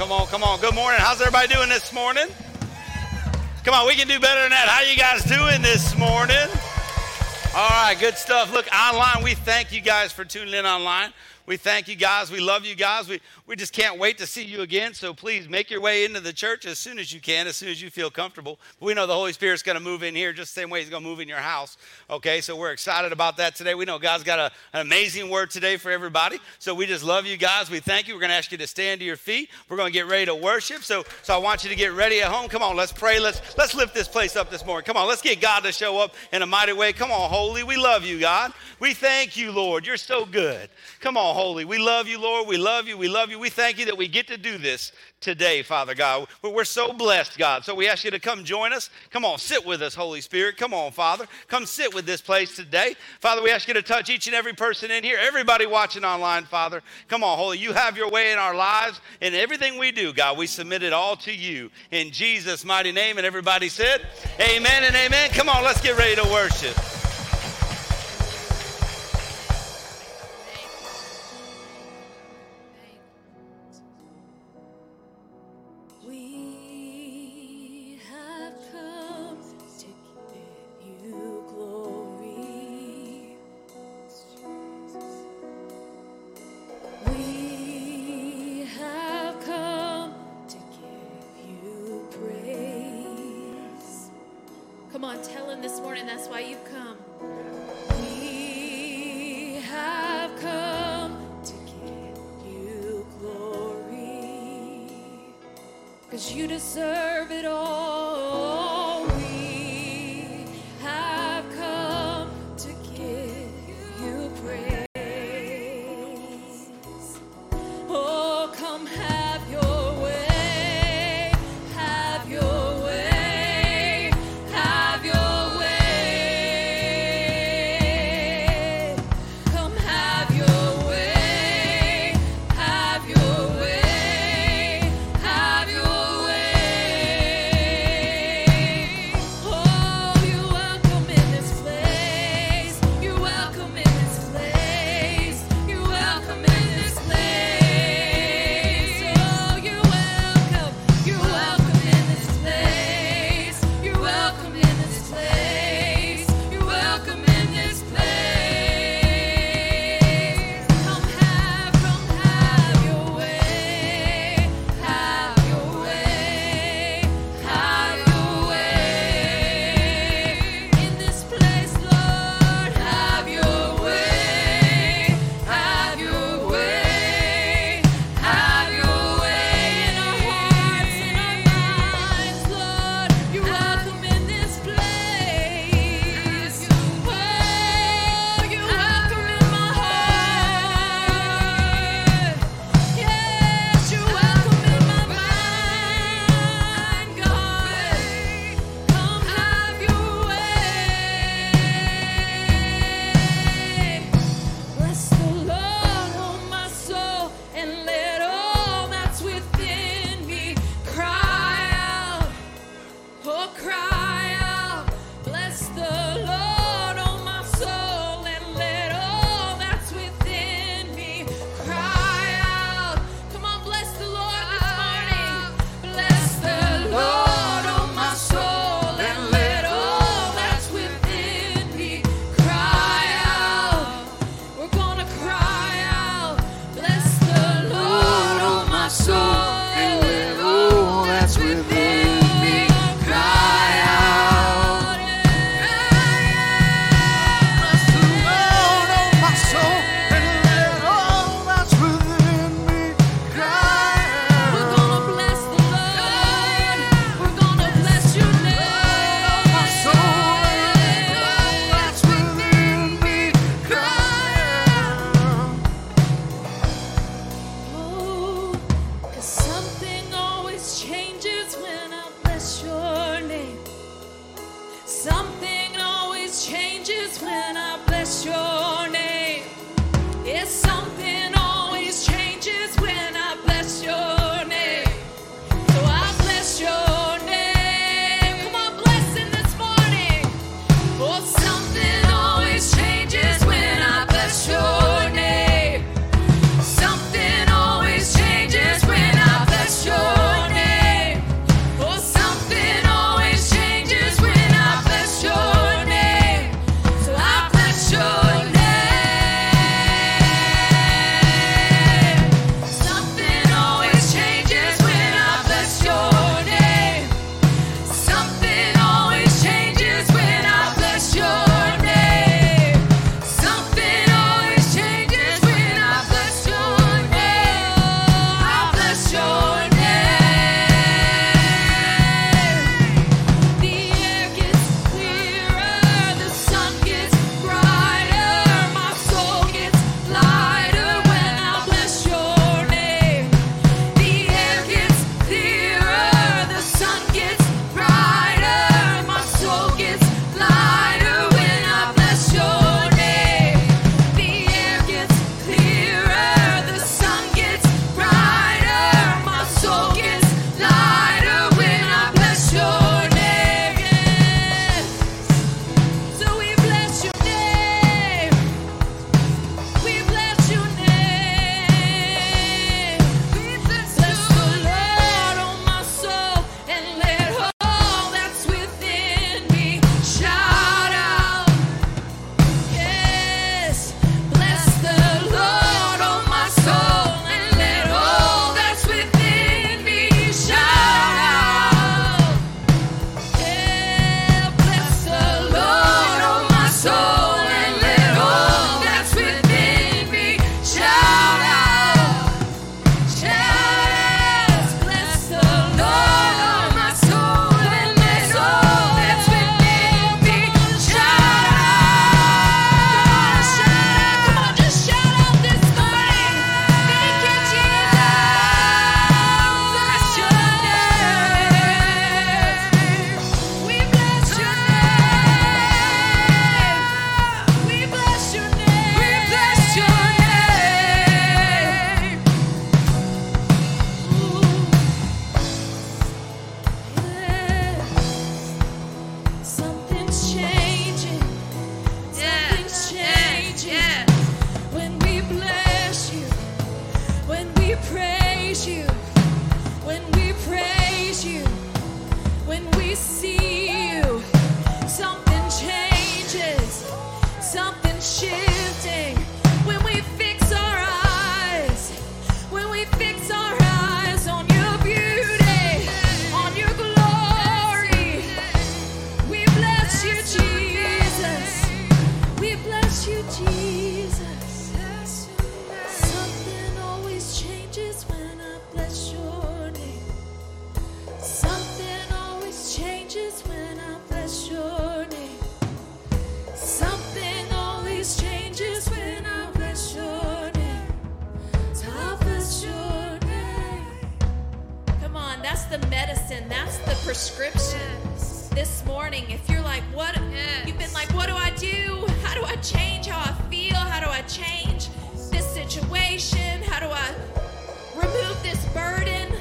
[0.00, 0.58] Come on, come on.
[0.60, 0.98] Good morning.
[0.98, 2.26] How's everybody doing this morning?
[3.64, 4.66] Come on, we can do better than that.
[4.66, 6.48] How you guys doing this morning?
[7.54, 8.50] All right, good stuff.
[8.50, 11.12] Look, online, we thank you guys for tuning in online.
[11.50, 12.30] We thank you guys.
[12.30, 13.08] We love you guys.
[13.08, 14.94] We, we just can't wait to see you again.
[14.94, 17.70] So please make your way into the church as soon as you can, as soon
[17.70, 18.60] as you feel comfortable.
[18.78, 20.90] We know the Holy Spirit's going to move in here just the same way He's
[20.90, 21.76] going to move in your house.
[22.08, 23.74] Okay, so we're excited about that today.
[23.74, 26.38] We know God's got a, an amazing word today for everybody.
[26.60, 27.68] So we just love you guys.
[27.68, 28.14] We thank you.
[28.14, 29.50] We're going to ask you to stand to your feet.
[29.68, 30.84] We're going to get ready to worship.
[30.84, 32.48] So, so I want you to get ready at home.
[32.48, 33.18] Come on, let's pray.
[33.18, 34.84] Let's let's lift this place up this morning.
[34.84, 36.92] Come on, let's get God to show up in a mighty way.
[36.92, 37.64] Come on, Holy.
[37.64, 38.52] We love you, God.
[38.78, 39.84] We thank you, Lord.
[39.84, 40.70] You're so good.
[41.00, 41.64] Come on, Holy.
[41.64, 42.46] We love you, Lord.
[42.46, 42.98] We love you.
[42.98, 43.38] We love you.
[43.38, 44.92] We thank you that we get to do this
[45.22, 46.28] today, Father God.
[46.42, 47.64] We're so blessed, God.
[47.64, 48.90] So we ask you to come join us.
[49.08, 50.58] Come on, sit with us, Holy Spirit.
[50.58, 51.26] Come on, Father.
[51.48, 52.94] Come sit with this place today.
[53.20, 56.44] Father, we ask you to touch each and every person in here, everybody watching online,
[56.44, 56.82] Father.
[57.08, 57.56] Come on, Holy.
[57.56, 60.36] You have your way in our lives and everything we do, God.
[60.36, 63.16] We submit it all to you in Jesus' mighty name.
[63.16, 64.06] And everybody said,
[64.38, 65.30] Amen and amen.
[65.30, 66.99] Come on, let's get ready to worship.
[498.60, 500.68] this morning, if you're like, what, yes.
[500.68, 502.04] you've been like, what do I do?
[502.22, 503.74] How do I change how I feel?
[503.74, 504.90] How do I change
[505.30, 506.60] this situation?
[506.64, 507.08] How do I
[507.96, 509.32] remove this burden?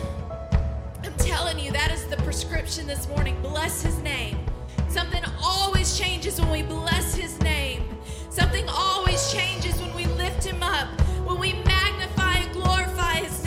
[1.04, 3.36] I'm telling you, that is the prescription this morning.
[3.42, 4.40] Bless his name.
[4.88, 7.84] Something always changes when we bless his name.
[8.30, 10.88] Something always changes when we lift him up,
[11.28, 13.39] when we magnify and glorify his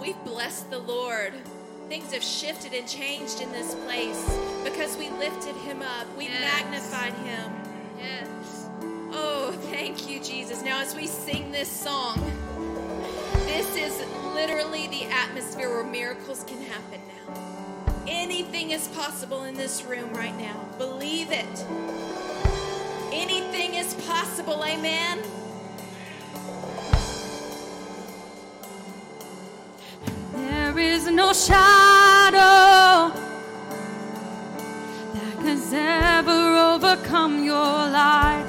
[0.00, 1.32] we've blessed the Lord.
[1.88, 6.06] Things have shifted and changed in this place because we lifted him up.
[6.16, 6.40] We Yes.
[6.40, 7.52] magnified him.
[7.98, 8.66] Yes.
[9.12, 10.62] Oh, thank you, Jesus.
[10.62, 12.16] Now, as we sing this song,
[13.46, 17.34] this is literally the atmosphere where miracles can happen now.
[18.06, 20.56] Anything is possible in this room right now.
[20.78, 21.64] Believe it.
[23.12, 24.64] Anything is possible.
[24.64, 25.18] Amen.
[31.10, 33.12] No shadow
[35.14, 36.40] that has ever
[36.74, 38.46] overcome your light,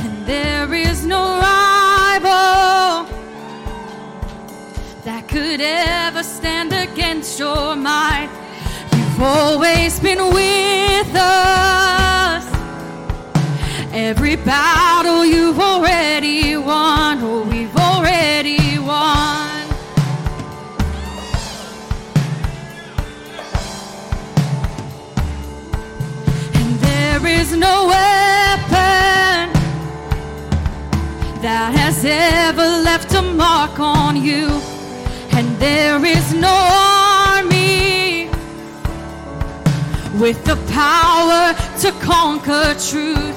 [0.00, 3.06] and there is no rival
[5.04, 8.30] that could ever stand against your might.
[8.96, 12.44] You've always been with us.
[13.92, 17.01] Every battle you've already won,
[27.52, 29.52] no weapon
[31.42, 34.48] that has ever left a mark on you.
[35.32, 38.28] And there is no army
[40.20, 43.36] with the power to conquer truth.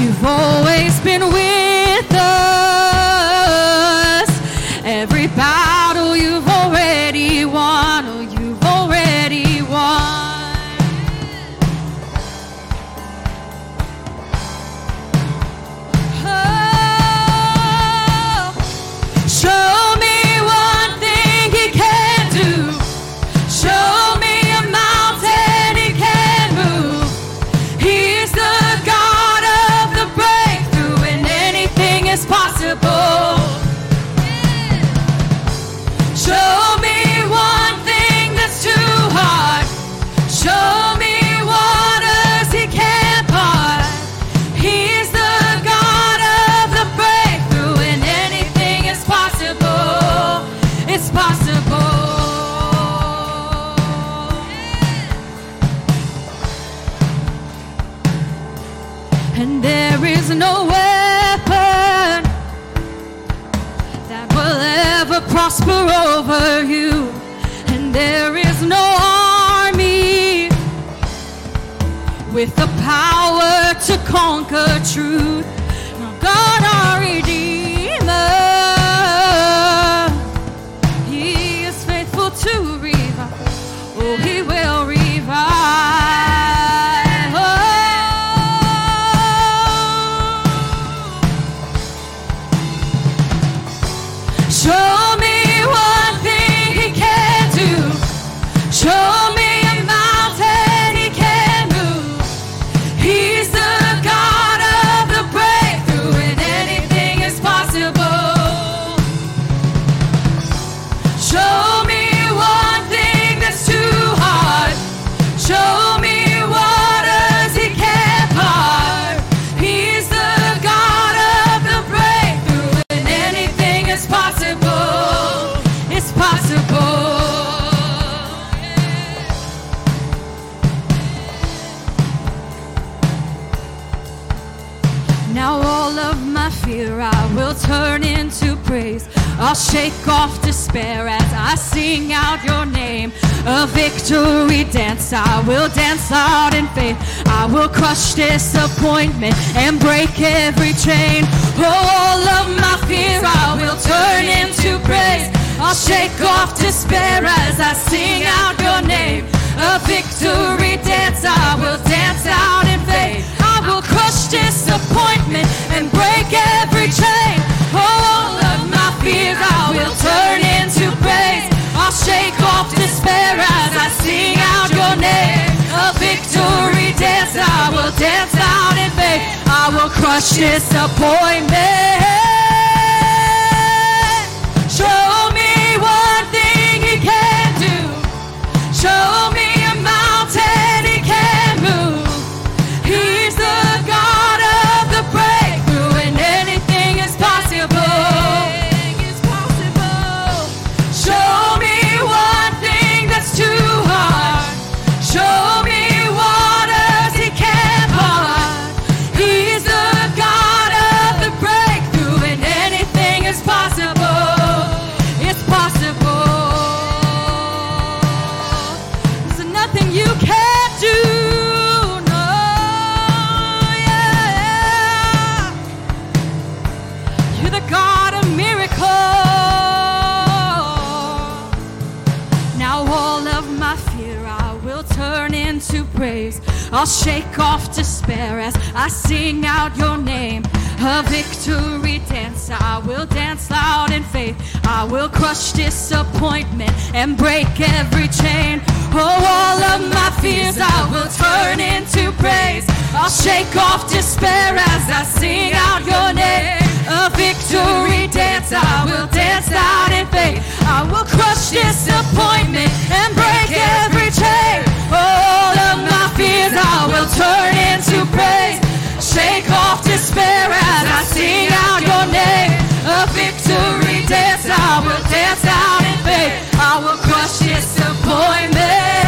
[0.00, 2.26] You've always been with us.
[4.84, 5.28] Every
[74.16, 75.35] conquer truth.
[139.56, 143.10] Shake off despair as I sing out your name.
[143.46, 146.98] A victory dance I will dance out in faith.
[147.26, 151.24] I will crush disappointment and break every chain.
[151.56, 155.32] All of my fear I will turn into praise.
[155.58, 159.24] I'll shake off despair as I sing out your name.
[159.56, 163.24] A victory dance I will dance out in faith.
[163.40, 166.28] I will crush disappointment and break
[166.60, 167.05] every chain.
[169.06, 171.46] Fears I will turn into praise.
[171.78, 175.46] I'll shake off despair as I sing out your name.
[175.78, 179.22] A victory dance I will dance out in faith.
[179.46, 182.02] I will crush disappointment.
[184.66, 187.76] Show me one thing he can do.
[188.74, 189.45] Show me
[236.06, 240.44] I'll shake off despair as I sing out your name.
[240.78, 244.36] A victory dance, I will dance loud in faith.
[244.64, 248.62] I will crush disappointment and break every chain.
[248.94, 252.64] Oh, all of my fears I will turn into praise.
[252.94, 256.62] I'll shake off despair as I sing out your name.
[256.86, 260.38] A victory dance, I will dance out in faith.
[260.62, 264.62] I will crush disappointment and break every chain.
[264.86, 265.25] Fears
[266.66, 268.58] I will turn into praise.
[268.98, 272.52] Shake off despair as I sing out your name.
[272.86, 276.34] A victory dance, I will dance out in faith.
[276.58, 279.05] I will crush disappointment.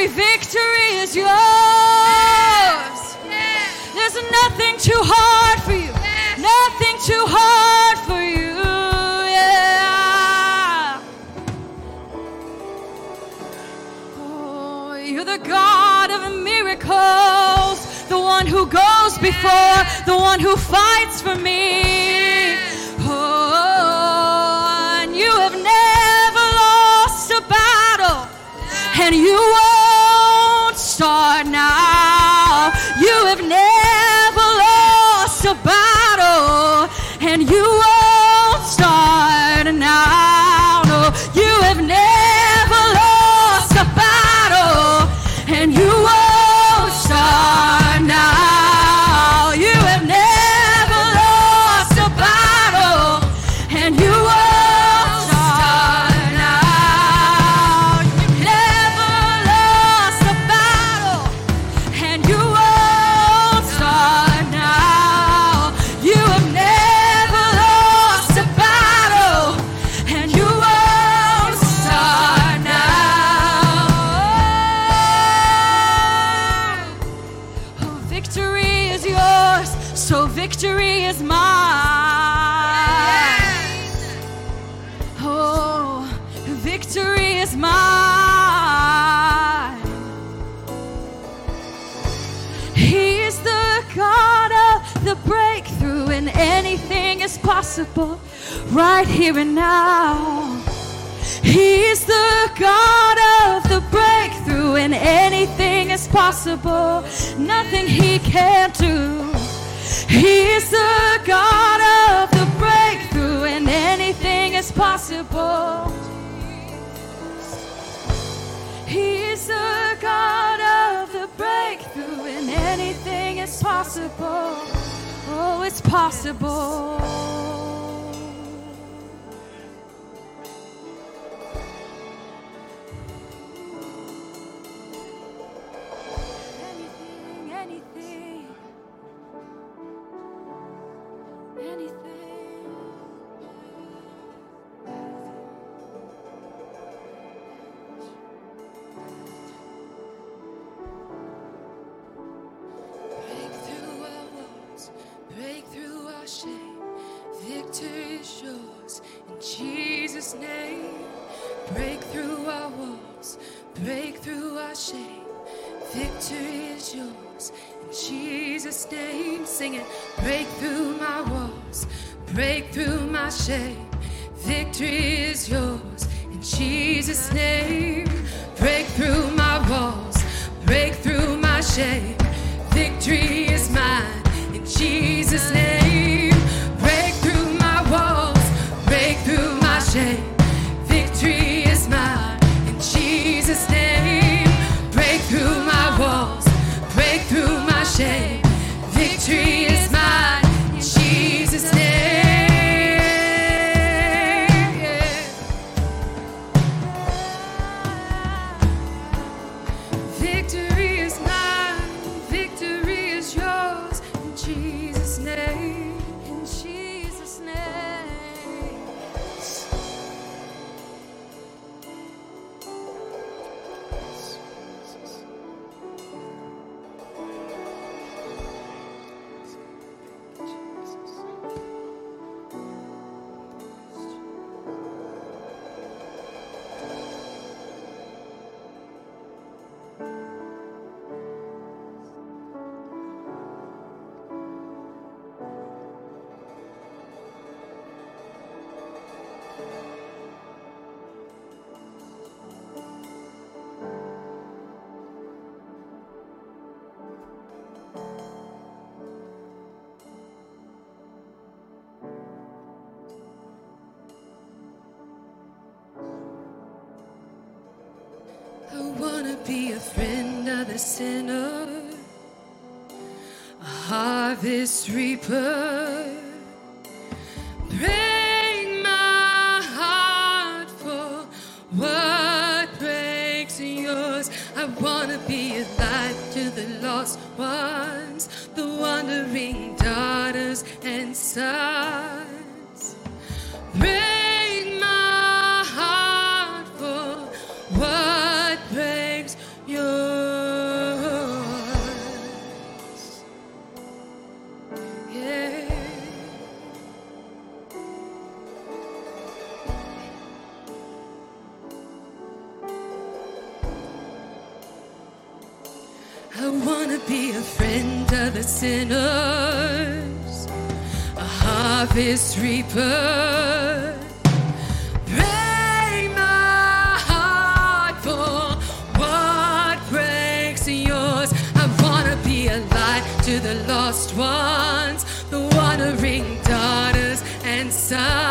[0.00, 1.28] Every victory is yours.
[3.94, 5.92] There's nothing too hard for you.
[6.40, 8.56] Nothing too hard for you.
[9.36, 11.02] Yeah.
[14.16, 21.20] Oh, you're the God of miracles, the one who goes before, the one who fights
[21.20, 22.56] for me.
[23.00, 26.09] Oh, and you have never lost a battle,
[29.00, 32.09] and you won't start now.
[80.70, 81.40] Victory is mine.
[85.20, 86.08] Oh,
[86.46, 87.80] victory is mine.
[92.74, 98.20] He is the God of the breakthrough, and anything is possible
[98.70, 100.62] right here and now.
[101.42, 107.02] He is the God of the breakthrough, and anything is possible.
[107.38, 109.29] Nothing he can't do.
[110.10, 115.92] He is the God of the breakthrough, and anything is possible.
[118.86, 124.56] He is the God of the breakthrough, and anything is possible.
[125.32, 127.59] Oh, it's possible.
[270.72, 271.66] the sinner,
[273.60, 276.16] a harvest reaper.
[277.70, 281.26] Break my heart for
[281.74, 284.30] what breaks yours.
[284.56, 292.94] I want to be a light to the lost ones, the wandering daughters and sons.
[293.74, 294.19] Break
[318.40, 320.46] the sinners,
[321.16, 323.94] a harvest reaper.
[326.16, 328.56] My heart for
[328.98, 331.30] what breaks yours.
[331.54, 338.29] I wanna be a light to the lost ones, the wandering daughters and sons.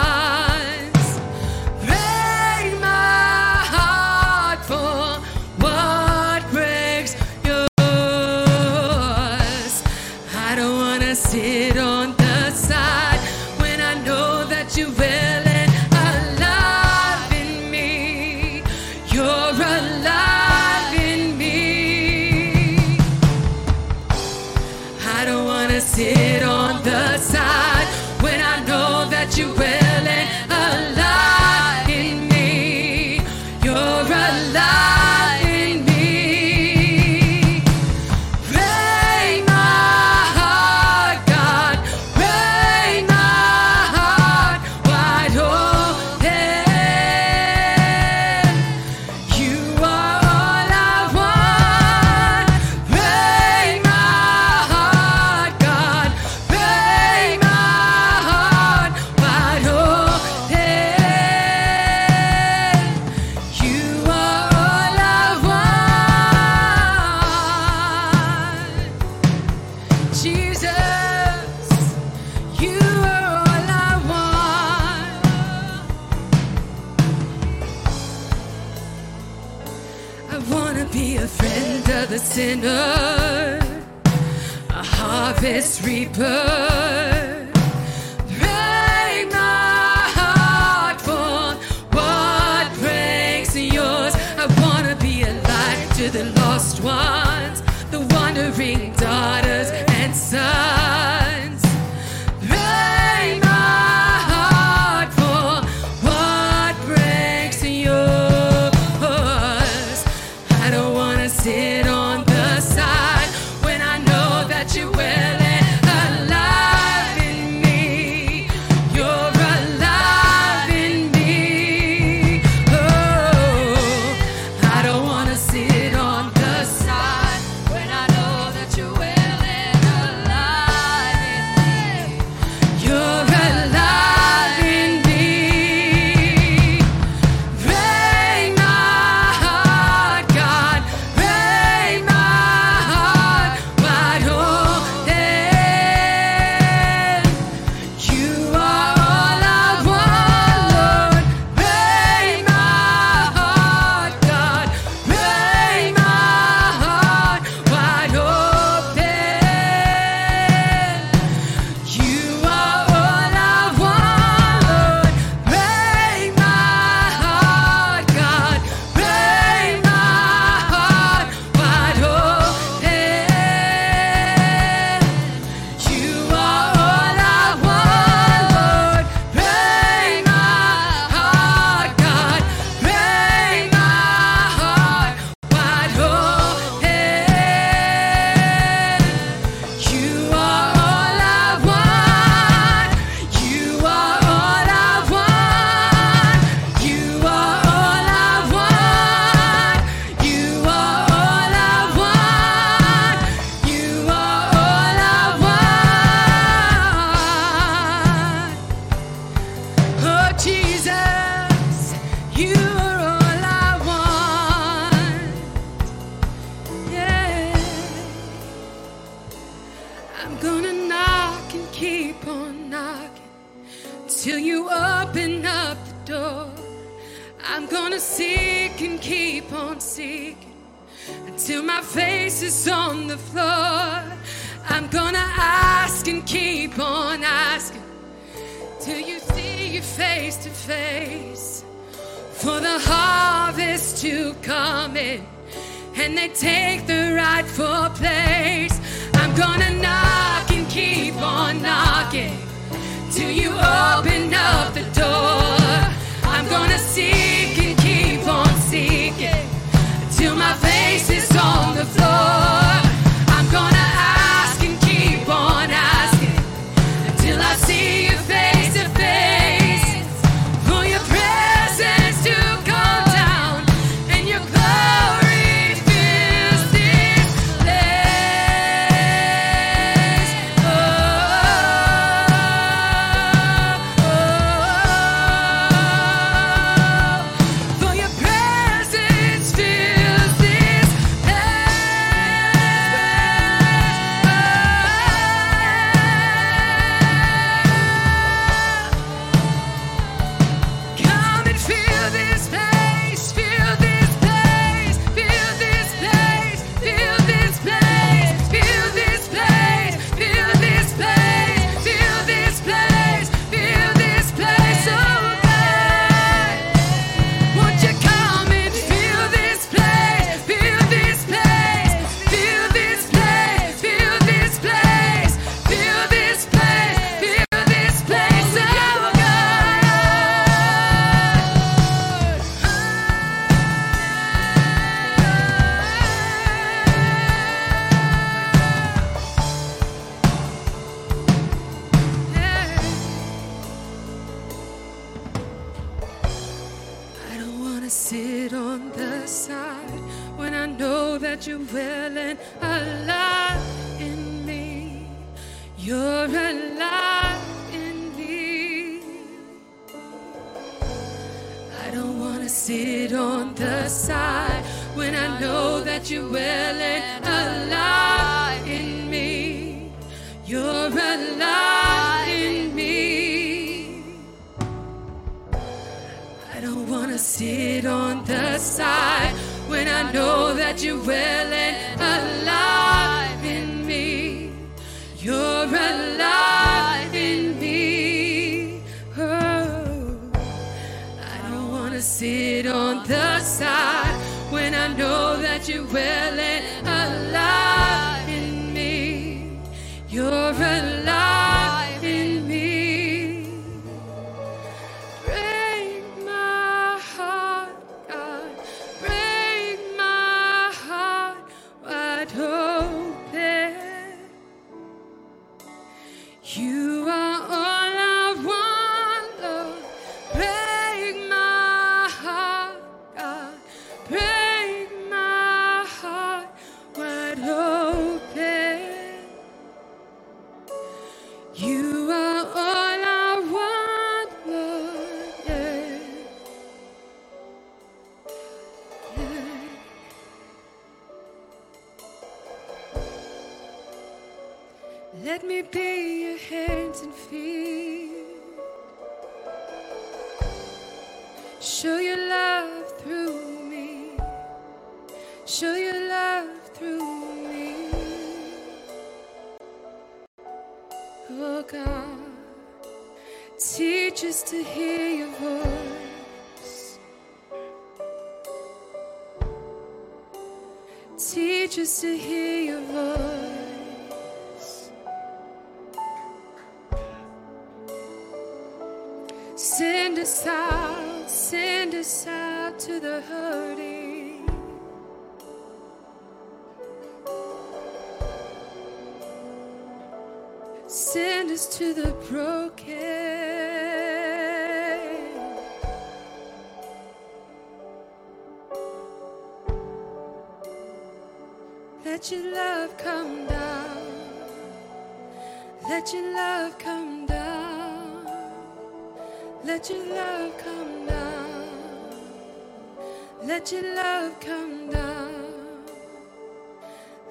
[513.42, 515.86] Let your love come down.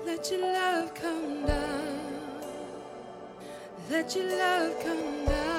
[0.06, 2.00] Let your love come down.
[3.90, 5.57] Let your love come down.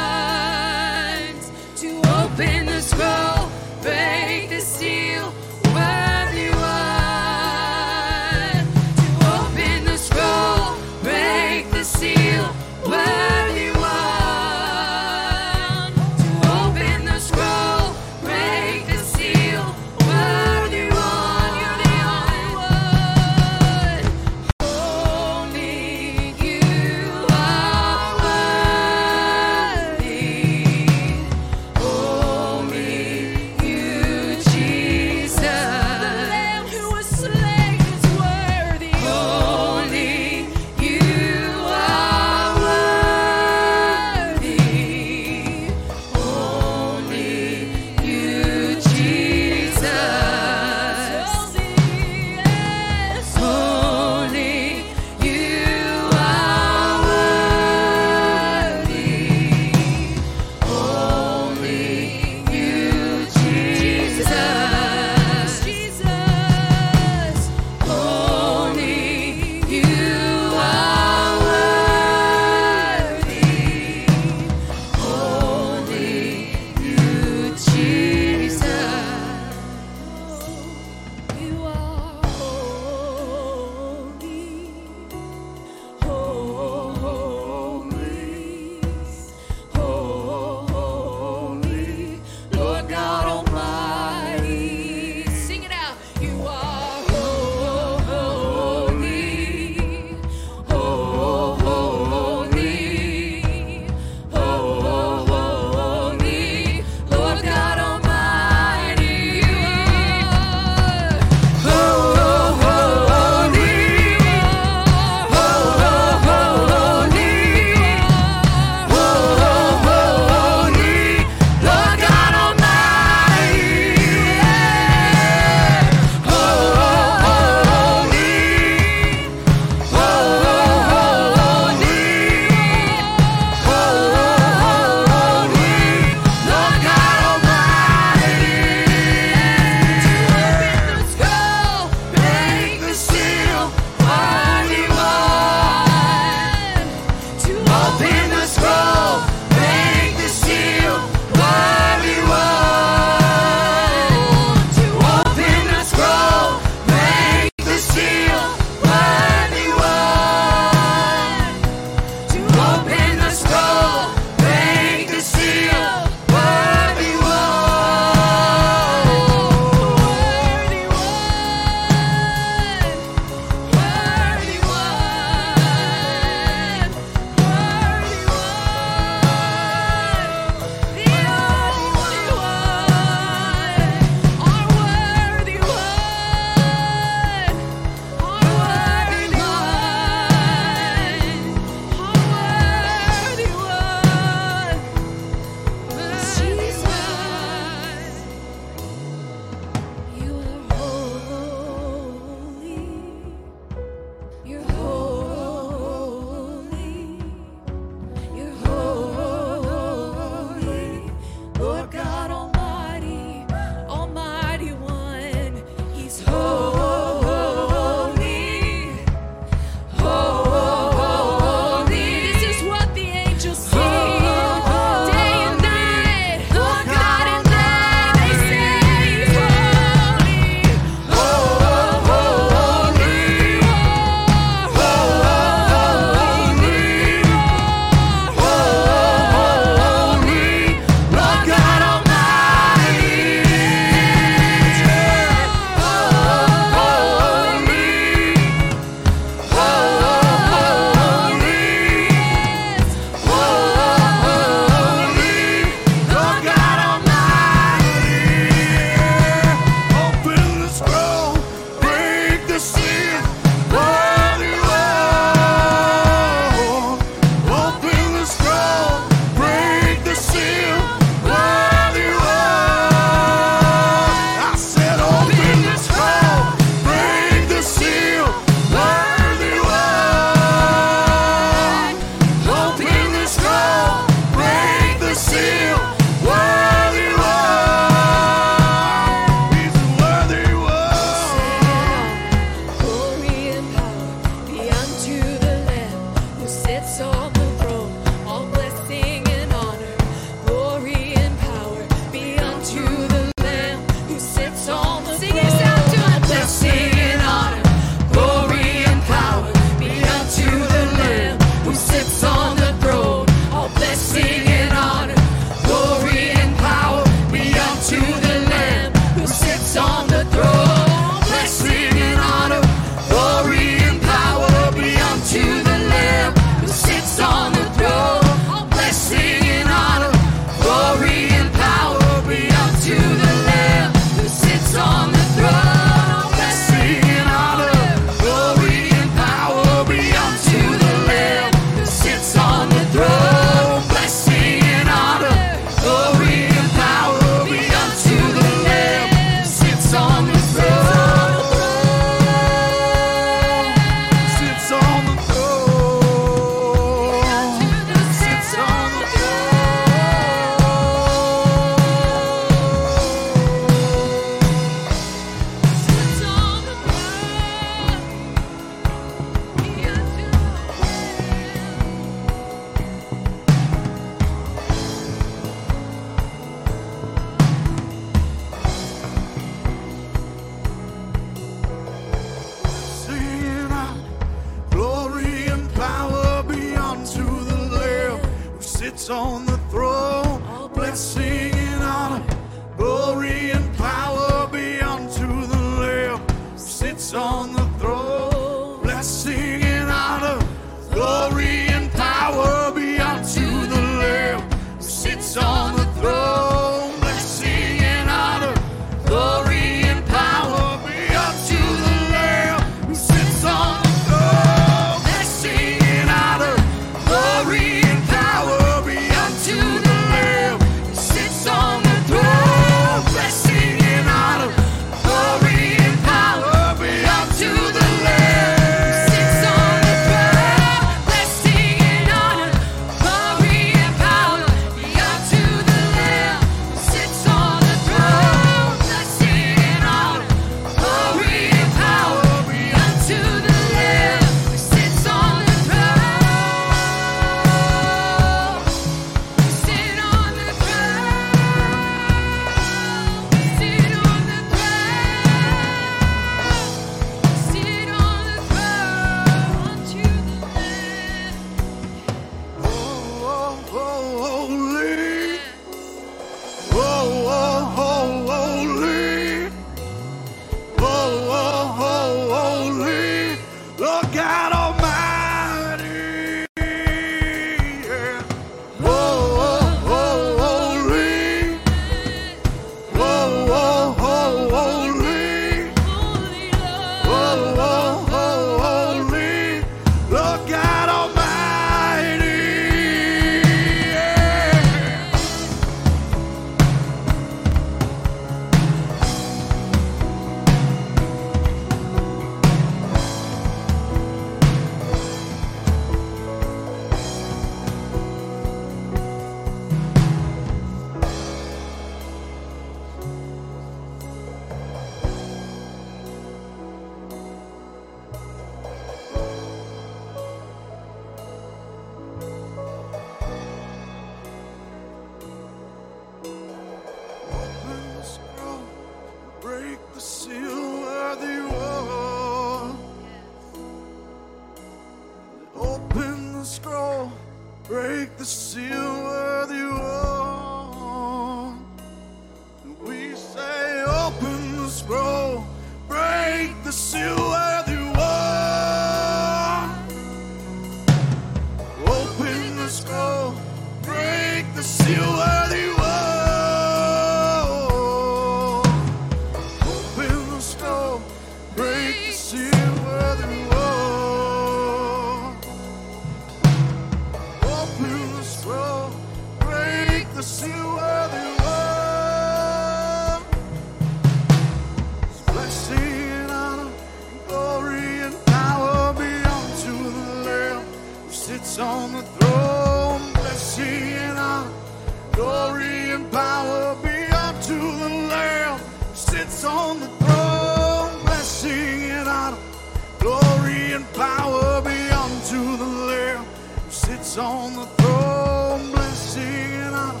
[597.08, 600.00] sits on the throne, blessing and honor,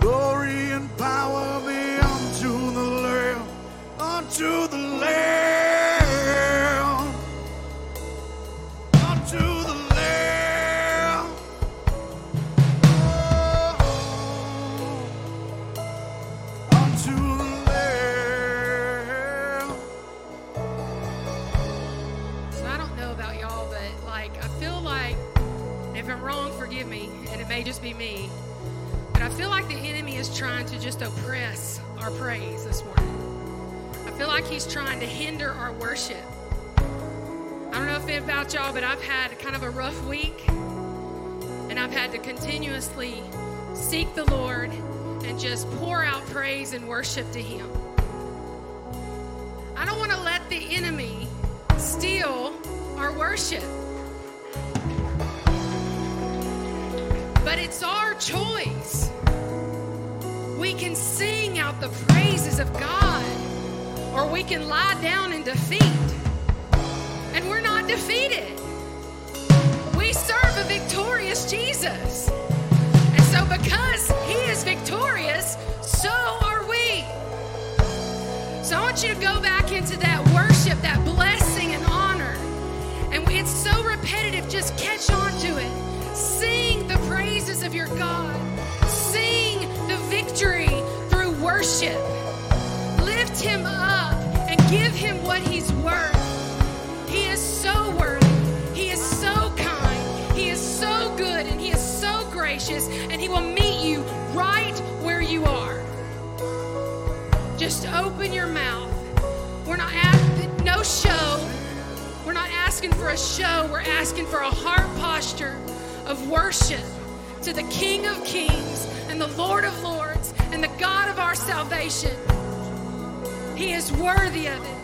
[0.00, 3.42] glory and power be unto the Lamb,
[3.98, 4.65] unto
[27.86, 28.30] be me.
[29.12, 33.92] But I feel like the enemy is trying to just oppress our praise this morning.
[34.06, 36.24] I feel like he's trying to hinder our worship.
[36.78, 40.48] I don't know if it's about y'all, but I've had kind of a rough week.
[40.48, 43.22] And I've had to continuously
[43.74, 44.72] seek the Lord
[45.24, 47.70] and just pour out praise and worship to him.
[49.76, 51.28] I don't want to let the enemy
[51.76, 52.52] steal
[52.96, 53.62] our worship.
[57.46, 59.08] But it's our choice.
[60.58, 63.24] We can sing out the praises of God,
[64.12, 65.84] or we can lie down in defeat.
[67.34, 68.58] And we're not defeated.
[69.96, 72.28] We serve a victorious Jesus.
[72.28, 77.04] And so, because He is victorious, so are we.
[78.64, 82.34] So I want you to go back into that worship, that blessing and honor.
[83.12, 86.16] And it's so repetitive, just catch on to it.
[86.16, 86.75] Sing
[87.66, 88.32] of your God.
[88.88, 89.58] Sing
[89.88, 90.68] the victory
[91.10, 91.98] through worship.
[93.02, 94.14] Lift him up
[94.48, 97.08] and give him what he's worth.
[97.08, 98.24] He is so worthy.
[98.72, 100.36] He is so kind.
[100.36, 104.02] He is so good and he is so gracious and he will meet you
[104.32, 105.82] right where you are.
[107.58, 108.92] Just open your mouth.
[109.66, 111.48] We're not asking no show.
[112.24, 113.68] We're not asking for a show.
[113.72, 115.58] We're asking for a heart posture
[116.06, 116.84] of worship
[117.46, 121.36] to the King of Kings and the Lord of Lords and the God of our
[121.36, 122.10] salvation.
[123.54, 124.75] He is worthy of it.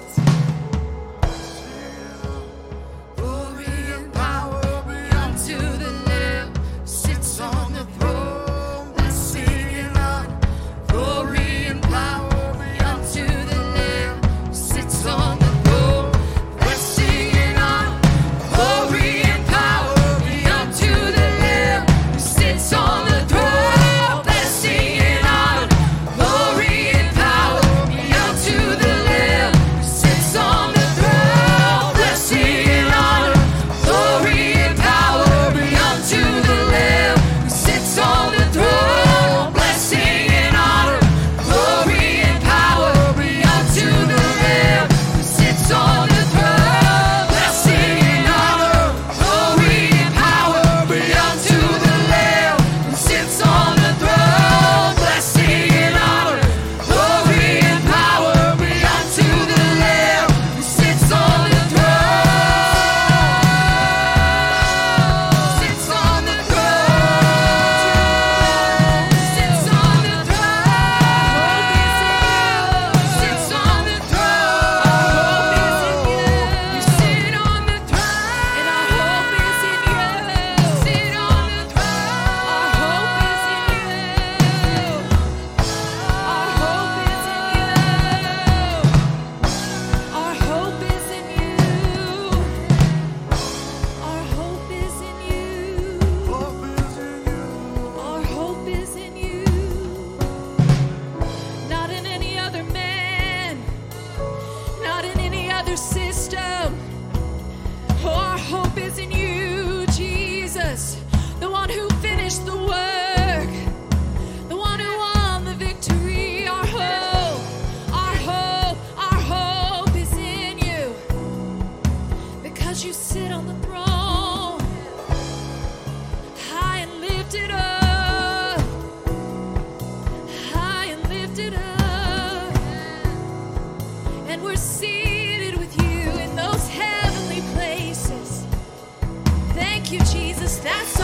[140.62, 141.01] That's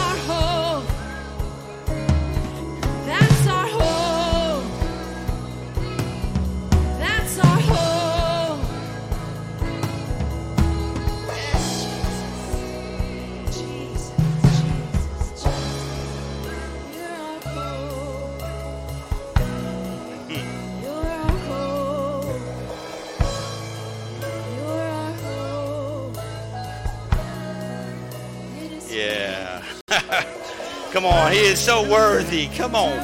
[31.28, 32.48] on, he is so worthy.
[32.56, 32.96] Come on.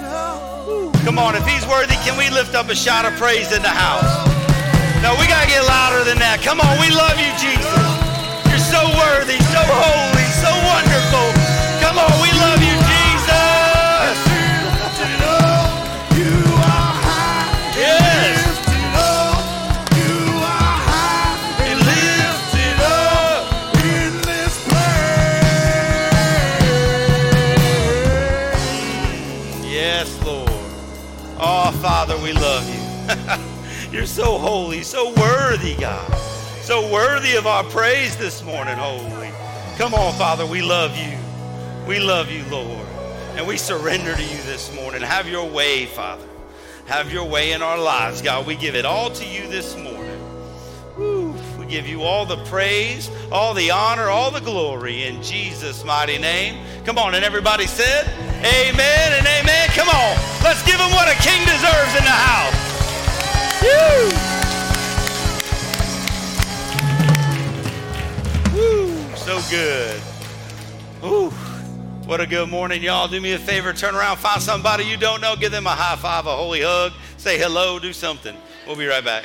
[1.05, 3.69] Come on, if he's worthy, can we lift up a shout of praise in the
[3.69, 4.09] house?
[5.03, 6.41] No, we gotta get louder than that.
[6.41, 7.85] Come on, we love you, Jesus.
[8.49, 11.29] You're so worthy, so holy, so wonderful.
[11.85, 12.74] Come on, we love you,
[34.05, 36.15] You're so holy, so worthy, God.
[36.61, 39.31] So worthy of our praise this morning, holy.
[39.79, 41.17] Come on, Father, we love you.
[41.89, 42.87] We love you, Lord.
[43.35, 45.01] And we surrender to you this morning.
[45.01, 46.27] Have your way, Father.
[46.85, 48.47] Have your way in our lives, God.
[48.47, 50.21] We give it all to you this morning.
[51.59, 56.19] We give you all the praise, all the honor, all the glory in Jesus' mighty
[56.19, 56.63] name.
[56.85, 58.07] Come on, and everybody said,
[58.45, 59.69] Amen and amen.
[59.71, 62.64] Come on, let's give him what a king deserves in the house.
[63.65, 63.71] Woo!
[68.53, 69.17] Woo!
[69.17, 70.03] So good.
[71.03, 71.31] Ooh.
[72.05, 73.09] What a good morning, y'all.
[73.09, 75.97] Do me a favor, turn around, find somebody you don't know, give them a high
[75.97, 78.37] five, a holy hug, say hello, do something.
[78.67, 79.25] We'll be right back.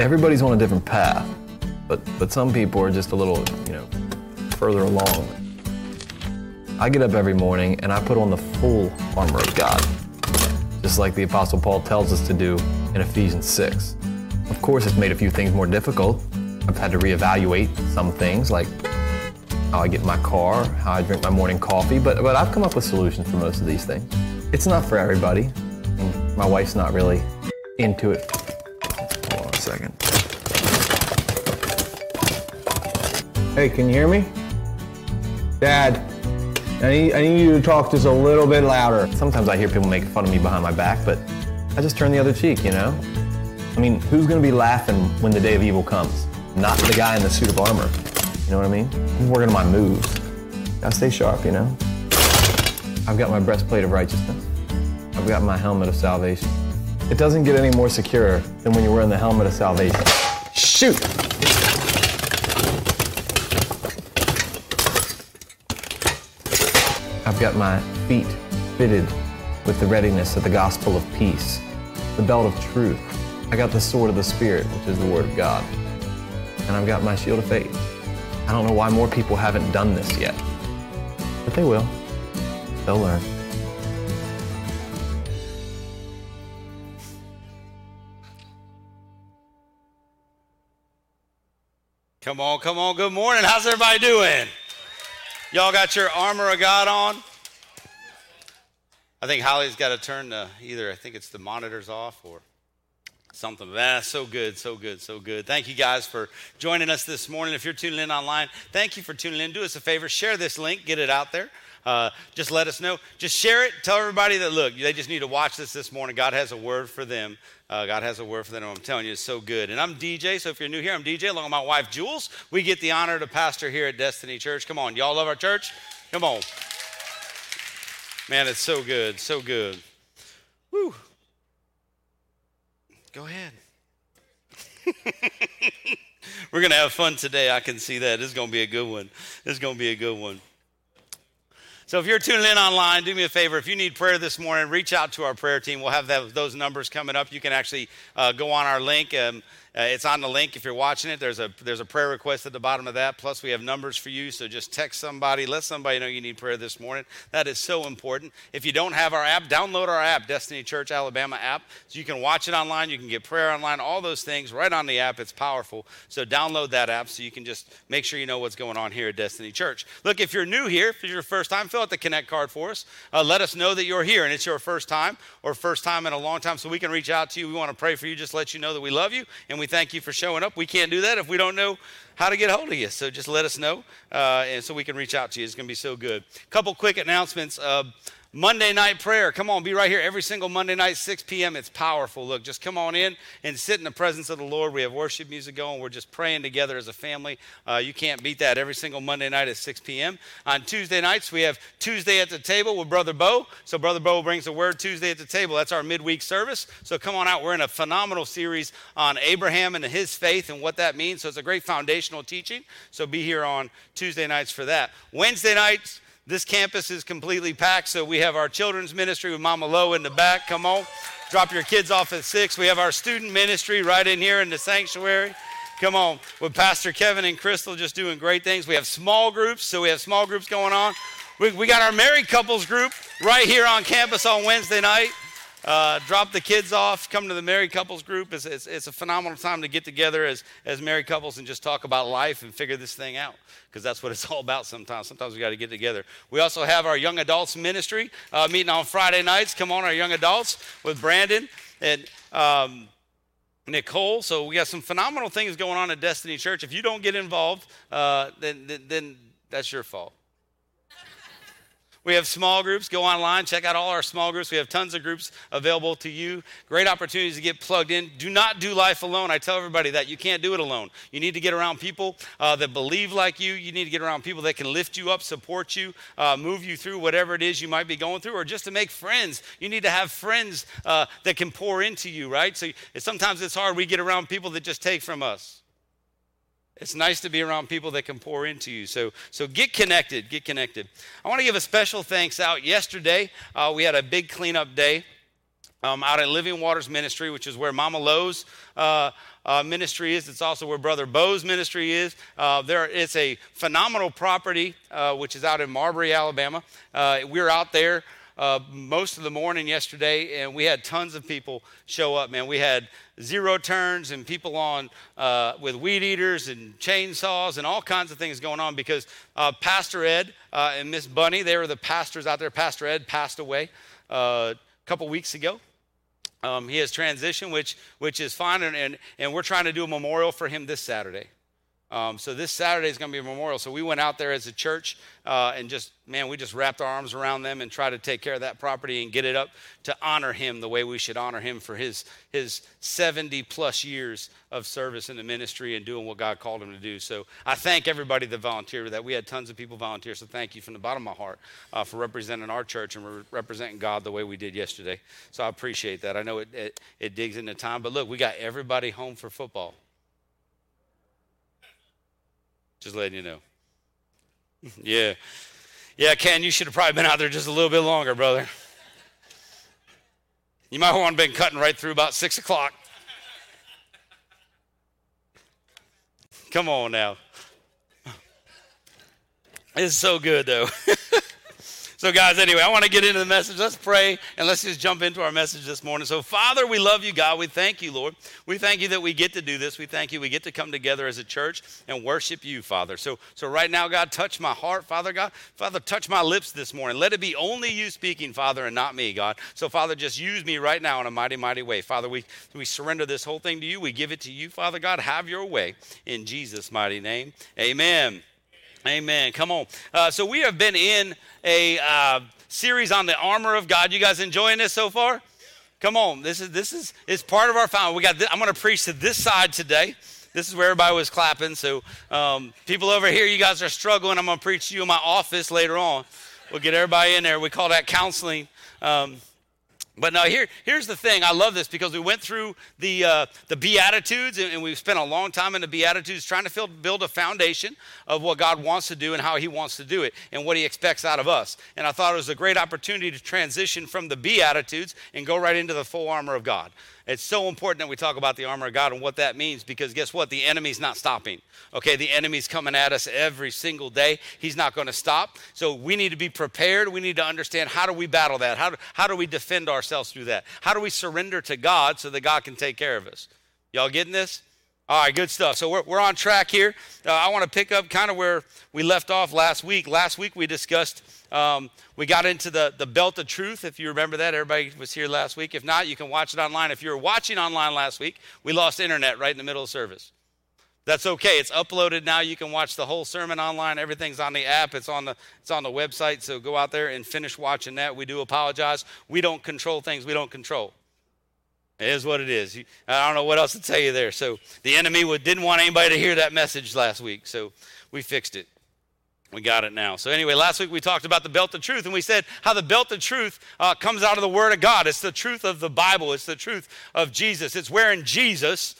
[0.00, 1.28] Everybody's on a different path,
[1.88, 3.86] but but some people are just a little, you know,
[4.56, 5.28] further along.
[6.80, 9.80] I get up every morning and I put on the full armor of God,
[10.82, 12.56] just like the Apostle Paul tells us to do
[12.94, 13.96] in Ephesians 6.
[14.50, 16.22] Of course, it's made a few things more difficult.
[16.68, 18.68] I've had to reevaluate some things, like
[19.72, 22.62] how I get my car, how I drink my morning coffee, but but I've come
[22.62, 24.04] up with solutions for most of these things.
[24.52, 25.50] It's not for everybody.
[26.36, 27.20] My wife's not really
[27.78, 28.37] into it
[33.58, 34.24] Hey, can you hear me?
[35.58, 35.96] Dad,
[36.80, 39.12] I need, I need you to talk just a little bit louder.
[39.16, 41.18] Sometimes I hear people make fun of me behind my back, but
[41.76, 42.96] I just turn the other cheek, you know?
[43.76, 46.28] I mean, who's gonna be laughing when the day of evil comes?
[46.54, 47.90] Not the guy in the suit of armor.
[48.44, 48.88] You know what I mean?
[48.94, 50.06] I'm working on my moves.
[50.80, 51.66] Gotta stay sharp, you know?
[53.08, 54.46] I've got my breastplate of righteousness.
[55.16, 56.48] I've got my helmet of salvation.
[57.10, 60.00] It doesn't get any more secure than when you're wearing the helmet of salvation.
[60.54, 61.27] Shoot!
[67.38, 67.78] I've got my
[68.08, 68.26] feet
[68.76, 69.04] fitted
[69.64, 71.60] with the readiness of the gospel of peace,
[72.16, 72.98] the belt of truth.
[73.52, 75.62] I got the sword of the Spirit, which is the word of God.
[76.62, 77.72] And I've got my shield of faith.
[78.48, 80.34] I don't know why more people haven't done this yet,
[81.44, 81.86] but they will.
[82.84, 83.22] They'll learn.
[92.20, 92.96] Come on, come on.
[92.96, 93.44] Good morning.
[93.44, 94.48] How's everybody doing?
[95.50, 97.22] Y'all got your armor of God on?
[99.22, 102.42] I think Holly's got to turn the either, I think it's the monitors off or
[103.32, 103.72] something.
[103.72, 105.46] That's so good, so good, so good.
[105.46, 106.28] Thank you guys for
[106.58, 107.54] joining us this morning.
[107.54, 109.52] If you're tuning in online, thank you for tuning in.
[109.52, 111.48] Do us a favor, share this link, get it out there.
[111.86, 112.98] Uh, just let us know.
[113.16, 113.72] Just share it.
[113.82, 116.14] Tell everybody that, look, they just need to watch this this morning.
[116.14, 117.38] God has a word for them.
[117.70, 118.64] Uh, God has a word for them.
[118.64, 119.68] I'm telling you, it's so good.
[119.68, 122.30] And I'm DJ, so if you're new here, I'm DJ along with my wife, Jules.
[122.50, 124.66] We get the honor to pastor here at Destiny Church.
[124.66, 125.72] Come on, y'all love our church?
[126.10, 126.40] Come on.
[128.30, 129.78] Man, it's so good, so good.
[130.70, 130.94] Woo.
[133.12, 133.52] Go ahead.
[136.52, 137.50] We're going to have fun today.
[137.50, 138.20] I can see that.
[138.20, 139.10] Is going to be a good one.
[139.44, 140.40] Is going to be a good one.
[141.88, 143.56] So if you're tuning in online, do me a favor.
[143.56, 145.80] If you need prayer this morning, reach out to our prayer team.
[145.80, 147.32] We'll have that, those numbers coming up.
[147.32, 149.14] You can actually uh, go on our link.
[149.14, 149.42] Um,
[149.76, 151.20] uh, it's on the link if you're watching it.
[151.20, 153.18] There's a there's a prayer request at the bottom of that.
[153.18, 154.30] Plus, we have numbers for you.
[154.30, 157.04] So just text somebody, let somebody know you need prayer this morning.
[157.32, 158.32] That is so important.
[158.52, 162.04] If you don't have our app, download our app, Destiny Church Alabama app, so you
[162.04, 162.90] can watch it online.
[162.90, 163.80] You can get prayer online.
[163.80, 165.20] All those things right on the app.
[165.20, 165.86] It's powerful.
[166.08, 168.90] So download that app so you can just make sure you know what's going on
[168.90, 169.86] here at Destiny Church.
[170.04, 172.50] Look, if you're new here, if it's your first time, fill out the Connect card
[172.50, 172.86] for us.
[173.12, 176.06] Uh, let us know that you're here and it's your first time or first time
[176.06, 177.48] in a long time, so we can reach out to you.
[177.48, 178.16] We want to pray for you.
[178.16, 180.56] Just let you know that we love you and we thank you for showing up.
[180.56, 181.78] We can't do that if we don't know
[182.14, 182.88] how to get hold of you.
[182.88, 185.44] So just let us know, uh, and so we can reach out to you.
[185.44, 186.22] It's going to be so good.
[186.22, 187.58] A Couple quick announcements.
[187.58, 187.84] Uh,
[188.34, 189.32] Monday night prayer.
[189.32, 191.56] Come on, be right here every single Monday night, 6 p.m.
[191.56, 192.26] It's powerful.
[192.26, 194.74] Look, just come on in and sit in the presence of the Lord.
[194.74, 195.80] We have worship music going.
[195.80, 197.38] We're just praying together as a family.
[197.66, 200.18] Uh, you can't beat that every single Monday night at 6 p.m.
[200.44, 203.46] On Tuesday nights, we have Tuesday at the table with Brother Bo.
[203.64, 205.56] So Brother Bo brings a word Tuesday at the table.
[205.56, 206.66] That's our midweek service.
[206.82, 207.42] So come on out.
[207.42, 211.22] We're in a phenomenal series on Abraham and his faith and what that means.
[211.22, 212.62] So it's a great foundational teaching.
[212.90, 214.90] So be here on Tuesday nights for that.
[215.14, 219.64] Wednesday nights, this campus is completely packed, so we have our children's ministry with Mama
[219.64, 220.46] Lo in the back.
[220.46, 220.84] Come on,
[221.30, 222.58] drop your kids off at six.
[222.58, 225.34] We have our student ministry right in here in the sanctuary.
[225.80, 228.68] Come on, with Pastor Kevin and Crystal just doing great things.
[228.68, 230.92] We have small groups, so we have small groups going on.
[231.40, 232.92] We, we got our married couples group
[233.24, 235.08] right here on campus on Wednesday night.
[235.68, 238.32] Uh, drop the kids off, come to the married couples group.
[238.32, 241.62] It's, it's, it's, a phenomenal time to get together as, as married couples and just
[241.62, 243.34] talk about life and figure this thing out
[243.66, 245.08] because that's what it's all about sometimes.
[245.08, 246.06] Sometimes we got to get together.
[246.30, 249.52] We also have our young adults ministry uh, meeting on Friday nights.
[249.52, 251.46] Come on, our young adults with Brandon
[251.82, 252.88] and um,
[253.66, 254.22] Nicole.
[254.22, 256.64] So we got some phenomenal things going on at Destiny Church.
[256.64, 259.16] If you don't get involved, uh, then, then, then
[259.50, 260.14] that's your fault.
[262.08, 262.88] We have small groups.
[262.88, 264.50] Go online, check out all our small groups.
[264.50, 266.42] We have tons of groups available to you.
[266.66, 268.10] Great opportunities to get plugged in.
[268.16, 269.30] Do not do life alone.
[269.30, 270.88] I tell everybody that you can't do it alone.
[271.12, 273.52] You need to get around people uh, that believe like you.
[273.52, 276.64] You need to get around people that can lift you up, support you, uh, move
[276.64, 279.42] you through whatever it is you might be going through, or just to make friends.
[279.60, 282.56] You need to have friends uh, that can pour into you, right?
[282.56, 283.76] So sometimes it's hard.
[283.76, 285.60] We get around people that just take from us.
[286.80, 288.86] It's nice to be around people that can pour into you.
[288.86, 290.30] So, so get connected.
[290.30, 290.88] Get connected.
[291.24, 292.64] I want to give a special thanks out.
[292.64, 295.04] Yesterday, uh, we had a big cleanup day
[295.82, 298.44] um, out at Living Waters Ministry, which is where Mama Lowe's
[298.76, 299.10] uh,
[299.44, 300.28] uh, ministry is.
[300.28, 302.14] It's also where Brother Bo's ministry is.
[302.36, 306.62] Uh, there, it's a phenomenal property, uh, which is out in Marbury, Alabama.
[306.94, 308.04] Uh, we're out there
[308.38, 312.30] uh, most of the morning yesterday, and we had tons of people show up.
[312.30, 312.88] Man, we had
[313.20, 318.18] zero turns and people on uh, with weed eaters and chainsaws and all kinds of
[318.18, 322.26] things going on because uh, Pastor Ed uh, and Miss Bunny, they were the pastors
[322.26, 322.50] out there.
[322.50, 323.70] Pastor Ed passed away
[324.08, 325.60] uh, a couple weeks ago.
[326.44, 329.82] Um, he has transitioned, which which is fine, and, and, and we're trying to do
[329.82, 331.26] a memorial for him this Saturday.
[331.90, 333.58] Um, so this Saturday is going to be a memorial.
[333.58, 336.82] So we went out there as a church uh, and just, man, we just wrapped
[336.82, 339.34] our arms around them and tried to take care of that property and get it
[339.34, 339.48] up
[339.84, 344.28] to honor him the way we should honor him for his his 70 plus years
[344.50, 346.98] of service in the ministry and doing what God called him to do.
[346.98, 349.02] So I thank everybody that volunteered that.
[349.02, 350.14] We had tons of people volunteer.
[350.14, 351.38] So thank you from the bottom of my heart
[351.72, 355.00] uh, for representing our church and re- representing God the way we did yesterday.
[355.30, 356.16] So I appreciate that.
[356.18, 359.30] I know it, it, it digs into time, but look, we got everybody home for
[359.30, 359.74] football.
[362.80, 363.38] Just letting you know.
[364.82, 365.14] yeah.
[365.96, 368.48] Yeah, Ken, you should have probably been out there just a little bit longer, brother.
[370.70, 372.72] You might want to have been cutting right through about six o'clock.
[376.50, 377.16] Come on now.
[379.74, 380.66] It's so good, though.
[381.98, 383.58] So, guys, anyway, I want to get into the message.
[383.58, 386.06] Let's pray and let's just jump into our message this morning.
[386.06, 387.40] So, Father, we love you, God.
[387.40, 388.14] We thank you, Lord.
[388.46, 389.78] We thank you that we get to do this.
[389.78, 392.96] We thank you we get to come together as a church and worship you, Father.
[392.96, 395.32] So, so right now, God, touch my heart, Father God.
[395.56, 397.00] Father, touch my lips this morning.
[397.00, 399.36] Let it be only you speaking, Father, and not me, God.
[399.54, 401.80] So, Father, just use me right now in a mighty, mighty way.
[401.80, 402.24] Father, we,
[402.54, 403.80] we surrender this whole thing to you.
[403.80, 405.00] We give it to you, Father God.
[405.00, 405.74] Have your way
[406.06, 407.32] in Jesus' mighty name.
[407.58, 408.22] Amen.
[408.86, 409.32] Amen.
[409.32, 409.66] Come on.
[409.92, 411.14] Uh, so we have been in
[411.44, 413.92] a uh, series on the armor of God.
[413.92, 415.20] You guys enjoying this so far?
[415.80, 416.22] Come on.
[416.22, 417.96] This is this is is part of our found.
[417.96, 418.16] We got.
[418.32, 419.94] I'm going to preach to this side today.
[420.32, 421.54] This is where everybody was clapping.
[421.54, 424.18] So um, people over here, you guys are struggling.
[424.18, 426.04] I'm going to preach to you in my office later on.
[426.50, 427.40] We'll get everybody in there.
[427.40, 428.48] We call that counseling.
[428.80, 429.16] Um,
[430.00, 431.22] but now here, here's the thing.
[431.24, 434.98] I love this because we went through the uh, the Beatitudes and, and we've spent
[434.98, 437.76] a long time in the Beatitudes trying to build a foundation
[438.06, 440.56] of what God wants to do and how He wants to do it and what
[440.56, 441.56] He expects out of us.
[441.76, 445.36] And I thought it was a great opportunity to transition from the Beatitudes and go
[445.36, 446.70] right into the full armor of God.
[447.08, 449.64] It's so important that we talk about the armor of God and what that means
[449.64, 450.28] because guess what?
[450.28, 451.40] The enemy's not stopping.
[451.72, 454.18] Okay, the enemy's coming at us every single day.
[454.38, 455.38] He's not going to stop.
[455.54, 456.86] So we need to be prepared.
[456.88, 458.58] We need to understand how do we battle that?
[458.58, 460.44] How do, how do we defend ourselves through that?
[460.60, 463.26] How do we surrender to God so that God can take care of us?
[463.72, 464.42] Y'all getting this?
[464.90, 465.56] All right, good stuff.
[465.56, 466.74] So we're, we're on track here.
[467.04, 468.42] Uh, I want to pick up kind of where
[468.72, 469.86] we left off last week.
[469.86, 473.66] Last week we discussed, um, we got into the, the belt of truth.
[473.66, 475.54] If you remember that, everybody was here last week.
[475.54, 476.70] If not, you can watch it online.
[476.70, 479.68] If you were watching online last week, we lost internet right in the middle of
[479.68, 480.10] service.
[480.86, 481.36] That's okay.
[481.36, 482.20] It's uploaded now.
[482.20, 483.78] You can watch the whole sermon online.
[483.78, 484.74] Everything's on the app.
[484.74, 486.22] It's on the it's on the website.
[486.22, 487.94] So go out there and finish watching that.
[487.94, 488.86] We do apologize.
[489.06, 490.72] We don't control things we don't control.
[491.78, 492.58] It is what it is.
[492.88, 494.10] I don't know what else to tell you there.
[494.10, 497.26] So the enemy didn't want anybody to hear that message last week.
[497.26, 497.52] So
[497.92, 498.48] we fixed it.
[499.32, 499.96] We got it now.
[499.96, 502.54] So, anyway, last week we talked about the belt of truth, and we said how
[502.54, 504.86] the belt of truth uh, comes out of the Word of God.
[504.86, 507.54] It's the truth of the Bible, it's the truth of Jesus.
[507.54, 508.74] It's wearing Jesus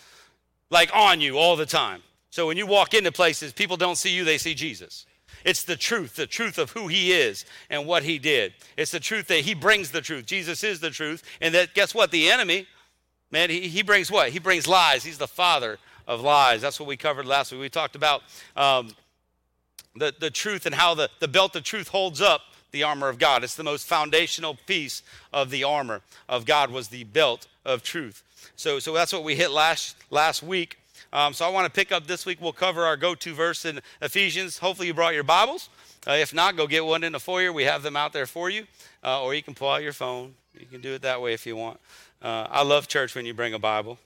[0.71, 2.01] like on you all the time.
[2.31, 5.05] So, when you walk into places, people don't see you, they see Jesus.
[5.45, 8.55] It's the truth, the truth of who he is and what he did.
[8.79, 10.25] It's the truth that he brings the truth.
[10.25, 11.23] Jesus is the truth.
[11.41, 12.11] And that, guess what?
[12.11, 12.67] The enemy,
[13.31, 14.31] man, he, he brings what?
[14.31, 15.05] He brings lies.
[15.05, 16.61] He's the father of lies.
[16.61, 17.61] That's what we covered last week.
[17.61, 18.23] We talked about.
[18.57, 18.91] Um,
[19.99, 23.19] the, the truth and how the, the belt of truth holds up the armor of
[23.19, 23.45] God.
[23.45, 25.03] It's the most foundational piece
[25.33, 28.23] of the armor of God was the belt of truth.
[28.57, 30.79] So, so that's what we hit last, last week.
[31.13, 32.39] Um, so I want to pick up this week.
[32.41, 34.59] We'll cover our go-to verse in Ephesians.
[34.59, 35.71] Hopefully you brought your Bibles.
[36.07, 37.53] Uh, if not, go get one in the foyer.
[37.53, 38.67] We have them out there for you.
[39.03, 40.35] Uh, or you can pull out your phone.
[40.59, 41.81] You can do it that way if you want.
[42.21, 43.97] Uh, I love church when you bring a Bible.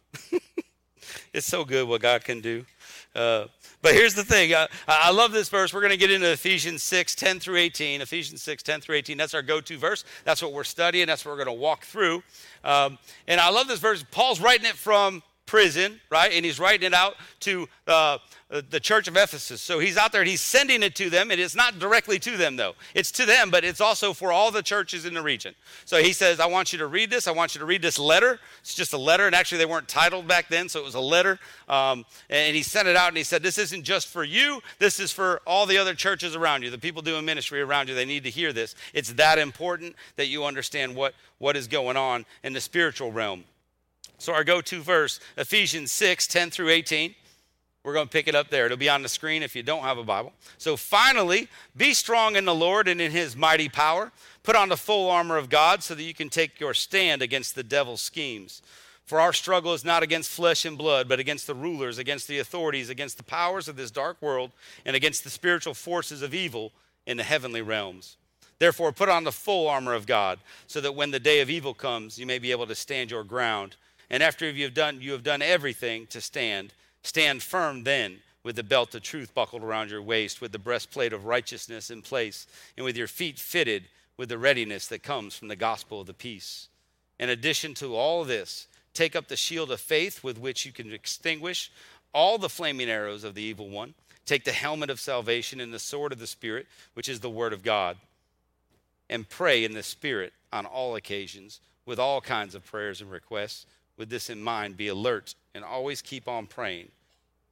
[1.32, 2.66] it's so good what God can do.
[3.14, 3.46] Uh,
[3.80, 4.54] but here's the thing.
[4.54, 5.72] I, I love this verse.
[5.72, 8.02] We're going to get into Ephesians 6, 10 through 18.
[8.02, 9.16] Ephesians 6, 10 through 18.
[9.16, 10.04] That's our go to verse.
[10.24, 11.06] That's what we're studying.
[11.06, 12.22] That's what we're going to walk through.
[12.64, 14.04] Um, and I love this verse.
[14.10, 16.32] Paul's writing it from prison, right?
[16.32, 18.18] And he's writing it out to uh,
[18.60, 19.62] the church of Ephesus.
[19.62, 21.30] So he's out there and he's sending it to them.
[21.30, 22.74] And it's not directly to them, though.
[22.94, 25.54] It's to them, but it's also for all the churches in the region.
[25.86, 27.26] So he says, I want you to read this.
[27.26, 28.38] I want you to read this letter.
[28.60, 29.26] It's just a letter.
[29.26, 31.38] And actually, they weren't titled back then, so it was a letter.
[31.66, 34.60] Um, and he sent it out and he said, This isn't just for you.
[34.78, 37.94] This is for all the other churches around you, the people doing ministry around you.
[37.94, 38.74] They need to hear this.
[38.92, 43.44] It's that important that you understand what, what is going on in the spiritual realm.
[44.18, 47.14] So, our go to verse, Ephesians 6 10 through 18.
[47.84, 48.66] We're going to pick it up there.
[48.66, 50.32] It'll be on the screen if you don't have a Bible.
[50.56, 54.12] So, finally, be strong in the Lord and in his mighty power.
[54.44, 57.54] Put on the full armor of God so that you can take your stand against
[57.54, 58.62] the devil's schemes.
[59.04, 62.38] For our struggle is not against flesh and blood, but against the rulers, against the
[62.38, 64.52] authorities, against the powers of this dark world,
[64.84, 66.72] and against the spiritual forces of evil
[67.04, 68.16] in the heavenly realms.
[68.60, 70.38] Therefore, put on the full armor of God,
[70.68, 73.24] so that when the day of evil comes, you may be able to stand your
[73.24, 73.74] ground.
[74.08, 76.72] And after you have done, you have done everything to stand.
[77.02, 81.12] Stand firm then, with the belt of truth buckled around your waist, with the breastplate
[81.12, 82.46] of righteousness in place,
[82.76, 83.84] and with your feet fitted
[84.16, 86.68] with the readiness that comes from the gospel of the peace.
[87.18, 90.92] In addition to all this, take up the shield of faith with which you can
[90.92, 91.70] extinguish
[92.12, 93.94] all the flaming arrows of the evil one.
[94.26, 97.52] Take the helmet of salvation and the sword of the Spirit, which is the word
[97.52, 97.96] of God,
[99.10, 103.66] and pray in the Spirit on all occasions with all kinds of prayers and requests.
[103.96, 106.88] With this in mind, be alert and always keep on praying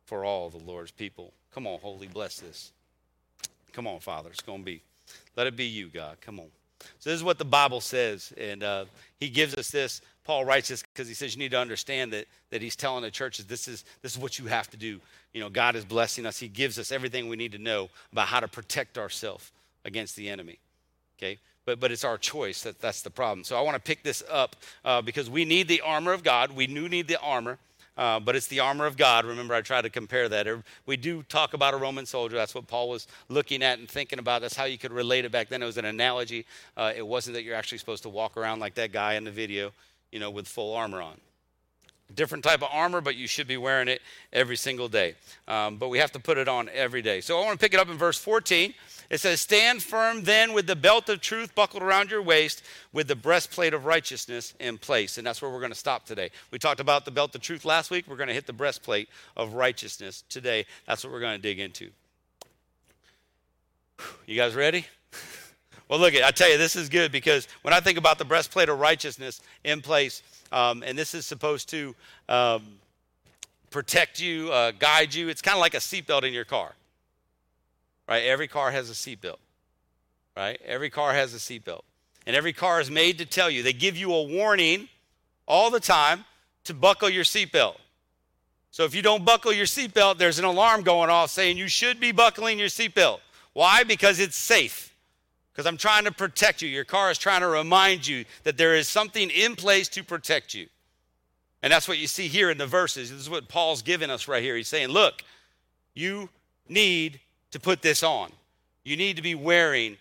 [0.06, 1.32] for all the Lord's people.
[1.54, 2.72] Come on, Holy, bless this.
[3.72, 4.30] Come on, Father.
[4.30, 4.82] It's going to be.
[5.36, 6.16] Let it be you, God.
[6.20, 6.46] Come on.
[6.98, 8.84] So this is what the Bible says, and uh,
[9.18, 10.00] he gives us this.
[10.24, 13.10] Paul writes this because he says you need to understand that that he's telling the
[13.10, 15.00] churches this is this is what you have to do.
[15.32, 16.38] You know, God is blessing us.
[16.38, 19.50] He gives us everything we need to know about how to protect ourselves
[19.84, 20.58] against the enemy.
[21.18, 23.44] Okay, but but it's our choice that that's the problem.
[23.44, 26.52] So I want to pick this up uh, because we need the armor of God.
[26.52, 27.58] We do need the armor.
[27.96, 29.24] Uh, but it's the armor of God.
[29.24, 30.46] Remember, I tried to compare that.
[30.86, 32.36] We do talk about a Roman soldier.
[32.36, 34.40] That's what Paul was looking at and thinking about.
[34.40, 35.62] That's how you could relate it back then.
[35.62, 36.46] It was an analogy.
[36.76, 39.30] Uh, it wasn't that you're actually supposed to walk around like that guy in the
[39.30, 39.72] video,
[40.12, 41.20] you know, with full armor on.
[42.14, 44.02] Different type of armor, but you should be wearing it
[44.32, 45.14] every single day.
[45.46, 47.20] Um, but we have to put it on every day.
[47.20, 48.74] So I want to pick it up in verse 14.
[49.10, 52.62] It says, Stand firm then with the belt of truth buckled around your waist,
[52.92, 55.18] with the breastplate of righteousness in place.
[55.18, 56.30] And that's where we're going to stop today.
[56.52, 58.06] We talked about the belt of truth last week.
[58.06, 60.64] We're going to hit the breastplate of righteousness today.
[60.86, 61.90] That's what we're going to dig into.
[64.26, 64.86] You guys ready?
[65.88, 68.68] Well, look, I tell you, this is good because when I think about the breastplate
[68.68, 70.22] of righteousness in place,
[70.52, 71.96] um, and this is supposed to
[72.28, 72.62] um,
[73.72, 76.76] protect you, uh, guide you, it's kind of like a seatbelt in your car
[78.10, 78.24] right?
[78.24, 79.38] Every car has a seatbelt,
[80.36, 80.60] right?
[80.66, 81.82] Every car has a seatbelt.
[82.26, 84.88] And every car is made to tell you, they give you a warning
[85.46, 86.24] all the time
[86.64, 87.76] to buckle your seatbelt.
[88.72, 91.98] So if you don't buckle your seatbelt, there's an alarm going off saying you should
[91.98, 93.20] be buckling your seatbelt.
[93.52, 93.84] Why?
[93.84, 94.94] Because it's safe.
[95.52, 96.68] Because I'm trying to protect you.
[96.68, 100.54] Your car is trying to remind you that there is something in place to protect
[100.54, 100.66] you.
[101.62, 103.10] And that's what you see here in the verses.
[103.10, 104.56] This is what Paul's giving us right here.
[104.56, 105.24] He's saying, look,
[105.94, 106.28] you
[106.68, 107.20] need
[107.50, 108.30] to put this on.
[108.84, 109.96] You need to be wearing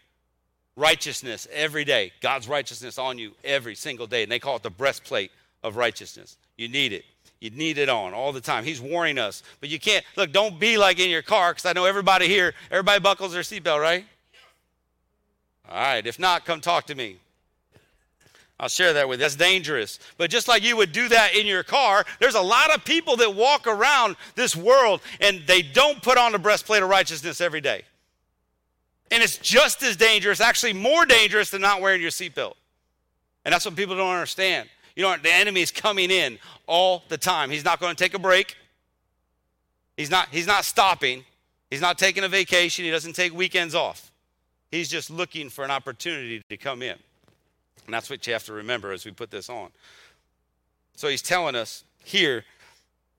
[0.76, 4.24] righteousness every day, God's righteousness on you every single day.
[4.24, 5.32] And they call it the breastplate
[5.64, 6.38] of righteousness.
[6.58, 7.06] You need it.
[7.42, 8.64] You need it on all the time.
[8.64, 9.44] He's warning us.
[9.62, 12.54] But you can't, look, don't be like in your car, because I know everybody here,
[12.70, 14.06] everybody buckles their seatbelt, right?
[15.70, 16.06] All right.
[16.06, 17.18] If not, come talk to me.
[18.60, 19.24] I'll share that with you.
[19.24, 20.00] That's dangerous.
[20.18, 23.16] But just like you would do that in your car, there's a lot of people
[23.18, 27.62] that walk around this world and they don't put on the breastplate of righteousness every
[27.62, 27.84] day.
[29.12, 32.54] And it's just as dangerous, actually more dangerous than not wearing your seatbelt.
[33.46, 34.68] And that's what people don't understand.
[34.96, 36.38] You know, the enemy is coming in
[36.68, 37.50] all the time.
[37.50, 38.58] He's not going to take a break.
[39.96, 41.24] He's not, he's not stopping.
[41.70, 42.84] He's not taking a vacation.
[42.84, 44.12] He doesn't take weekends off.
[44.70, 46.98] He's just looking for an opportunity to come in.
[47.90, 49.70] And that's what you have to remember as we put this on.
[50.96, 52.46] So he's telling us here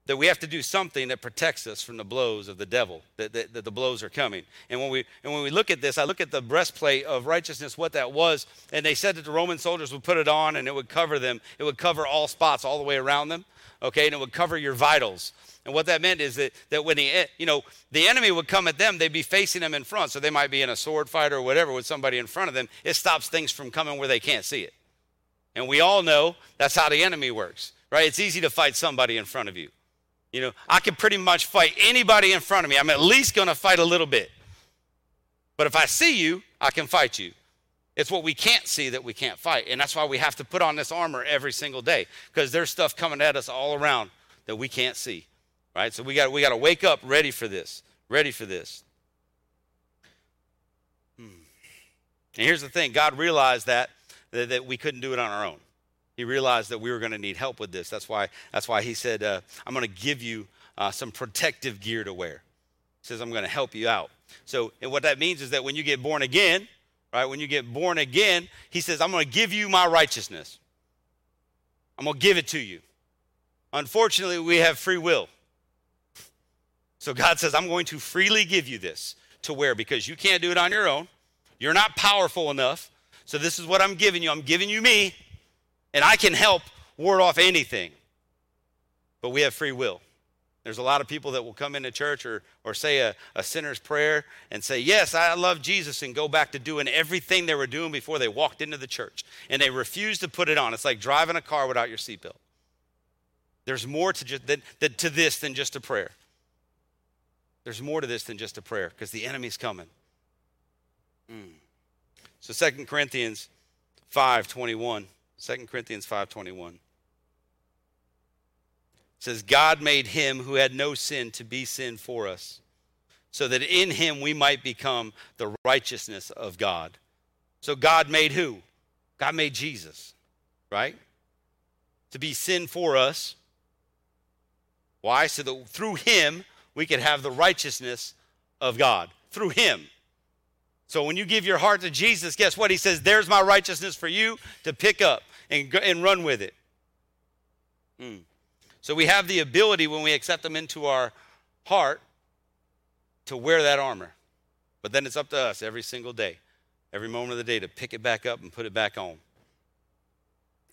[0.06, 3.02] that we have to do something that protects us from the blows of the devil,
[3.16, 4.44] that, that, that, the blows are coming.
[4.68, 7.26] And when, we, and when we look at this, I look at the breastplate of
[7.26, 10.54] righteousness, what that was, and they said that the Roman soldiers would put it on
[10.54, 11.40] and it would cover them.
[11.58, 13.44] It would cover all spots all the way around them,
[13.82, 15.32] okay, and it would cover your vitals.
[15.64, 17.62] And what that meant is that, that when the, eh, you know,
[17.92, 20.10] the enemy would come at them, they'd be facing them in front.
[20.10, 22.54] So they might be in a sword fight or whatever with somebody in front of
[22.54, 22.68] them.
[22.82, 24.72] It stops things from coming where they can't see it.
[25.54, 28.06] And we all know that's how the enemy works, right?
[28.06, 29.68] It's easy to fight somebody in front of you.
[30.32, 32.78] You know, I can pretty much fight anybody in front of me.
[32.78, 34.30] I'm at least going to fight a little bit.
[35.56, 37.32] But if I see you, I can fight you.
[37.96, 39.66] It's what we can't see that we can't fight.
[39.68, 42.70] And that's why we have to put on this armor every single day because there's
[42.70, 44.10] stuff coming at us all around
[44.46, 45.26] that we can't see
[45.74, 45.92] right?
[45.92, 48.84] So we got we got to wake up ready for this, ready for this.
[51.16, 51.24] Hmm.
[52.36, 53.90] And here's the thing: God realized that,
[54.30, 55.58] that that we couldn't do it on our own.
[56.16, 57.88] He realized that we were going to need help with this.
[57.88, 61.80] That's why that's why He said, uh, "I'm going to give you uh, some protective
[61.80, 62.42] gear to wear."
[63.00, 64.10] He says, "I'm going to help you out."
[64.44, 66.68] So, and what that means is that when you get born again,
[67.12, 67.24] right?
[67.24, 70.58] When you get born again, He says, "I'm going to give you my righteousness.
[71.96, 72.80] I'm going to give it to you."
[73.72, 75.28] Unfortunately, we have free will.
[77.00, 80.42] So God says, I'm going to freely give you this to wear because you can't
[80.42, 81.08] do it on your own.
[81.58, 82.90] You're not powerful enough.
[83.24, 84.30] So this is what I'm giving you.
[84.30, 85.14] I'm giving you me,
[85.94, 86.62] and I can help
[86.98, 87.90] ward off anything.
[89.22, 90.02] But we have free will.
[90.62, 93.42] There's a lot of people that will come into church or, or say a, a
[93.42, 97.54] sinner's prayer and say, Yes, I love Jesus, and go back to doing everything they
[97.54, 99.24] were doing before they walked into the church.
[99.48, 100.74] And they refuse to put it on.
[100.74, 102.36] It's like driving a car without your seatbelt.
[103.64, 106.10] There's more to, just, than, than, to this than just a prayer.
[107.64, 109.86] There's more to this than just a prayer because the enemy's coming.
[111.30, 111.52] Mm.
[112.40, 113.48] So 2 Corinthians
[114.14, 115.06] 5:21.
[115.38, 116.78] 2 Corinthians 5:21
[119.18, 122.60] says God made him who had no sin to be sin for us
[123.30, 126.98] so that in him we might become the righteousness of God.
[127.60, 128.62] So God made who?
[129.18, 130.14] God made Jesus,
[130.70, 130.96] right?
[132.10, 133.36] To be sin for us.
[135.02, 135.26] Why?
[135.26, 136.44] So that through him
[136.74, 138.14] we could have the righteousness
[138.60, 139.10] of God.
[139.30, 139.86] Through him.
[140.86, 142.70] So when you give your heart to Jesus, guess what?
[142.70, 146.54] He says, There's my righteousness for you to pick up and, and run with it.
[148.00, 148.20] Mm.
[148.80, 151.12] So we have the ability when we accept them into our
[151.66, 152.00] heart
[153.26, 154.14] to wear that armor.
[154.82, 156.38] But then it's up to us every single day,
[156.92, 159.18] every moment of the day to pick it back up and put it back on.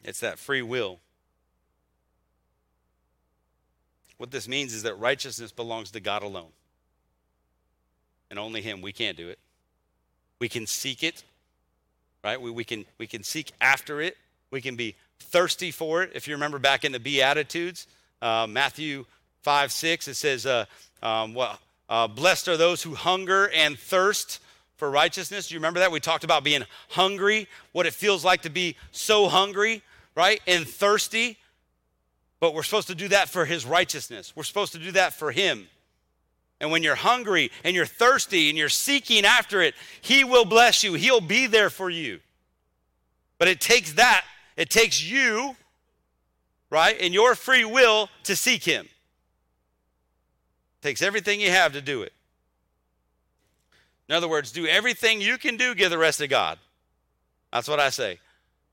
[0.03, 0.99] It's that free will.
[4.17, 6.49] What this means is that righteousness belongs to God alone.
[8.29, 8.81] And only Him.
[8.81, 9.39] We can't do it.
[10.39, 11.23] We can seek it,
[12.23, 12.39] right?
[12.39, 14.17] We, we, can, we can seek after it.
[14.51, 16.11] We can be thirsty for it.
[16.13, 17.87] If you remember back in the Beatitudes,
[18.21, 19.05] uh, Matthew
[19.41, 20.65] 5 6, it says, uh,
[21.01, 24.41] um, well, uh, Blessed are those who hunger and thirst
[24.75, 25.47] for righteousness.
[25.47, 25.91] Do you remember that?
[25.91, 29.81] We talked about being hungry, what it feels like to be so hungry,
[30.15, 30.41] right?
[30.47, 31.37] And thirsty.
[32.39, 34.33] But we're supposed to do that for his righteousness.
[34.35, 35.67] We're supposed to do that for him.
[36.59, 40.83] And when you're hungry and you're thirsty and you're seeking after it, he will bless
[40.83, 40.93] you.
[40.93, 42.19] He'll be there for you.
[43.37, 45.55] But it takes that, it takes you,
[46.69, 48.85] right, and your free will to seek him.
[48.85, 48.89] It
[50.81, 52.13] takes everything you have to do it.
[54.09, 56.57] In other words, do everything you can do, give the rest to God.
[57.51, 58.19] That's what I say.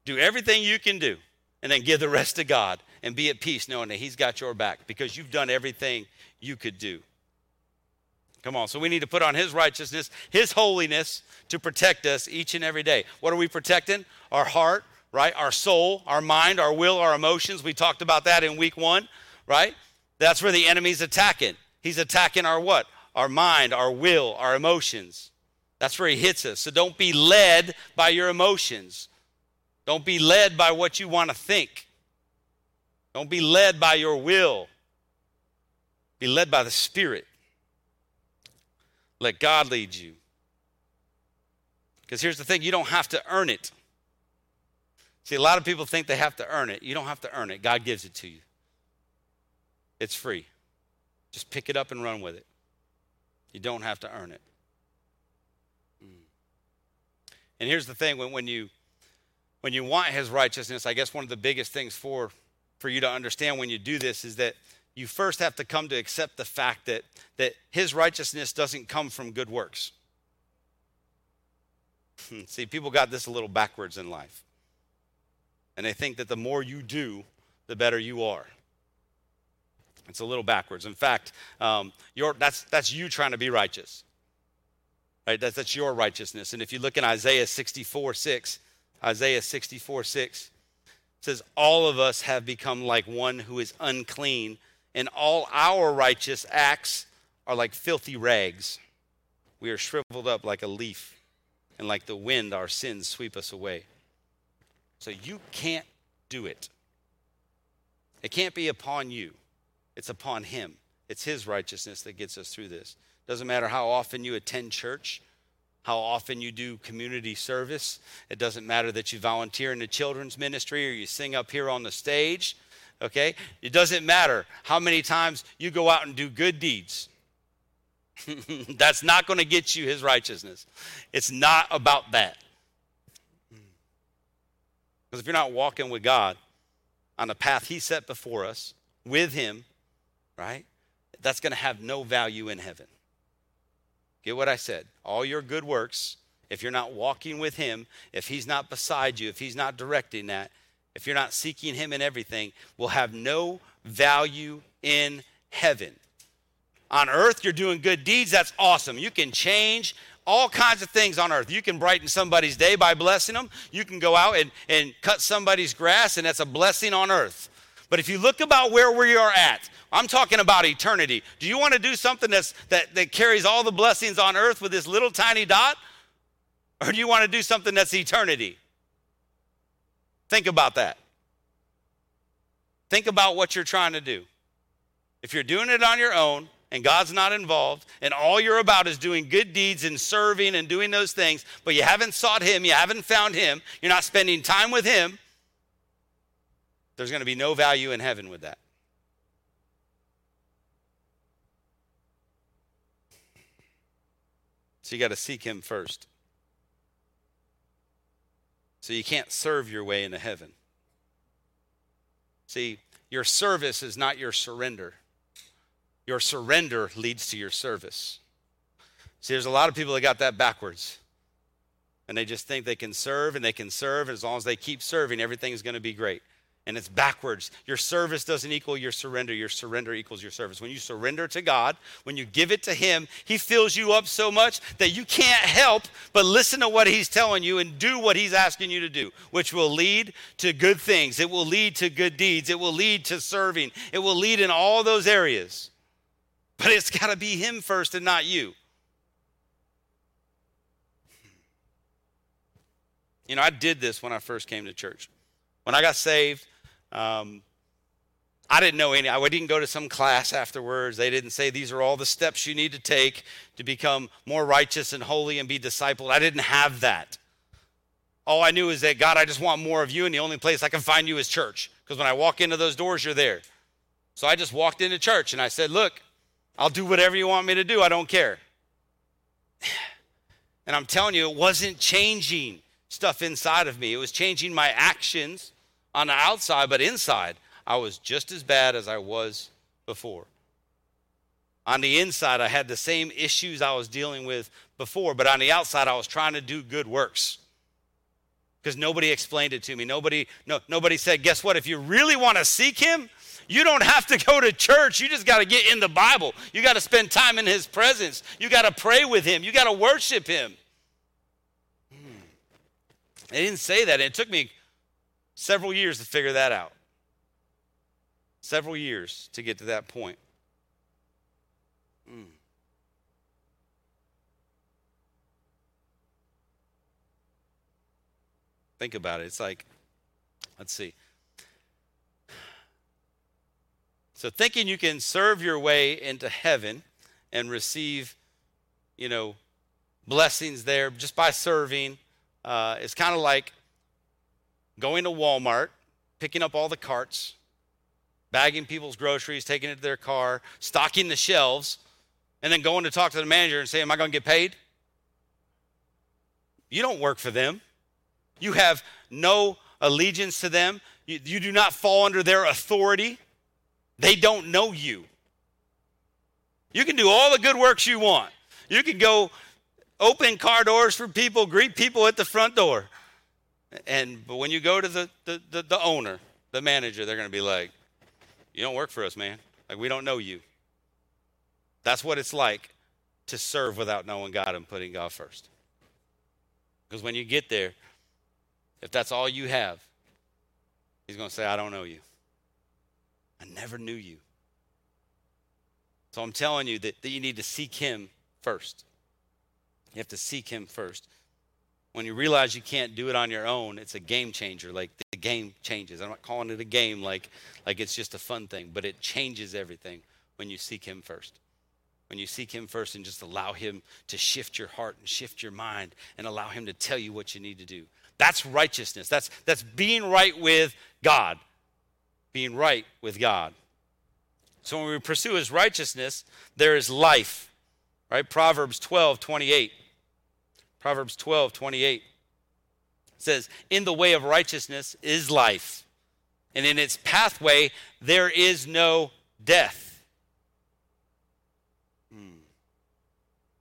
[0.05, 1.16] Do everything you can do,
[1.62, 4.41] and then give the rest to God and be at peace knowing that He's got
[4.41, 6.07] your back because you've done everything
[6.41, 7.01] you could do.
[8.43, 8.67] Come on.
[8.67, 12.65] So we need to put on His righteousness, His holiness to protect us each and
[12.65, 13.05] every day.
[13.21, 14.07] What are we protecting?
[14.33, 15.35] Our heart, right?
[15.37, 17.63] Our soul, our mind, our will, our emotions.
[17.63, 19.07] We talked about that in week one,
[19.47, 19.75] right?
[20.19, 21.57] That's where the enemy's attacking.
[21.83, 22.87] He's attacking our what?
[23.15, 25.31] Our mind, our will, our emotions.
[25.79, 26.61] That's where he hits us.
[26.61, 29.09] So don't be led by your emotions.
[29.85, 31.87] Don't be led by what you want to think.
[33.15, 34.66] Don't be led by your will.
[36.19, 37.27] Be led by the Spirit.
[39.20, 40.15] Let God lead you.
[42.03, 43.70] Because here's the thing you don't have to earn it.
[45.23, 46.82] See, a lot of people think they have to earn it.
[46.82, 48.41] You don't have to earn it, God gives it to you.
[50.01, 50.47] It's free.
[51.31, 52.45] Just pick it up and run with it.
[53.53, 54.41] You don't have to earn it.
[56.05, 56.09] Mm.
[57.61, 58.69] And here's the thing when, when you
[59.62, 62.31] when you want his righteousness, I guess one of the biggest things for
[62.79, 64.55] for you to understand when you do this is that
[64.95, 67.03] you first have to come to accept the fact that
[67.37, 69.93] that his righteousness doesn't come from good works.
[72.47, 74.43] See, people got this a little backwards in life.
[75.77, 77.25] And they think that the more you do,
[77.67, 78.47] the better you are.
[80.09, 80.87] It's a little backwards.
[80.87, 81.93] In fact, um,
[82.39, 84.05] that's, that's you trying to be righteous.
[85.27, 85.41] Right?
[85.41, 86.53] That's, that's your righteousness.
[86.53, 88.59] And if you look in Isaiah 64 6,
[89.03, 90.51] Isaiah 64 6
[91.25, 94.59] says, All of us have become like one who is unclean,
[94.95, 97.07] and all our righteous acts
[97.47, 98.79] are like filthy rags.
[99.59, 101.19] We are shriveled up like a leaf,
[101.79, 103.85] and like the wind, our sins sweep us away.
[104.99, 105.87] So you can't
[106.29, 106.69] do it.
[108.23, 109.33] It can't be upon you.
[109.97, 110.75] It's upon Him.
[111.09, 112.97] It's His righteousness that gets us through this.
[113.27, 115.23] Doesn't matter how often you attend church,
[115.85, 118.01] how often you do community service.
[118.31, 121.69] It doesn't matter that you volunteer in the children's ministry or you sing up here
[121.69, 122.56] on the stage.
[123.02, 123.35] Okay?
[123.61, 127.11] It doesn't matter how many times you go out and do good deeds.
[128.78, 130.66] That's not going to get you his righteousness.
[131.12, 132.39] It's not about that.
[133.51, 136.39] Because if you're not walking with God
[137.19, 138.73] on the path he set before us,
[139.05, 139.65] with him,
[140.39, 140.65] right?
[141.20, 142.86] That's going to have no value in heaven.
[144.25, 144.87] Get what I said?
[145.05, 146.17] All your good works,
[146.51, 150.27] if you're not walking with Him, if He's not beside you, if He's not directing
[150.29, 150.51] that,
[150.95, 155.95] if you're not seeking Him in everything, will have no value in heaven.
[156.91, 158.31] On earth, you're doing good deeds.
[158.31, 158.99] That's awesome.
[158.99, 159.97] You can change
[160.27, 161.51] all kinds of things on earth.
[161.51, 163.51] You can brighten somebody's day by blessing them.
[163.73, 167.51] You can go out and, and cut somebody's grass, and that's a blessing on earth.
[167.95, 171.23] But if you look about where we are at, I'm talking about eternity.
[171.39, 174.61] Do you want to do something that's, that, that carries all the blessings on earth
[174.61, 175.77] with this little tiny dot?
[176.81, 178.59] Or do you want to do something that's eternity?
[180.29, 180.99] Think about that.
[182.91, 184.25] Think about what you're trying to do.
[185.23, 188.89] If you're doing it on your own, and God's not involved, and all you're about
[188.89, 192.65] is doing good deeds and serving and doing those things, but you haven't sought Him,
[192.65, 195.16] you haven't found Him, you're not spending time with Him,
[196.97, 198.59] there's going to be no value in heaven with that.
[204.83, 206.07] So you got to seek Him first.
[208.81, 210.51] So you can't serve your way into heaven.
[212.47, 212.79] See,
[213.11, 214.95] your service is not your surrender.
[216.07, 218.19] Your surrender leads to your service.
[219.23, 220.99] See, there's a lot of people that got that backwards.
[222.07, 224.09] And they just think they can serve and they can serve.
[224.09, 226.23] And as long as they keep serving, everything's going to be great.
[226.66, 227.51] And it's backwards.
[227.66, 229.35] Your service doesn't equal your surrender.
[229.35, 230.62] Your surrender equals your service.
[230.62, 234.07] When you surrender to God, when you give it to Him, He fills you up
[234.07, 235.82] so much that you can't help
[236.15, 239.11] but listen to what He's telling you and do what He's asking you to do,
[239.31, 241.20] which will lead to good things.
[241.20, 242.49] It will lead to good deeds.
[242.49, 243.70] It will lead to serving.
[243.93, 245.70] It will lead in all those areas.
[246.57, 248.55] But it's got to be Him first and not you.
[253.27, 255.11] You know, I did this when I first came to church.
[255.65, 256.47] When I got saved,
[256.95, 257.43] um,
[258.49, 259.09] I didn't know any.
[259.09, 260.97] I didn't go to some class afterwards.
[260.97, 263.25] They didn't say these are all the steps you need to take
[263.57, 266.11] to become more righteous and holy and be discipled.
[266.11, 267.19] I didn't have that.
[268.27, 270.39] All I knew is that God, I just want more of you, and the only
[270.39, 271.71] place I can find you is church.
[271.85, 273.43] Because when I walk into those doors, you're there.
[274.15, 276.01] So I just walked into church and I said, Look,
[276.59, 277.83] I'll do whatever you want me to do.
[277.83, 278.39] I don't care.
[280.66, 283.93] And I'm telling you, it wasn't changing stuff inside of me.
[283.93, 285.53] It was changing my actions
[285.95, 289.51] on the outside, but inside, I was just as bad as I was
[289.87, 290.27] before.
[291.66, 295.39] On the inside, I had the same issues I was dealing with before, but on
[295.39, 297.39] the outside, I was trying to do good works.
[298.62, 299.85] Because nobody explained it to me.
[299.85, 301.57] Nobody, no, nobody said, guess what?
[301.57, 303.09] If you really want to seek him,
[303.47, 305.01] you don't have to go to church.
[305.01, 306.35] You just got to get in the Bible.
[306.53, 308.23] You got to spend time in his presence.
[308.39, 309.45] You got to pray with him.
[309.45, 310.55] You got to worship him.
[311.93, 312.21] Hmm.
[313.29, 314.01] They didn't say that.
[314.01, 314.51] It took me
[315.35, 316.73] several years to figure that out.
[318.40, 320.19] Several years to get to that point.
[322.11, 322.24] Mm.
[328.78, 329.24] Think about it.
[329.24, 329.65] It's like,
[330.59, 330.94] let's see.
[334.12, 336.82] So, thinking you can serve your way into heaven
[337.32, 338.16] and receive,
[338.97, 339.36] you know,
[340.06, 341.98] blessings there just by serving
[342.44, 343.52] uh, is kind of like
[344.79, 345.69] going to Walmart,
[346.19, 347.35] picking up all the carts,
[348.31, 351.79] bagging people's groceries, taking it to their car, stocking the shelves,
[352.43, 354.25] and then going to talk to the manager and say, Am I going to get
[354.25, 354.57] paid?
[356.69, 357.61] You don't work for them.
[358.41, 360.81] You have no allegiance to them.
[361.07, 363.19] You, you do not fall under their authority.
[363.99, 365.05] They don't know you.
[366.73, 368.33] You can do all the good works you want.
[368.69, 369.31] You can go
[370.01, 372.87] open car doors for people, greet people at the front door.
[373.87, 376.19] And but when you go to the, the, the, the owner,
[376.53, 377.71] the manager, they're going to be like,
[378.53, 379.39] You don't work for us, man.
[379.69, 380.41] Like, we don't know you.
[381.83, 382.71] That's what it's like
[383.27, 385.49] to serve without knowing God and putting God first.
[386.89, 387.73] Because when you get there,
[388.83, 389.81] if that's all you have,
[391.07, 391.99] He's going to say, I don't know you.
[393.41, 394.17] I never knew you.
[396.13, 398.09] So I'm telling you that, that you need to seek Him
[398.41, 398.85] first.
[399.93, 401.09] You have to seek Him first.
[401.95, 404.73] When you realize you can't do it on your own, it's a game changer.
[404.73, 406.01] Like the game changes.
[406.01, 407.31] I'm not calling it a game like,
[407.65, 410.01] like it's just a fun thing, but it changes everything
[410.35, 411.39] when you seek Him first.
[412.11, 415.41] When you seek Him first and just allow Him to shift your heart and shift
[415.41, 417.85] your mind and allow Him to tell you what you need to do.
[418.19, 419.09] That's righteousness.
[419.09, 421.39] That's, that's being right with God.
[422.33, 423.55] Being right with God.
[424.65, 426.25] So when we pursue His righteousness,
[426.57, 427.53] there is life.
[428.11, 428.29] Right?
[428.29, 429.71] Proverbs 12, 28.
[430.85, 432.02] Proverbs 12, 28
[433.16, 435.86] says, In the way of righteousness is life,
[436.55, 437.70] and in its pathway
[438.02, 439.11] there is no
[439.43, 440.05] death.
[442.12, 442.36] Hmm.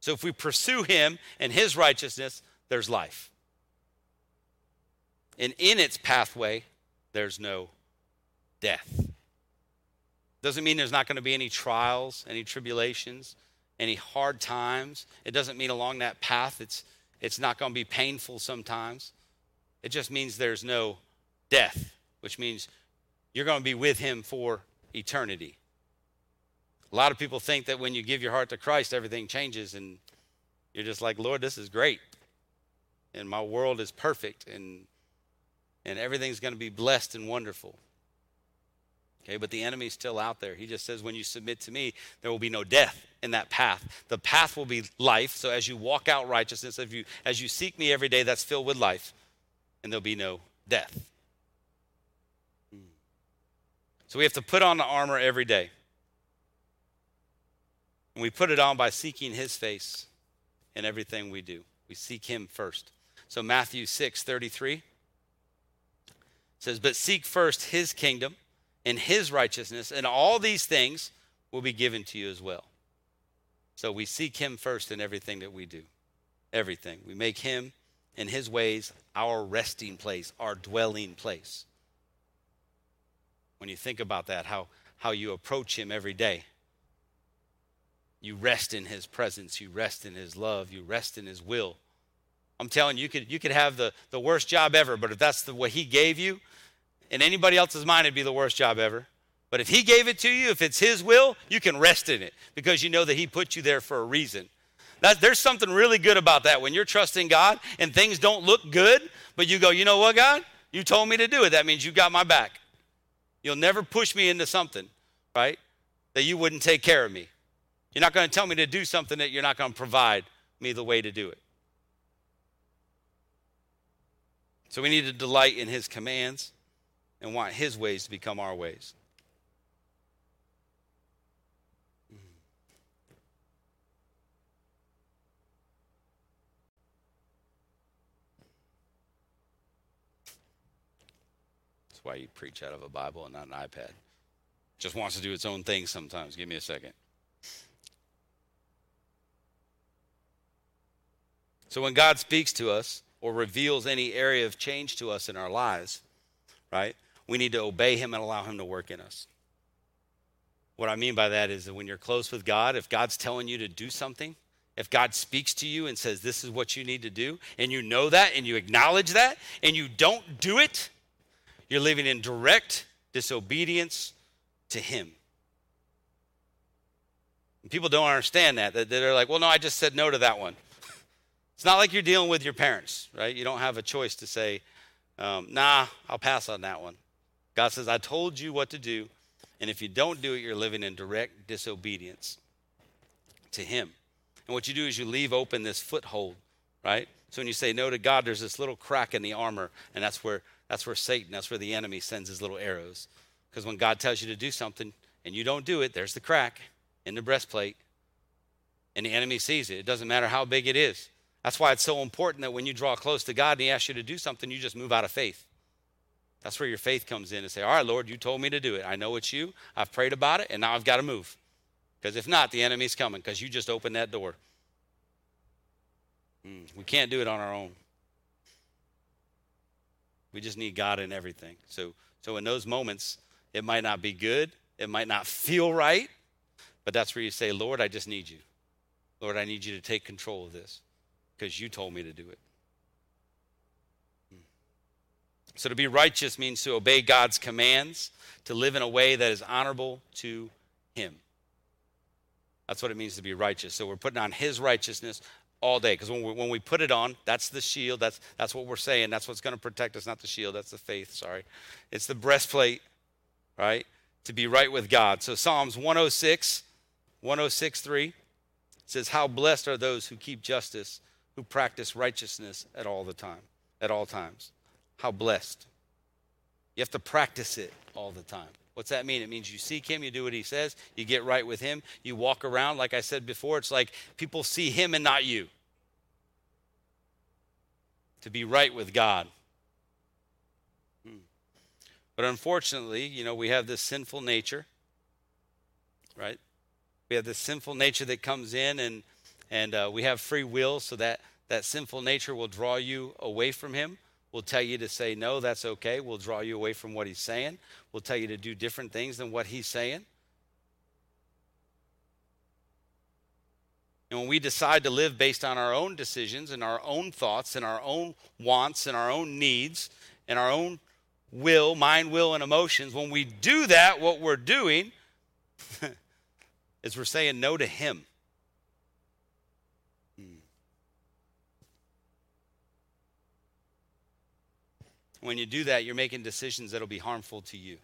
[0.01, 3.31] So if we pursue him and his righteousness, there's life.
[5.39, 6.65] And in its pathway,
[7.13, 7.69] there's no
[8.59, 9.07] death.
[10.41, 13.37] Doesn't mean there's not going to be any trials, any tribulations,
[13.79, 15.07] any hard times.
[15.23, 16.83] It doesn't mean along that path it's
[17.23, 19.13] it's not going to be painful sometimes.
[19.81, 20.97] It just means there's no
[21.49, 22.67] death, which means
[23.33, 24.59] you're going to be with him for
[24.93, 25.55] eternity.
[26.91, 29.73] A lot of people think that when you give your heart to Christ, everything changes,
[29.73, 29.97] and
[30.73, 32.01] you're just like, Lord, this is great.
[33.13, 34.81] And my world is perfect, and,
[35.85, 37.79] and everything's going to be blessed and wonderful.
[39.23, 40.53] Okay, but the enemy's still out there.
[40.53, 43.49] He just says, when you submit to me, there will be no death in that
[43.49, 44.03] path.
[44.09, 45.31] The path will be life.
[45.31, 48.43] So as you walk out righteousness, if you as you seek me every day, that's
[48.43, 49.13] filled with life,
[49.81, 50.93] and there'll be no death.
[52.73, 52.81] Hmm.
[54.07, 55.69] So we have to put on the armor every day.
[58.15, 60.05] And we put it on by seeking his face
[60.75, 61.63] in everything we do.
[61.87, 62.91] We seek him first.
[63.29, 64.83] So Matthew 6 33
[66.59, 68.35] says, But seek first his kingdom
[68.85, 71.11] and his righteousness, and all these things
[71.51, 72.65] will be given to you as well.
[73.75, 75.83] So we seek him first in everything that we do.
[76.51, 76.99] Everything.
[77.07, 77.73] We make him
[78.17, 81.65] and his ways our resting place, our dwelling place.
[83.57, 86.43] When you think about that, how, how you approach him every day,
[88.21, 91.77] you rest in his presence, you rest in his love, you rest in his will.
[92.59, 95.17] I'm telling you, you could, you could have the, the worst job ever, but if
[95.17, 96.39] that's the what he gave you,
[97.13, 99.05] in anybody else's mind, it'd be the worst job ever.
[99.51, 102.23] But if he gave it to you, if it's his will, you can rest in
[102.23, 104.49] it because you know that he put you there for a reason.
[105.01, 106.59] That, there's something really good about that.
[106.59, 109.03] When you're trusting God and things don't look good,
[109.35, 110.43] but you go, you know what, God?
[110.71, 111.51] You told me to do it.
[111.51, 112.59] That means you got my back.
[113.43, 114.87] You'll never push me into something,
[115.35, 115.59] right?
[116.15, 117.27] That you wouldn't take care of me.
[117.93, 120.23] You're not going to tell me to do something that you're not going to provide
[120.59, 121.37] me the way to do it.
[124.69, 126.53] So we need to delight in his commands
[127.23, 128.93] and want his ways to become our ways.
[141.89, 143.91] That's why you preach out of a Bible and not an iPad.
[144.77, 146.35] Just wants to do its own thing sometimes.
[146.35, 146.91] Give me a second.
[151.69, 155.37] So when God speaks to us or reveals any area of change to us in
[155.37, 156.01] our lives,
[156.71, 156.97] right,
[157.27, 159.27] we need to obey Him and allow Him to work in us.
[160.75, 163.47] What I mean by that is that when you're close with God, if God's telling
[163.47, 164.35] you to do something,
[164.75, 167.71] if God speaks to you and says, This is what you need to do, and
[167.71, 170.89] you know that and you acknowledge that, and you don't do it,
[171.69, 174.13] you're living in direct disobedience
[174.69, 175.11] to Him.
[177.61, 178.89] And people don't understand that.
[178.89, 180.55] They're like, Well, no, I just said no to that one.
[181.55, 183.33] It's not like you're dealing with your parents, right?
[183.33, 184.61] You don't have a choice to say,
[185.19, 186.95] um, Nah, I'll pass on that one.
[187.55, 189.09] God says, I told you what to do,
[189.61, 192.37] and if you don't do it, you're living in direct disobedience
[193.51, 193.91] to Him.
[194.47, 196.35] And what you do is you leave open this foothold,
[196.83, 197.07] right?
[197.29, 200.03] So when you say no to God, there's this little crack in the armor, and
[200.03, 203.07] that's where that's where Satan, that's where the enemy sends his little arrows.
[203.49, 204.91] Because when God tells you to do something
[205.23, 206.61] and you don't do it, there's the crack
[207.05, 207.77] in the breastplate,
[208.95, 209.77] and the enemy sees it.
[209.77, 211.09] It doesn't matter how big it is.
[211.43, 213.87] That's why it's so important that when you draw close to God and He asks
[213.87, 215.45] you to do something, you just move out of faith.
[216.43, 218.59] That's where your faith comes in and say, All right, Lord, you told me to
[218.59, 218.83] do it.
[218.85, 219.53] I know it's you.
[219.75, 221.35] I've prayed about it, and now I've got to move.
[222.01, 224.35] Because if not, the enemy's coming because you just opened that door.
[226.45, 227.71] Mm, we can't do it on our own.
[230.33, 231.55] We just need God in everything.
[231.67, 233.19] So, so in those moments,
[233.53, 236.09] it might not be good, it might not feel right,
[236.83, 238.39] but that's where you say, Lord, I just need you.
[239.21, 240.81] Lord, I need you to take control of this
[241.37, 242.39] because you told me to do it.
[245.55, 248.11] So to be righteous means to obey God's commands,
[248.45, 250.49] to live in a way that is honorable to
[250.95, 251.15] Him.
[252.67, 253.73] That's what it means to be righteous.
[253.73, 255.21] So we're putting on His righteousness
[255.61, 257.99] all day because when we, when we put it on, that's the shield.
[257.99, 259.09] That's, that's what we're saying.
[259.09, 260.55] That's what's going to protect us, not the shield.
[260.55, 261.43] That's the faith, sorry.
[261.91, 262.81] It's the breastplate,
[263.57, 263.85] right?
[264.25, 265.23] To be right with God.
[265.23, 266.63] So Psalms 106,
[267.21, 268.13] 106, 3
[268.85, 270.99] says, How blessed are those who keep justice,
[271.35, 273.41] who practice righteousness at all the time,
[273.79, 274.51] at all times.
[274.97, 275.65] How blessed.
[276.75, 278.47] You have to practice it all the time.
[278.73, 279.21] What's that mean?
[279.21, 281.83] It means you seek him, you do what he says, you get right with him,
[282.01, 282.77] you walk around.
[282.77, 285.47] Like I said before, it's like people see him and not you.
[288.21, 289.27] To be right with God.
[291.05, 291.17] Hmm.
[292.15, 294.65] But unfortunately, you know, we have this sinful nature,
[296.15, 296.39] right?
[297.09, 299.03] We have this sinful nature that comes in, and
[299.51, 303.51] and uh, we have free will, so that that sinful nature will draw you away
[303.51, 303.97] from Him.
[304.33, 305.99] We'll tell you to say no, that's okay.
[305.99, 307.59] We'll draw you away from what He's saying.
[307.93, 310.05] We'll tell you to do different things than what He's saying.
[314.09, 317.55] And when we decide to live based on our own decisions and our own thoughts
[317.55, 319.91] and our own wants and our own needs
[320.27, 320.79] and our own
[321.31, 324.91] will, mind, will, and emotions, when we do that, what we're doing
[326.83, 328.03] is we're saying no to Him.
[335.23, 337.77] When you do that, you're making decisions that'll be harmful to you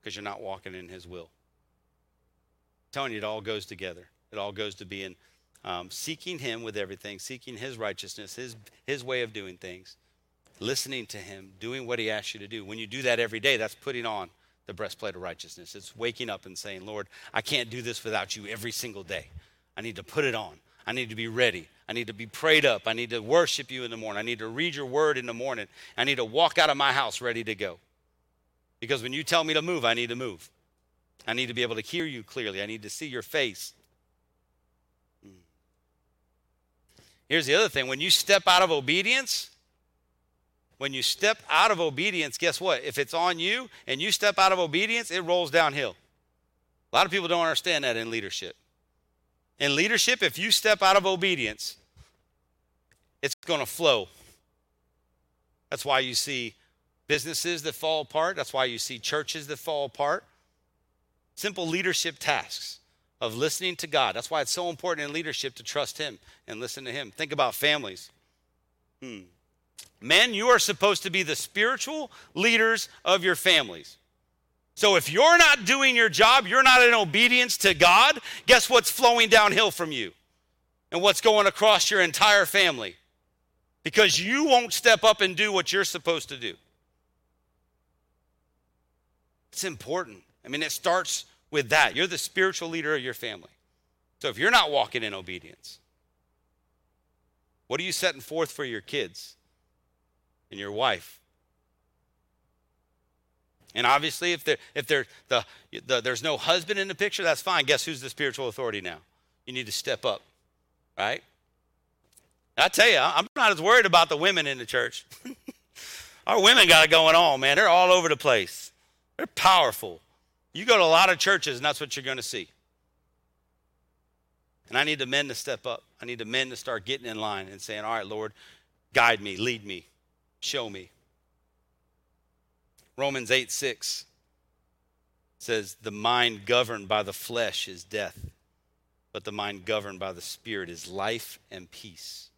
[0.00, 1.24] because you're not walking in His will.
[1.24, 4.06] I'm telling you, it all goes together.
[4.30, 5.16] It all goes to being
[5.64, 8.56] um, seeking Him with everything, seeking His righteousness, His
[8.86, 9.96] His way of doing things,
[10.60, 12.64] listening to Him, doing what He asks you to do.
[12.64, 14.30] When you do that every day, that's putting on
[14.66, 15.74] the breastplate of righteousness.
[15.74, 19.26] It's waking up and saying, Lord, I can't do this without you every single day.
[19.76, 20.58] I need to put it on.
[20.86, 21.68] I need to be ready.
[21.88, 22.82] I need to be prayed up.
[22.86, 24.18] I need to worship you in the morning.
[24.18, 25.66] I need to read your word in the morning.
[25.96, 27.78] I need to walk out of my house ready to go.
[28.80, 30.50] Because when you tell me to move, I need to move.
[31.26, 32.62] I need to be able to hear you clearly.
[32.62, 33.72] I need to see your face.
[35.22, 35.32] Hmm.
[37.28, 39.50] Here's the other thing when you step out of obedience,
[40.78, 42.82] when you step out of obedience, guess what?
[42.82, 45.96] If it's on you and you step out of obedience, it rolls downhill.
[46.92, 48.56] A lot of people don't understand that in leadership.
[49.58, 51.76] In leadership, if you step out of obedience,
[53.22, 54.08] it's going to flow.
[55.70, 56.54] That's why you see
[57.06, 58.36] businesses that fall apart.
[58.36, 60.24] That's why you see churches that fall apart.
[61.34, 62.80] Simple leadership tasks
[63.20, 64.14] of listening to God.
[64.14, 67.10] That's why it's so important in leadership to trust Him and listen to Him.
[67.10, 68.10] Think about families.
[69.02, 69.20] Hmm.
[70.00, 73.96] Men, you are supposed to be the spiritual leaders of your families.
[74.74, 78.90] So if you're not doing your job, you're not in obedience to God, guess what's
[78.90, 80.12] flowing downhill from you?
[80.90, 82.96] And what's going across your entire family?
[83.82, 86.54] Because you won't step up and do what you're supposed to do.
[89.52, 90.22] It's important.
[90.44, 91.94] I mean, it starts with that.
[91.94, 93.50] You're the spiritual leader of your family.
[94.18, 95.78] So if you're not walking in obedience,
[97.68, 99.36] what are you setting forth for your kids
[100.50, 101.20] and your wife?
[103.74, 105.44] And obviously, if, there, if there, the,
[105.86, 107.64] the, there's no husband in the picture, that's fine.
[107.64, 108.98] Guess who's the spiritual authority now?
[109.46, 110.22] You need to step up,
[110.96, 111.22] right?
[112.56, 115.04] I tell you, I'm not as worried about the women in the church.
[116.26, 117.56] Our women got it going on, man.
[117.56, 118.70] They're all over the place.
[119.16, 120.00] They're powerful.
[120.52, 122.48] You go to a lot of churches, and that's what you're going to see.
[124.68, 125.82] And I need the men to step up.
[126.00, 128.32] I need the men to start getting in line and saying, All right, Lord,
[128.92, 129.84] guide me, lead me,
[130.40, 130.90] show me.
[132.96, 134.04] Romans 8 6
[135.38, 138.18] says, The mind governed by the flesh is death,
[139.12, 142.28] but the mind governed by the Spirit is life and peace.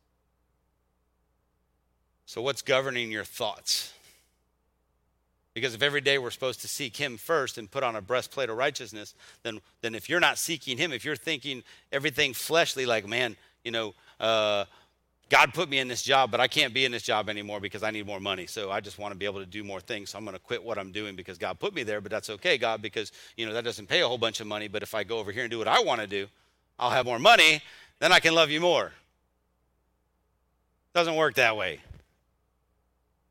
[2.24, 3.92] So, what's governing your thoughts?
[5.54, 8.50] Because if every day we're supposed to seek Him first and put on a breastplate
[8.50, 13.08] of righteousness, then, then if you're not seeking Him, if you're thinking everything fleshly, like,
[13.08, 14.66] man, you know, uh,
[15.28, 17.82] God put me in this job, but I can't be in this job anymore because
[17.82, 18.46] I need more money.
[18.46, 20.10] So I just want to be able to do more things.
[20.10, 22.30] So I'm going to quit what I'm doing because God put me there, but that's
[22.30, 24.68] okay, God, because, you know, that doesn't pay a whole bunch of money.
[24.68, 26.28] But if I go over here and do what I want to do,
[26.78, 27.60] I'll have more money,
[27.98, 28.92] then I can love you more.
[30.94, 31.80] Doesn't work that way.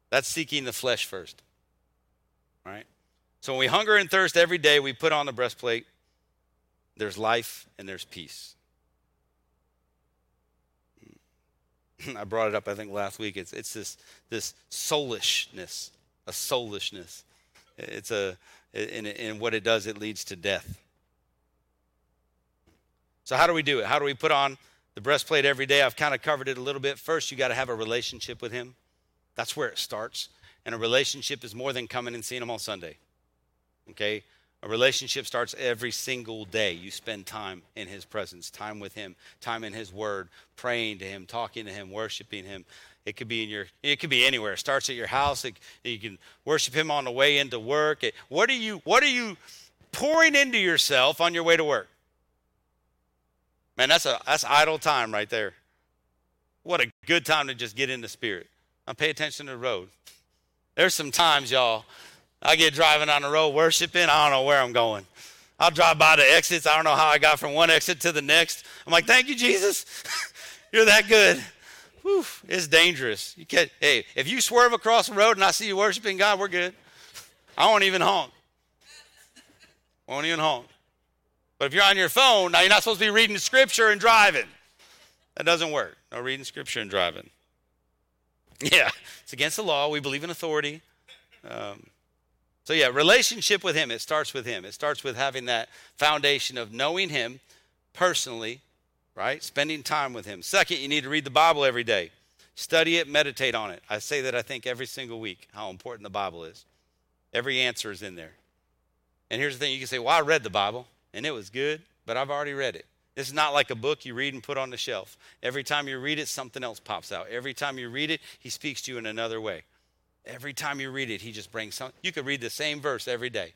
[0.09, 1.41] That's seeking the flesh first.
[2.65, 2.85] All right?
[3.39, 5.85] So when we hunger and thirst every day, we put on the breastplate.
[6.97, 8.54] There's life and there's peace.
[12.17, 13.37] I brought it up, I think, last week.
[13.37, 13.97] It's, it's this,
[14.29, 15.91] this soulishness,
[16.27, 17.23] a soulishness.
[17.77, 18.37] It's a,
[18.73, 20.77] in, in what it does, it leads to death.
[23.23, 23.85] So, how do we do it?
[23.85, 24.57] How do we put on
[24.93, 25.81] the breastplate every day?
[25.81, 26.99] I've kind of covered it a little bit.
[26.99, 28.75] First, you got to have a relationship with Him.
[29.35, 30.29] That's where it starts.
[30.65, 32.97] And a relationship is more than coming and seeing Him on Sunday.
[33.91, 34.23] Okay?
[34.65, 36.73] A relationship starts every single day.
[36.73, 41.05] You spend time in His presence, time with Him, time in His Word, praying to
[41.05, 42.65] Him, talking to Him, worshiping Him.
[43.05, 43.67] It could be in your.
[43.83, 44.53] It could be anywhere.
[44.53, 45.45] It starts at your house.
[45.45, 48.03] It, you can worship Him on the way into work.
[48.03, 48.81] It, what are you?
[48.85, 49.37] What are you
[49.91, 51.87] pouring into yourself on your way to work?
[53.77, 55.53] Man, that's a that's idle time right there.
[56.63, 58.47] What a good time to just get in the spirit.
[58.87, 59.89] Now pay attention to the road.
[60.73, 61.85] There's some times, y'all,
[62.41, 64.03] I get driving on the road worshiping.
[64.03, 65.05] I don't know where I'm going.
[65.59, 66.67] I'll drive by the exits.
[66.67, 68.65] I don't know how I got from one exit to the next.
[68.85, 69.85] I'm like, thank you, Jesus.
[70.71, 71.41] You're that good.
[72.01, 73.35] Whew, it's dangerous.
[73.37, 76.39] You can't, hey, if you swerve across the road and I see you worshiping God,
[76.39, 76.73] we're good.
[77.57, 78.31] I won't even honk.
[80.07, 80.67] Won't even honk.
[81.57, 83.99] But if you're on your phone, now you're not supposed to be reading scripture and
[83.99, 84.45] driving.
[85.35, 85.97] That doesn't work.
[86.11, 87.29] No reading scripture and driving.
[88.61, 88.89] Yeah,
[89.21, 89.89] it's against the law.
[89.89, 90.81] We believe in authority.
[91.45, 91.87] Um,
[92.65, 94.65] so, yeah, relationship with Him, it starts with Him.
[94.65, 97.39] It starts with having that foundation of knowing Him
[97.93, 98.59] personally,
[99.13, 99.41] right?
[99.43, 100.41] Spending time with Him.
[100.41, 102.09] Second, you need to read the Bible every day.
[102.55, 103.83] Study it, meditate on it.
[103.87, 106.65] I say that I think every single week how important the Bible is.
[107.33, 108.33] Every answer is in there.
[109.29, 111.51] And here's the thing you can say, well, I read the Bible and it was
[111.51, 112.85] good, but I've already read it.
[113.13, 115.17] This is not like a book you read and put on the shelf.
[115.43, 117.27] Every time you read it, something else pops out.
[117.29, 119.63] Every time you read it, he speaks to you in another way.
[120.25, 121.95] Every time you read it, he just brings something.
[122.01, 123.53] You could read the same verse every day.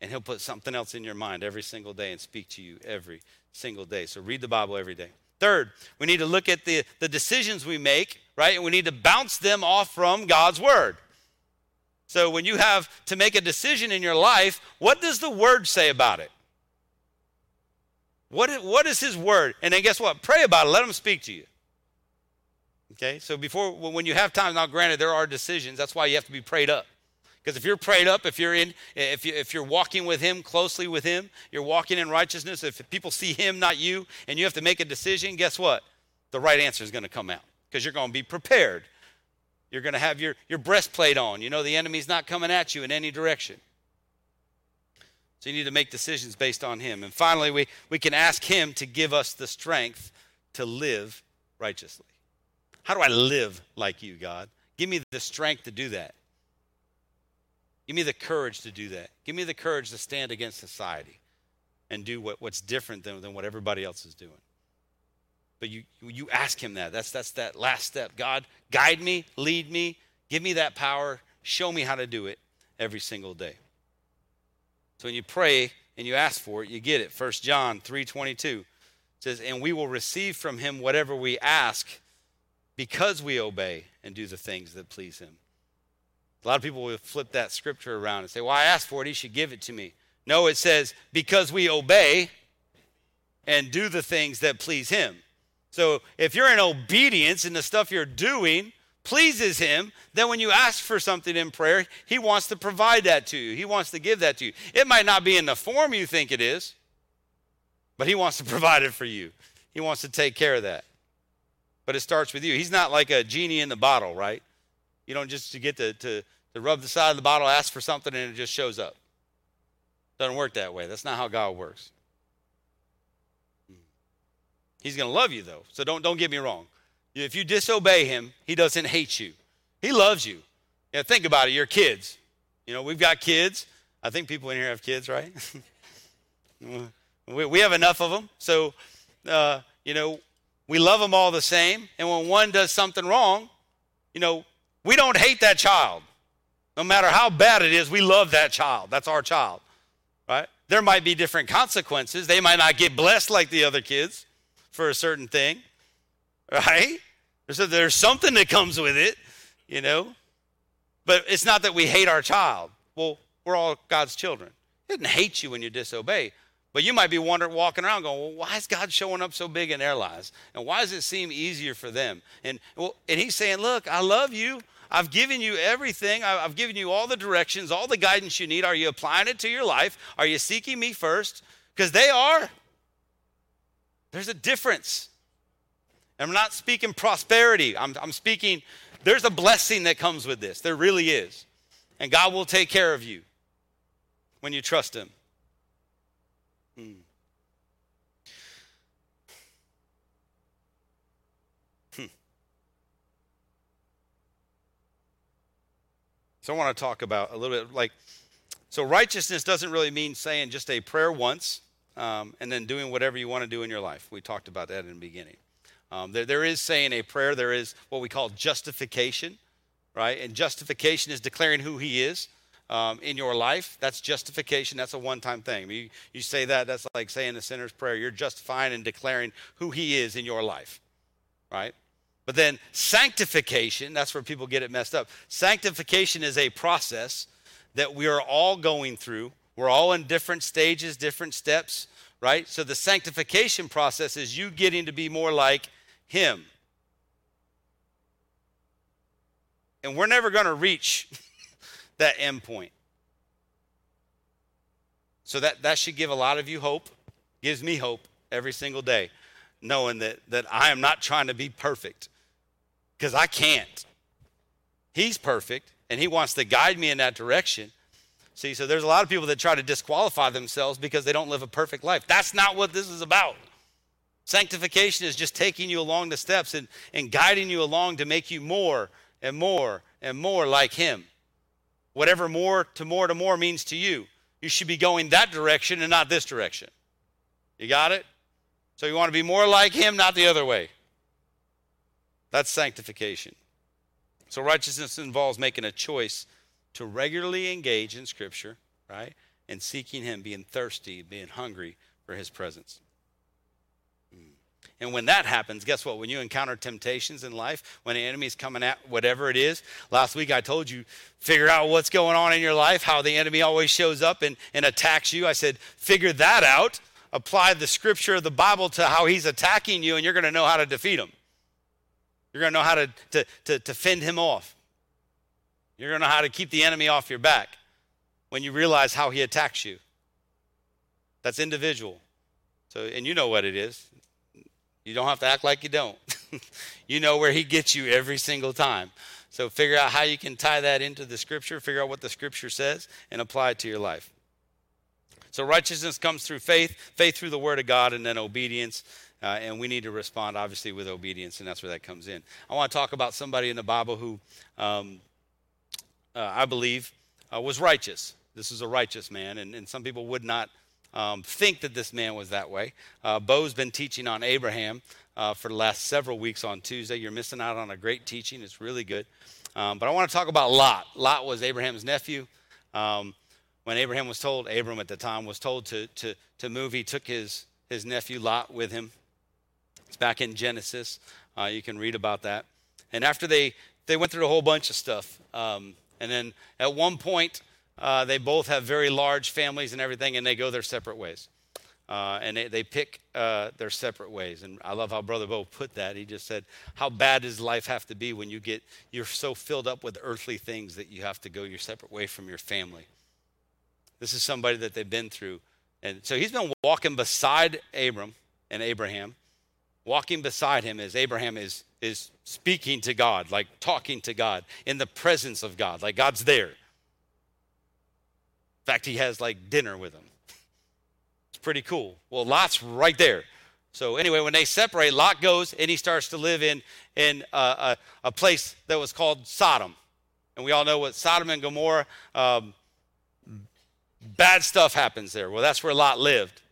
[0.00, 2.78] And He'll put something else in your mind every single day and speak to you
[2.84, 3.20] every
[3.52, 4.06] single day.
[4.06, 5.08] So read the Bible every day.
[5.40, 8.54] Third, we need to look at the, the decisions we make, right?
[8.54, 10.96] And we need to bounce them off from God's Word.
[12.06, 15.66] So when you have to make a decision in your life, what does the Word
[15.66, 16.30] say about it?
[18.30, 19.54] What is, what is His Word?
[19.62, 20.22] And then guess what?
[20.22, 20.70] Pray about it.
[20.70, 21.44] Let Him speak to you.
[22.98, 25.78] Okay, so before, when you have time, now granted, there are decisions.
[25.78, 26.84] That's why you have to be prayed up.
[27.40, 30.42] Because if you're prayed up, if you're in, if, you, if you're walking with Him,
[30.42, 34.44] closely with Him, you're walking in righteousness, if people see Him, not you, and you
[34.44, 35.84] have to make a decision, guess what?
[36.32, 38.82] The right answer is going to come out because you're going to be prepared.
[39.70, 41.40] You're going to have your, your breastplate on.
[41.40, 43.60] You know the enemy's not coming at you in any direction.
[45.38, 47.04] So you need to make decisions based on Him.
[47.04, 50.10] And finally, we, we can ask Him to give us the strength
[50.54, 51.22] to live
[51.60, 52.06] righteously.
[52.88, 54.48] How do I live like you, God?
[54.78, 56.14] Give me the strength to do that.
[57.86, 59.10] Give me the courage to do that.
[59.26, 61.20] Give me the courage to stand against society
[61.90, 64.40] and do what, what's different than, than what everybody else is doing.
[65.60, 66.90] But you, you ask him that.
[66.90, 68.12] That's, that's that last step.
[68.16, 69.98] God, guide me, lead me,
[70.30, 72.38] give me that power, show me how to do it
[72.78, 73.56] every single day.
[74.96, 77.12] So when you pray and you ask for it, you get it.
[77.14, 78.64] 1 John 3.22
[79.20, 81.86] says, And we will receive from him whatever we ask
[82.78, 85.36] because we obey and do the things that please him.
[86.44, 89.02] A lot of people will flip that scripture around and say, Well, I asked for
[89.02, 89.94] it, he should give it to me.
[90.26, 92.30] No, it says, Because we obey
[93.48, 95.16] and do the things that please him.
[95.72, 98.72] So if you're in obedience and the stuff you're doing
[99.02, 103.26] pleases him, then when you ask for something in prayer, he wants to provide that
[103.28, 103.56] to you.
[103.56, 104.52] He wants to give that to you.
[104.72, 106.74] It might not be in the form you think it is,
[107.96, 109.32] but he wants to provide it for you.
[109.74, 110.84] He wants to take care of that.
[111.88, 112.52] But it starts with you.
[112.52, 114.42] He's not like a genie in the bottle, right?
[115.06, 117.72] You don't just to get to, to, to rub the side of the bottle, ask
[117.72, 118.94] for something, and it just shows up.
[120.18, 120.86] Doesn't work that way.
[120.86, 121.90] That's not how God works.
[124.82, 125.62] He's going to love you, though.
[125.72, 126.66] So don't, don't get me wrong.
[127.14, 129.32] If you disobey him, he doesn't hate you.
[129.80, 130.40] He loves you.
[130.92, 131.52] Yeah, think about it.
[131.52, 132.18] Your kids.
[132.66, 133.64] You know, we've got kids.
[134.02, 135.32] I think people in here have kids, right?
[137.26, 138.28] we, we have enough of them.
[138.36, 138.74] So,
[139.26, 140.20] uh, you know,
[140.68, 141.88] we love them all the same.
[141.98, 143.48] And when one does something wrong,
[144.14, 144.44] you know,
[144.84, 146.02] we don't hate that child.
[146.76, 148.90] No matter how bad it is, we love that child.
[148.90, 149.60] That's our child,
[150.28, 150.46] right?
[150.68, 152.26] There might be different consequences.
[152.26, 154.26] They might not get blessed like the other kids
[154.70, 155.62] for a certain thing,
[156.52, 156.98] right?
[157.46, 159.16] There's, a, there's something that comes with it,
[159.66, 160.14] you know?
[161.06, 162.70] But it's not that we hate our child.
[162.94, 164.50] Well, we're all God's children.
[164.86, 166.32] He didn't hate you when you disobey.
[166.78, 169.48] But you might be wondering, walking around going, well, why is God showing up so
[169.48, 170.30] big in their lives?
[170.54, 172.22] And why does it seem easier for them?
[172.44, 174.60] And, well, and he's saying, look, I love you.
[174.88, 176.22] I've given you everything.
[176.22, 178.64] I've given you all the directions, all the guidance you need.
[178.64, 179.98] Are you applying it to your life?
[180.16, 181.42] Are you seeking me first?
[181.74, 182.48] Because they are.
[184.12, 185.08] There's a difference.
[186.16, 187.76] And I'm not speaking prosperity.
[187.76, 188.62] I'm, I'm speaking,
[189.02, 190.60] there's a blessing that comes with this.
[190.60, 191.44] There really is.
[191.98, 193.22] And God will take care of you
[194.42, 195.10] when you trust Him.
[196.78, 196.92] Hmm.
[201.96, 202.04] Hmm.
[206.48, 207.92] So I want to talk about a little bit like,
[208.70, 211.60] so righteousness doesn't really mean saying just a prayer once
[211.94, 214.08] um, and then doing whatever you want to do in your life.
[214.10, 215.36] We talked about that in the beginning.
[215.92, 219.36] Um, there, there is saying a prayer, there is what we call justification,
[219.94, 220.18] right?
[220.18, 222.28] And justification is declaring who He is
[222.70, 223.76] um, in your life.
[223.78, 224.78] That's justification.
[224.78, 225.70] That's a one time thing.
[225.70, 227.94] You, you say that, that's like saying the sinner's prayer.
[227.94, 230.80] You're justifying and declaring who He is in your life,
[231.52, 231.74] right?
[232.28, 235.08] But then sanctification, that's where people get it messed up.
[235.28, 237.26] Sanctification is a process
[237.74, 239.32] that we are all going through.
[239.56, 241.86] We're all in different stages, different steps,
[242.20, 242.46] right?
[242.46, 245.70] So the sanctification process is you getting to be more like
[246.06, 246.44] Him.
[249.82, 251.08] And we're never going to reach
[251.96, 252.72] that end point.
[255.24, 256.90] So that, that should give a lot of you hope,
[257.42, 259.08] gives me hope every single day,
[259.62, 262.10] knowing that, that I am not trying to be perfect
[262.98, 263.86] because I can't.
[264.92, 267.70] He's perfect and He wants to guide me in that direction.
[268.34, 271.28] See, so there's a lot of people that try to disqualify themselves because they don't
[271.28, 272.04] live a perfect life.
[272.06, 273.34] That's not what this is about.
[274.24, 278.30] Sanctification is just taking you along the steps and, and guiding you along to make
[278.30, 278.90] you more
[279.22, 281.04] and more and more like Him.
[281.94, 284.06] Whatever more to more to more means to you,
[284.40, 286.68] you should be going that direction and not this direction.
[287.58, 288.04] You got it?
[288.76, 290.68] So you want to be more like Him, not the other way.
[292.30, 293.34] That's sanctification.
[294.28, 296.26] So righteousness involves making a choice
[296.74, 298.58] to regularly engage in Scripture,
[298.90, 299.14] right?
[299.48, 302.80] and seeking Him, being thirsty, being hungry for His presence.
[304.14, 304.32] Mm.
[304.80, 305.98] And when that happens, guess what?
[305.98, 310.14] When you encounter temptations in life, when the enemy's coming at whatever it is, last
[310.14, 310.84] week I told you,
[311.18, 314.36] figure out what's going on in your life, how the enemy always shows up and,
[314.52, 315.26] and attacks you.
[315.26, 316.80] I said, figure that out,
[317.12, 320.30] apply the scripture of the Bible to how he's attacking you, and you're going to
[320.30, 321.10] know how to defeat him.
[322.32, 324.54] You're going to know how to, to, to, to fend him off.
[325.76, 327.56] You're going to know how to keep the enemy off your back
[328.28, 329.78] when you realize how he attacks you.
[331.22, 332.00] That's individual.
[332.68, 333.86] So, and you know what it is.
[334.84, 335.98] You don't have to act like you don't.
[336.86, 338.90] you know where he gets you every single time.
[339.30, 342.08] So figure out how you can tie that into the scripture, figure out what the
[342.08, 344.10] scripture says, and apply it to your life.
[345.30, 348.82] So righteousness comes through faith, faith through the word of God, and then obedience.
[349.22, 352.22] Uh, and we need to respond, obviously, with obedience, and that's where that comes in.
[352.48, 354.20] I want to talk about somebody in the Bible who
[354.56, 355.00] um,
[356.14, 356.92] uh, I believe
[357.34, 358.14] uh, was righteous.
[358.36, 360.50] This is a righteous man, and, and some people would not
[360.94, 362.72] um, think that this man was that way.
[363.02, 364.82] Uh, Bo's been teaching on Abraham
[365.16, 366.96] uh, for the last several weeks on Tuesday.
[366.96, 369.06] You're missing out on a great teaching, it's really good.
[369.56, 370.86] Um, but I want to talk about Lot.
[370.94, 372.26] Lot was Abraham's nephew.
[372.72, 373.14] Um,
[373.64, 376.84] when Abraham was told, Abram at the time was told to, to, to move, he
[376.84, 378.92] took his, his nephew Lot with him.
[379.88, 381.00] It's back in Genesis.
[381.36, 382.44] Uh, you can read about that.
[382.92, 383.54] And after they,
[383.86, 387.42] they went through a whole bunch of stuff, um, and then at one point,
[387.78, 391.28] uh, they both have very large families and everything, and they go their separate ways.
[391.88, 394.42] Uh, and they, they pick uh, their separate ways.
[394.42, 395.96] And I love how Brother Bo put that.
[395.96, 396.44] He just said,
[396.74, 399.96] How bad does life have to be when you get, you're so filled up with
[400.02, 402.86] earthly things that you have to go your separate way from your family?
[404.00, 405.40] This is somebody that they've been through.
[405.82, 408.14] And so he's been walking beside Abram
[408.50, 409.14] and Abraham,
[409.88, 414.78] walking beside him as Abraham is, is speaking to God, like talking to God in
[414.78, 416.48] the presence of God, like God's there.
[416.48, 416.54] In
[418.66, 420.04] fact, he has like dinner with him.
[421.30, 421.96] It's pretty cool.
[422.10, 423.24] Well, Lot's right there.
[423.72, 426.62] So anyway, when they separate, Lot goes and he starts to live in
[426.94, 429.74] in a, a, a place that was called Sodom,
[430.36, 431.86] and we all know what Sodom and Gomorrah.
[432.14, 432.54] Um,
[434.16, 435.30] bad stuff happens there.
[435.30, 436.42] Well, that's where Lot lived,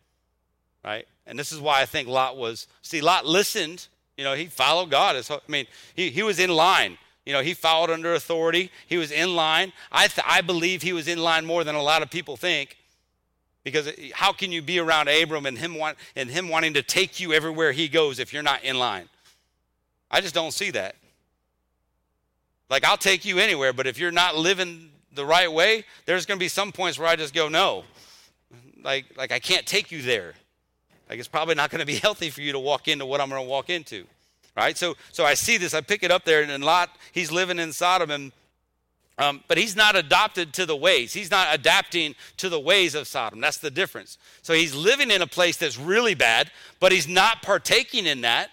[0.85, 1.07] right?
[1.27, 2.67] And this is why I think Lot was.
[2.81, 3.87] See, Lot listened.
[4.17, 5.15] You know, he followed God.
[5.29, 6.97] I mean, he, he was in line.
[7.25, 8.71] You know, he followed under authority.
[8.87, 9.73] He was in line.
[9.91, 12.77] I, th- I believe he was in line more than a lot of people think.
[13.65, 17.19] Because how can you be around Abram and him, want, and him wanting to take
[17.19, 19.09] you everywhere he goes if you're not in line?
[20.09, 20.95] I just don't see that.
[22.69, 26.37] Like, I'll take you anywhere, but if you're not living the right way, there's going
[26.37, 27.83] to be some points where I just go, no.
[28.83, 30.35] Like, like I can't take you there.
[31.09, 33.29] Like, it's probably not going to be healthy for you to walk into what I'm
[33.29, 34.05] going to walk into.
[34.55, 34.77] Right?
[34.77, 37.71] So, so I see this, I pick it up there, and Lot, he's living in
[37.73, 38.31] Sodom, and
[39.19, 41.11] um, but he's not adopted to the ways.
[41.11, 43.41] He's not adapting to the ways of Sodom.
[43.41, 44.17] That's the difference.
[44.43, 48.51] So he's living in a place that's really bad, but he's not partaking in that.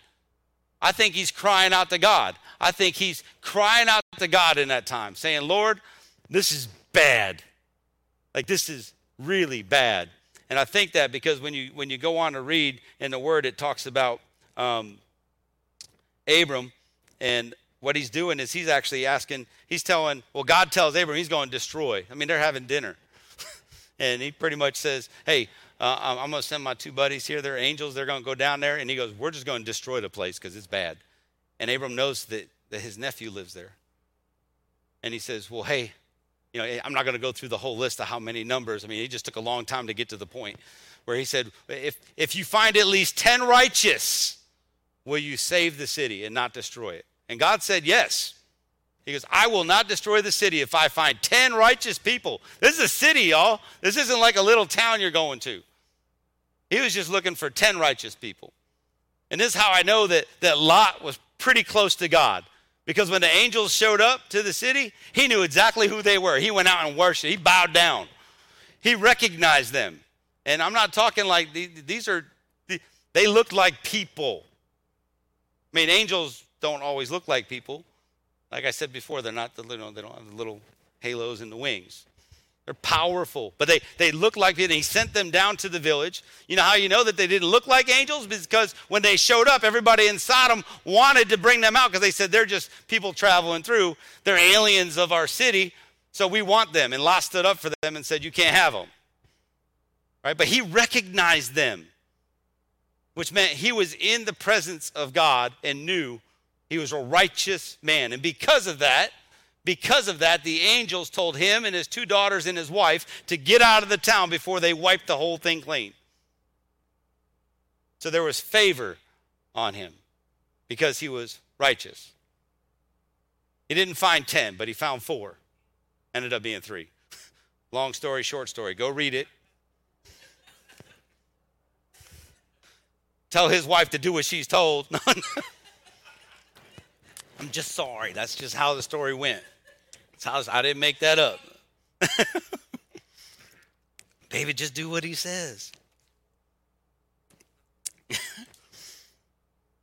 [0.81, 2.37] I think he's crying out to God.
[2.61, 5.81] I think he's crying out to God in that time, saying, Lord,
[6.31, 7.43] this is bad.
[8.35, 10.09] Like this is really bad.
[10.55, 13.19] And I think that because when you when you go on to read in the
[13.19, 14.21] Word, it talks about
[14.57, 14.99] um,
[16.29, 16.71] Abram
[17.21, 21.29] and what he's doing is he's actually asking, he's telling, well, God tells Abram he's
[21.29, 22.07] going to destroy.
[22.09, 22.95] I mean, they're having dinner.
[23.99, 25.49] and he pretty much says, hey,
[25.81, 27.43] uh, I'm going to send my two buddies here.
[27.43, 27.97] They're angels.
[27.97, 28.77] They're going to go down there.
[28.77, 30.99] And he goes, we're just going to destroy the place because it's bad.
[31.59, 33.73] And Abram knows that, that his nephew lives there.
[35.03, 35.95] And he says, well, hey,
[36.55, 38.85] you know, I'm not going to go through the whole list of how many numbers.
[38.85, 40.57] I mean, it just took a long time to get to the point
[41.05, 44.39] where he said, if, if you find at least 10 righteous,
[45.05, 47.05] will you save the city and not destroy it?
[47.29, 48.35] And God said, Yes.
[49.05, 52.41] He goes, I will not destroy the city if I find 10 righteous people.
[52.61, 53.61] This is a city, y'all.
[53.83, 55.61] This isn't like a little town you're going to.
[56.71, 58.55] He was just looking for 10 righteous people.
[59.31, 62.45] And this is how I know that, that Lot was pretty close to God.
[62.87, 66.39] Because when the angels showed up to the city, he knew exactly who they were.
[66.39, 68.09] He went out and worshiped, he bowed down,
[68.81, 70.01] he recognized them.
[70.47, 72.27] And I'm not talking like these are,
[73.15, 74.45] they looked like people.
[75.73, 77.85] I mean, angels don't always look like people.
[78.53, 80.61] Like I said before, they're not the little, they don't have the little
[81.01, 82.05] halos in the wings.
[82.65, 84.71] They're powerful, but they, they look like it.
[84.71, 86.25] He sent them down to the village.
[86.49, 88.27] You know how you know that they didn't look like angels?
[88.27, 92.11] Because when they showed up, everybody in Sodom wanted to bring them out because they
[92.11, 93.97] said they're just people traveling through.
[94.25, 95.75] They're aliens of our city,
[96.13, 96.95] so we want them.
[96.95, 98.89] And Lot stood up for them and said, You can't have them.
[100.25, 100.37] Right?
[100.37, 101.87] But he recognized them,
[103.13, 106.19] which meant he was in the presence of God and knew
[106.71, 108.15] he was a righteous man.
[108.15, 109.11] And because of that,
[109.65, 113.37] Because of that, the angels told him and his two daughters and his wife to
[113.37, 115.95] get out of the town before they wiped the whole thing clean.
[117.99, 118.99] So there was favor
[119.55, 119.95] on him
[120.69, 122.13] because he was righteous.
[123.69, 125.39] He didn't find 10, but he found four.
[126.15, 126.89] Ended up being three.
[127.73, 128.75] Long story, short story.
[128.75, 129.27] Go read it.
[133.31, 134.87] Tell his wife to do what she's told.
[137.41, 138.13] I'm just sorry.
[138.13, 139.43] That's just how the story went.
[140.25, 141.41] How I didn't make that up.
[144.31, 145.71] David, just do what he says.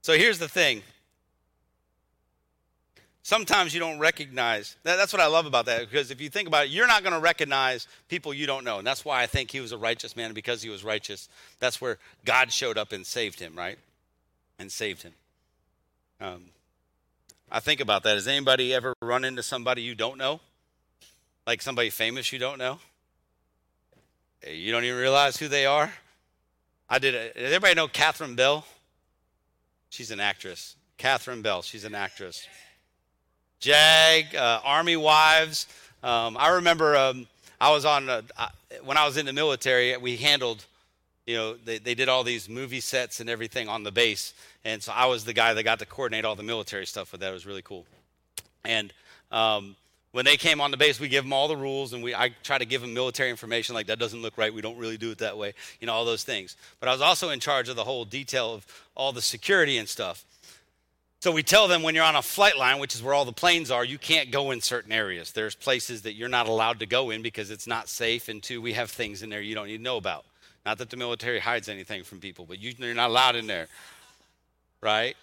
[0.01, 0.81] so here's the thing.
[3.23, 4.75] Sometimes you don't recognize.
[4.83, 7.01] That, that's what I love about that because if you think about it, you're not
[7.01, 8.79] going to recognize people you don't know.
[8.79, 11.29] And that's why I think he was a righteous man because he was righteous.
[11.59, 13.77] That's where God showed up and saved him, right?
[14.59, 15.13] And saved him.
[16.19, 16.45] Um,
[17.51, 18.13] I think about that.
[18.13, 20.39] Has anybody ever run into somebody you don't know?
[21.45, 22.79] Like somebody famous you don't know?
[24.47, 25.91] You don't even realize who they are?
[26.89, 27.13] I did.
[27.13, 28.65] A, does everybody know Catherine Bell?
[29.89, 30.75] She's an actress.
[30.97, 31.61] Catherine Bell.
[31.61, 32.47] She's an actress.
[33.59, 35.67] Jag, uh, Army Wives.
[36.03, 37.27] Um, I remember um,
[37.59, 38.49] I was on a, I,
[38.83, 39.95] when I was in the military.
[39.97, 40.65] We handled,
[41.25, 44.33] you know, they, they did all these movie sets and everything on the base,
[44.63, 47.21] and so I was the guy that got to coordinate all the military stuff with
[47.21, 47.29] that.
[47.29, 47.85] It was really cool.
[48.63, 48.93] And
[49.31, 49.75] um,
[50.11, 52.29] when they came on the base, we give them all the rules, and we I
[52.43, 54.53] try to give them military information like that doesn't look right.
[54.53, 56.55] We don't really do it that way, you know, all those things.
[56.79, 58.65] But I was also in charge of the whole detail of
[58.95, 60.25] all the security and stuff.
[61.21, 63.31] So we tell them when you're on a flight line, which is where all the
[63.31, 65.31] planes are, you can't go in certain areas.
[65.31, 68.59] There's places that you're not allowed to go in because it's not safe, and two,
[68.59, 70.25] we have things in there you don't need to know about.
[70.65, 73.67] Not that the military hides anything from people, but you, you're not allowed in there,
[74.81, 75.15] right?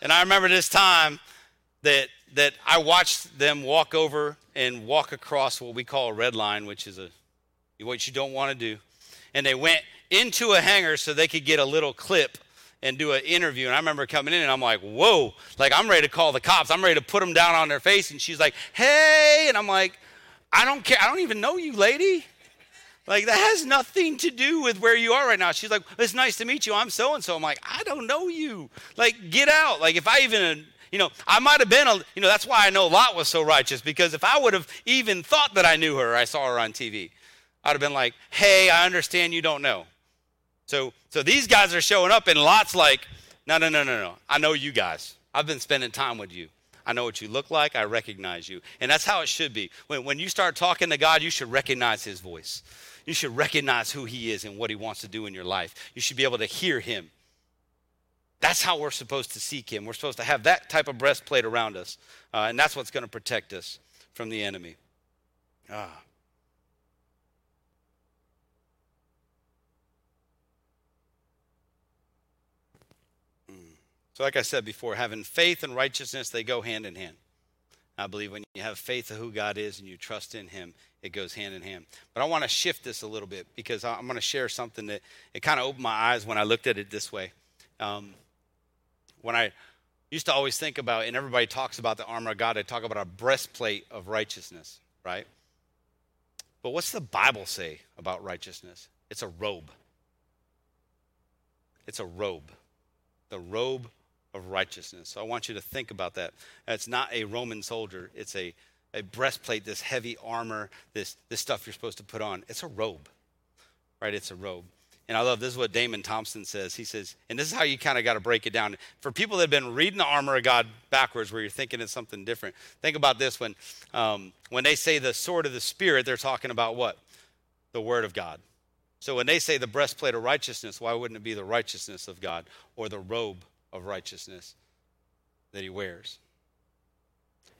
[0.00, 1.20] And I remember this time
[1.82, 6.34] that that I watched them walk over and walk across what we call a red
[6.34, 7.08] line, which is a
[7.80, 8.80] what you don't want to do.
[9.34, 12.38] And they went into a hangar so they could get a little clip
[12.82, 13.66] and do an interview.
[13.66, 16.40] And I remember coming in and I'm like, whoa, like I'm ready to call the
[16.40, 16.70] cops.
[16.70, 18.10] I'm ready to put them down on their face.
[18.10, 19.46] And she's like, hey.
[19.48, 19.98] And I'm like,
[20.52, 20.98] I don't care.
[21.00, 22.24] I don't even know you, lady.
[23.08, 25.52] Like that has nothing to do with where you are right now.
[25.52, 26.74] She's like, it's nice to meet you.
[26.74, 27.36] I'm so and so.
[27.36, 28.68] I'm like, I don't know you.
[28.96, 29.80] Like, get out.
[29.80, 32.66] Like if I even you know, I might have been a, you know, that's why
[32.66, 35.76] I know Lot was so righteous because if I would have even thought that I
[35.76, 37.10] knew her, I saw her on TV,
[37.62, 39.84] I'd have been like, hey, I understand you don't know.
[40.66, 43.06] So, so these guys are showing up, and Lot's like,
[43.46, 44.14] no, no, no, no, no.
[44.28, 45.14] I know you guys.
[45.34, 46.48] I've been spending time with you.
[46.86, 47.76] I know what you look like.
[47.76, 48.62] I recognize you.
[48.80, 49.70] And that's how it should be.
[49.88, 52.62] When, when you start talking to God, you should recognize his voice.
[53.08, 55.74] You should recognize who he is and what he wants to do in your life.
[55.94, 57.10] You should be able to hear him.
[58.40, 59.86] That's how we're supposed to seek him.
[59.86, 61.96] We're supposed to have that type of breastplate around us.
[62.34, 63.78] Uh, and that's what's going to protect us
[64.12, 64.76] from the enemy.
[65.70, 66.02] Ah.
[73.50, 73.54] Mm.
[74.12, 77.16] So, like I said before, having faith and righteousness, they go hand in hand.
[77.98, 80.74] I believe when you have faith of who God is and you trust in Him,
[81.02, 81.86] it goes hand in hand.
[82.14, 84.86] But I want to shift this a little bit because I'm going to share something
[84.86, 85.00] that
[85.34, 87.32] it kind of opened my eyes when I looked at it this way.
[87.80, 88.14] Um,
[89.22, 89.52] when I
[90.10, 92.84] used to always think about, and everybody talks about the armor of God, I talk
[92.84, 95.26] about a breastplate of righteousness, right?
[96.62, 98.88] But what's the Bible say about righteousness?
[99.10, 99.70] It's a robe.
[101.86, 102.50] It's a robe.
[103.30, 103.88] The robe
[104.34, 105.10] of righteousness.
[105.10, 106.32] So I want you to think about that.
[106.66, 108.54] It's not a Roman soldier, it's a,
[108.94, 112.44] a breastplate, this heavy armor, this, this stuff you're supposed to put on.
[112.48, 113.08] It's a robe,
[114.00, 114.14] right?
[114.14, 114.64] It's a robe.
[115.08, 116.74] And I love this is what Damon Thompson says.
[116.74, 118.76] He says, and this is how you kind of got to break it down.
[119.00, 121.92] For people that have been reading the armor of God backwards, where you're thinking it's
[121.92, 123.54] something different, think about this when,
[123.94, 126.98] um, when they say the sword of the Spirit, they're talking about what?
[127.72, 128.38] The Word of God.
[129.00, 132.20] So when they say the breastplate of righteousness, why wouldn't it be the righteousness of
[132.20, 132.44] God
[132.76, 133.38] or the robe
[133.72, 134.56] of righteousness
[135.52, 136.18] that he wears?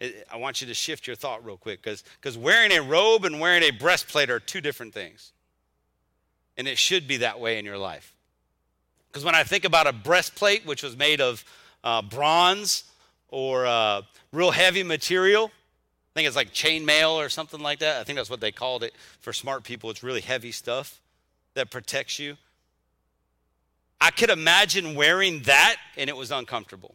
[0.01, 3.62] I want you to shift your thought real quick because wearing a robe and wearing
[3.65, 5.33] a breastplate are two different things.
[6.57, 8.15] And it should be that way in your life.
[9.09, 11.45] Because when I think about a breastplate, which was made of
[11.83, 12.85] uh, bronze
[13.29, 14.03] or uh,
[14.33, 18.01] real heavy material, I think it's like chainmail or something like that.
[18.01, 19.91] I think that's what they called it for smart people.
[19.91, 21.01] It's really heavy stuff
[21.55, 22.37] that protects you.
[24.01, 26.95] I could imagine wearing that and it was uncomfortable.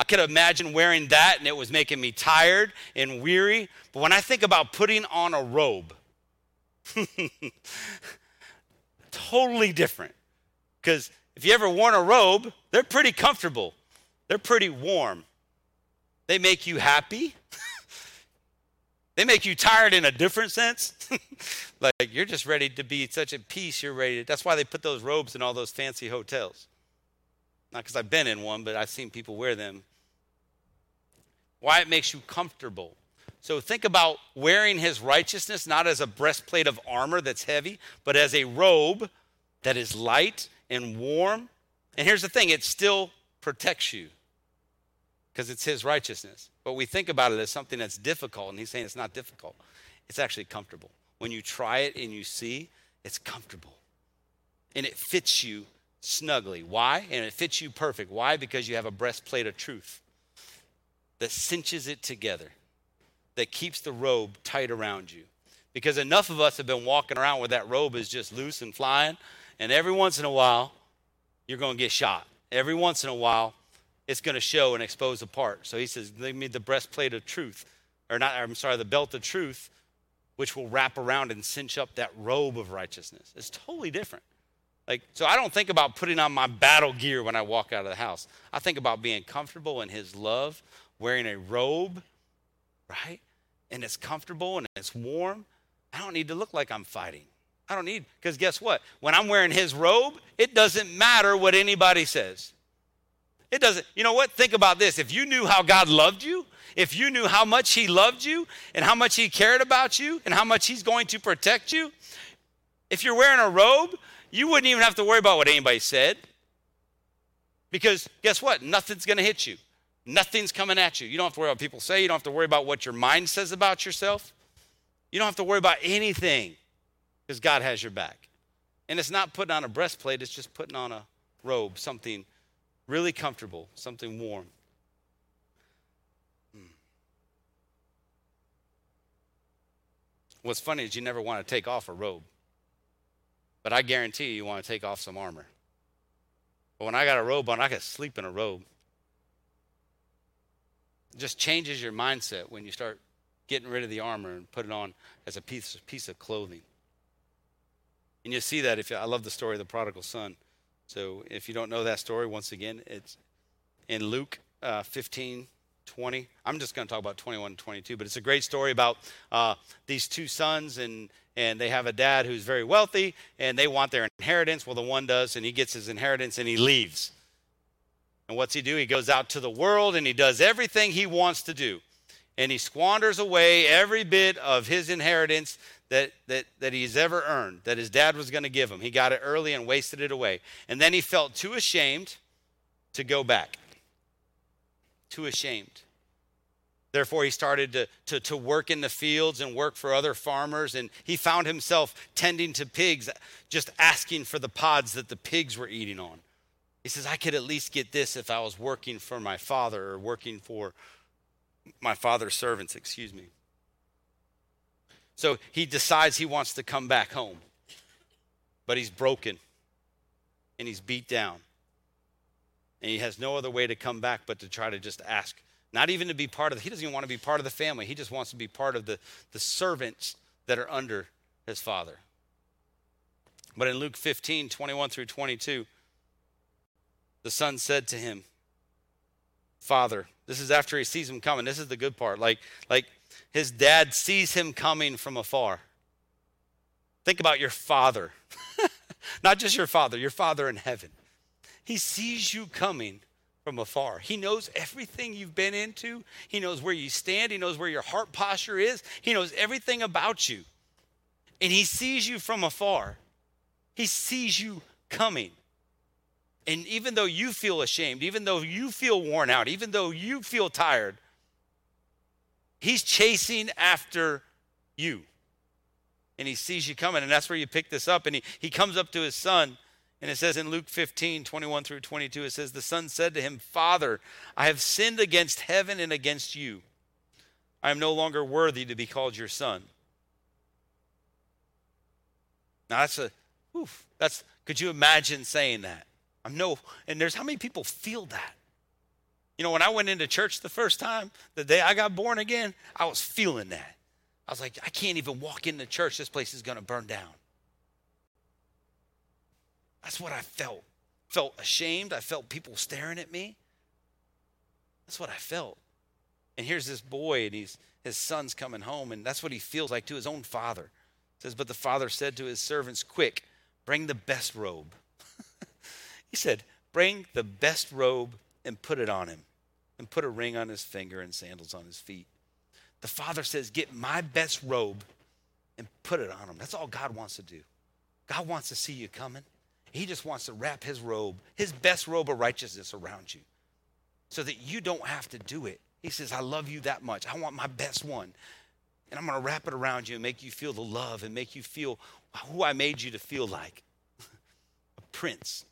[0.00, 3.68] I could imagine wearing that and it was making me tired and weary.
[3.92, 5.92] But when I think about putting on a robe,
[9.10, 10.14] totally different.
[10.80, 13.74] Because if you ever worn a robe, they're pretty comfortable,
[14.26, 15.24] they're pretty warm.
[16.28, 17.34] They make you happy.
[19.16, 20.94] They make you tired in a different sense.
[21.80, 24.20] like you're just ready to be such at peace, you're ready.
[24.20, 26.68] To, that's why they put those robes in all those fancy hotels.
[27.70, 29.82] Not because I've been in one, but I've seen people wear them.
[31.60, 32.96] Why it makes you comfortable.
[33.42, 38.16] So think about wearing his righteousness not as a breastplate of armor that's heavy, but
[38.16, 39.08] as a robe
[39.62, 41.48] that is light and warm.
[41.96, 43.10] And here's the thing it still
[43.40, 44.08] protects you
[45.32, 46.50] because it's his righteousness.
[46.64, 49.56] But we think about it as something that's difficult, and he's saying it's not difficult.
[50.08, 50.90] It's actually comfortable.
[51.18, 52.68] When you try it and you see,
[53.04, 53.74] it's comfortable.
[54.74, 55.66] And it fits you
[56.00, 56.62] snugly.
[56.62, 57.06] Why?
[57.10, 58.10] And it fits you perfect.
[58.10, 58.36] Why?
[58.36, 60.00] Because you have a breastplate of truth
[61.20, 62.48] that cinches it together,
[63.36, 65.22] that keeps the robe tight around you.
[65.72, 68.74] Because enough of us have been walking around where that robe is just loose and
[68.74, 69.16] flying,
[69.60, 70.72] and every once in a while,
[71.46, 72.26] you're going to get shot.
[72.50, 73.54] Every once in a while,
[74.08, 75.66] it's going to show and expose a part.
[75.66, 77.64] So he says, Give me the breastplate of truth,
[78.10, 79.70] or not, I'm sorry, the belt of truth,
[80.36, 83.32] which will wrap around and cinch up that robe of righteousness.
[83.36, 84.24] It's totally different.
[84.88, 87.84] Like, so I don't think about putting on my battle gear when I walk out
[87.84, 88.26] of the house.
[88.52, 90.62] I think about being comfortable in his love,
[91.00, 92.02] wearing a robe,
[92.88, 93.18] right?
[93.72, 95.44] And it's comfortable and it's warm.
[95.92, 97.24] I don't need to look like I'm fighting.
[97.68, 98.82] I don't need, because guess what?
[99.00, 102.52] When I'm wearing his robe, it doesn't matter what anybody says.
[103.50, 104.30] It doesn't, you know what?
[104.30, 104.98] Think about this.
[104.98, 106.46] If you knew how God loved you,
[106.76, 110.20] if you knew how much He loved you and how much He cared about you
[110.24, 111.90] and how much He's going to protect you,
[112.90, 113.96] if you're wearing a robe,
[114.30, 116.16] you wouldn't even have to worry about what anybody said.
[117.70, 118.62] Because guess what?
[118.62, 119.56] Nothing's going to hit you.
[120.10, 121.06] Nothing's coming at you.
[121.06, 122.02] You don't have to worry about what people say.
[122.02, 124.32] You don't have to worry about what your mind says about yourself.
[125.12, 126.56] You don't have to worry about anything
[127.26, 128.28] because God has your back.
[128.88, 131.04] And it's not putting on a breastplate, it's just putting on a
[131.44, 132.24] robe, something
[132.88, 134.46] really comfortable, something warm.
[136.52, 136.66] Hmm.
[140.42, 142.22] What's funny is you never want to take off a robe.
[143.62, 145.46] But I guarantee you, you want to take off some armor.
[146.80, 148.62] But when I got a robe on, I could sleep in a robe.
[151.12, 152.98] It just changes your mindset when you start
[153.48, 154.94] getting rid of the armor and put it on
[155.26, 156.62] as a piece, piece of clothing.
[158.24, 160.36] And you see that if you, I love the story of the prodigal son.
[160.86, 163.16] So if you don't know that story, once again, it's
[163.88, 165.46] in Luke uh, 15,
[165.86, 166.28] 20.
[166.46, 168.98] I'm just going to talk about 21 and 22, but it's a great story about
[169.32, 169.54] uh,
[169.86, 173.90] these two sons, and, and they have a dad who's very wealthy, and they want
[173.90, 174.66] their inheritance.
[174.66, 177.12] Well, the one does, and he gets his inheritance, and he leaves.
[178.30, 178.76] And what's he do?
[178.76, 181.80] He goes out to the world, and he does everything he wants to do.
[182.38, 185.58] And he squanders away every bit of his inheritance
[185.88, 188.78] that, that, that he's ever earned, that his dad was going to give him.
[188.78, 190.38] He got it early and wasted it away.
[190.68, 192.18] And then he felt too ashamed
[192.92, 193.58] to go back.
[195.08, 195.82] Too ashamed.
[196.92, 200.76] Therefore, he started to, to, to work in the fields and work for other farmers.
[200.76, 203.10] And he found himself tending to pigs,
[203.48, 206.20] just asking for the pods that the pigs were eating on.
[206.82, 209.90] He says, I could at least get this if I was working for my father
[209.90, 210.72] or working for
[211.80, 213.24] my father's servants, excuse me.
[215.14, 217.36] So he decides he wants to come back home.
[218.66, 219.38] But he's broken
[220.58, 221.36] and he's beat down.
[222.80, 225.36] And he has no other way to come back but to try to just ask.
[225.72, 227.44] Not even to be part of the, he doesn't even want to be part of
[227.44, 227.84] the family.
[227.84, 228.98] He just wants to be part of the,
[229.32, 230.16] the servants
[230.46, 231.08] that are under
[231.46, 231.98] his father.
[233.56, 235.66] But in Luke 15, 21 through 22,
[237.22, 238.24] the son said to him,
[239.58, 241.44] Father, this is after he sees him coming.
[241.44, 242.18] This is the good part.
[242.18, 242.38] Like,
[242.68, 242.86] like
[243.32, 245.60] his dad sees him coming from afar.
[247.04, 248.12] Think about your father,
[249.24, 250.90] not just your father, your father in heaven.
[251.64, 253.00] He sees you coming
[253.44, 253.98] from afar.
[253.98, 256.04] He knows everything you've been into.
[256.28, 257.32] He knows where you stand.
[257.32, 258.82] He knows where your heart posture is.
[259.00, 260.44] He knows everything about you.
[261.40, 262.98] And he sees you from afar.
[263.74, 265.30] He sees you coming.
[266.50, 270.20] And even though you feel ashamed, even though you feel worn out, even though you
[270.22, 270.96] feel tired,
[272.60, 274.22] He's chasing after
[274.76, 275.02] you.
[276.18, 277.02] And he sees you coming.
[277.02, 278.04] And that's where you pick this up.
[278.04, 279.56] And he, he comes up to his son.
[280.02, 283.22] And it says in Luke 15, 21 through 22, it says, The son said to
[283.22, 284.00] him, Father,
[284.36, 286.60] I have sinned against heaven and against you.
[287.62, 289.62] I am no longer worthy to be called your son.
[292.68, 293.10] Now that's a,
[293.56, 295.86] oof, that's, could you imagine saying that?
[296.24, 298.34] I'm no, and there's how many people feel that?
[299.38, 302.18] You know, when I went into church the first time, the day I got born
[302.18, 303.76] again, I was feeling that.
[304.28, 305.96] I was like, I can't even walk into church.
[305.96, 307.08] This place is going to burn down.
[309.82, 310.62] That's what I felt.
[311.08, 311.92] Felt ashamed.
[311.92, 313.36] I felt people staring at me.
[314.86, 315.56] That's what I felt.
[316.36, 319.70] And here's this boy, and he's his son's coming home, and that's what he feels
[319.70, 320.64] like to his own father.
[320.64, 323.24] It says, But the father said to his servants, Quick,
[323.64, 324.74] bring the best robe.
[326.10, 326.42] He said,
[326.72, 328.14] Bring the best robe
[328.44, 329.20] and put it on him,
[329.78, 332.06] and put a ring on his finger and sandals on his feet.
[332.80, 334.84] The father says, Get my best robe
[335.58, 336.36] and put it on him.
[336.38, 337.40] That's all God wants to do.
[338.06, 339.22] God wants to see you coming.
[339.72, 343.20] He just wants to wrap his robe, his best robe of righteousness around you
[344.08, 345.60] so that you don't have to do it.
[345.82, 347.06] He says, I love you that much.
[347.06, 348.12] I want my best one.
[348.90, 351.14] And I'm going to wrap it around you and make you feel the love and
[351.14, 351.78] make you feel
[352.26, 353.62] who I made you to feel like
[354.78, 355.44] a prince.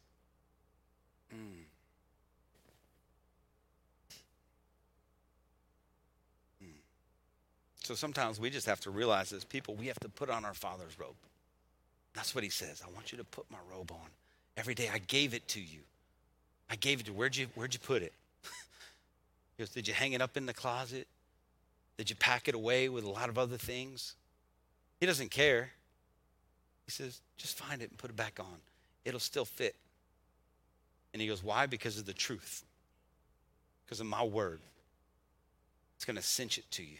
[1.34, 1.64] Mm.
[6.62, 6.66] Mm.
[7.82, 10.55] So sometimes we just have to realize as people, we have to put on our
[10.55, 11.14] Father's robe.
[12.14, 12.82] That's what he says.
[12.86, 14.09] I want you to put my robe on.
[14.56, 15.80] Every day I gave it to you.
[16.70, 17.12] I gave it to.
[17.12, 18.12] Where'd you, where'd you put it?
[19.56, 21.06] He goes, Did you hang it up in the closet?
[21.96, 24.14] Did you pack it away with a lot of other things?
[25.00, 25.70] He doesn't care.
[26.86, 28.56] He says, Just find it and put it back on.
[29.05, 29.74] It'll still fit.
[31.19, 31.66] And he goes, Why?
[31.66, 32.62] Because of the truth,
[33.85, 34.61] because of my word.
[35.97, 36.99] It's going to cinch it to you,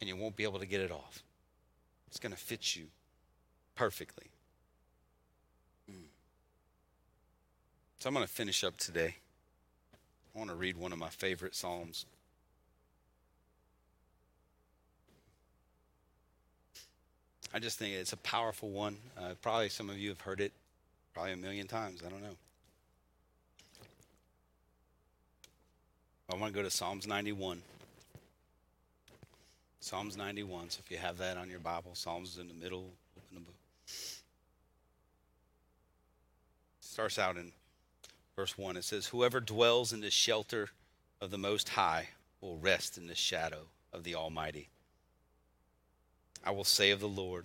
[0.00, 1.24] and you won't be able to get it off.
[2.06, 2.84] It's going to fit you
[3.74, 4.28] perfectly.
[5.90, 6.04] Mm.
[7.98, 9.16] So I'm going to finish up today.
[10.32, 12.06] I want to read one of my favorite Psalms.
[17.52, 18.96] I just think it's a powerful one.
[19.18, 20.52] Uh, probably some of you have heard it
[21.12, 22.00] probably a million times.
[22.06, 22.36] I don't know.
[26.30, 27.60] I want to go to Psalms 91.
[29.80, 30.70] Psalms 91.
[30.70, 32.90] So if you have that on your Bible, Psalms is in the middle.
[33.16, 33.54] Open the book.
[36.80, 37.52] Starts out in
[38.36, 38.78] verse 1.
[38.78, 40.70] It says, Whoever dwells in the shelter
[41.20, 42.08] of the Most High
[42.40, 44.68] will rest in the shadow of the Almighty.
[46.42, 47.44] I will say of the Lord,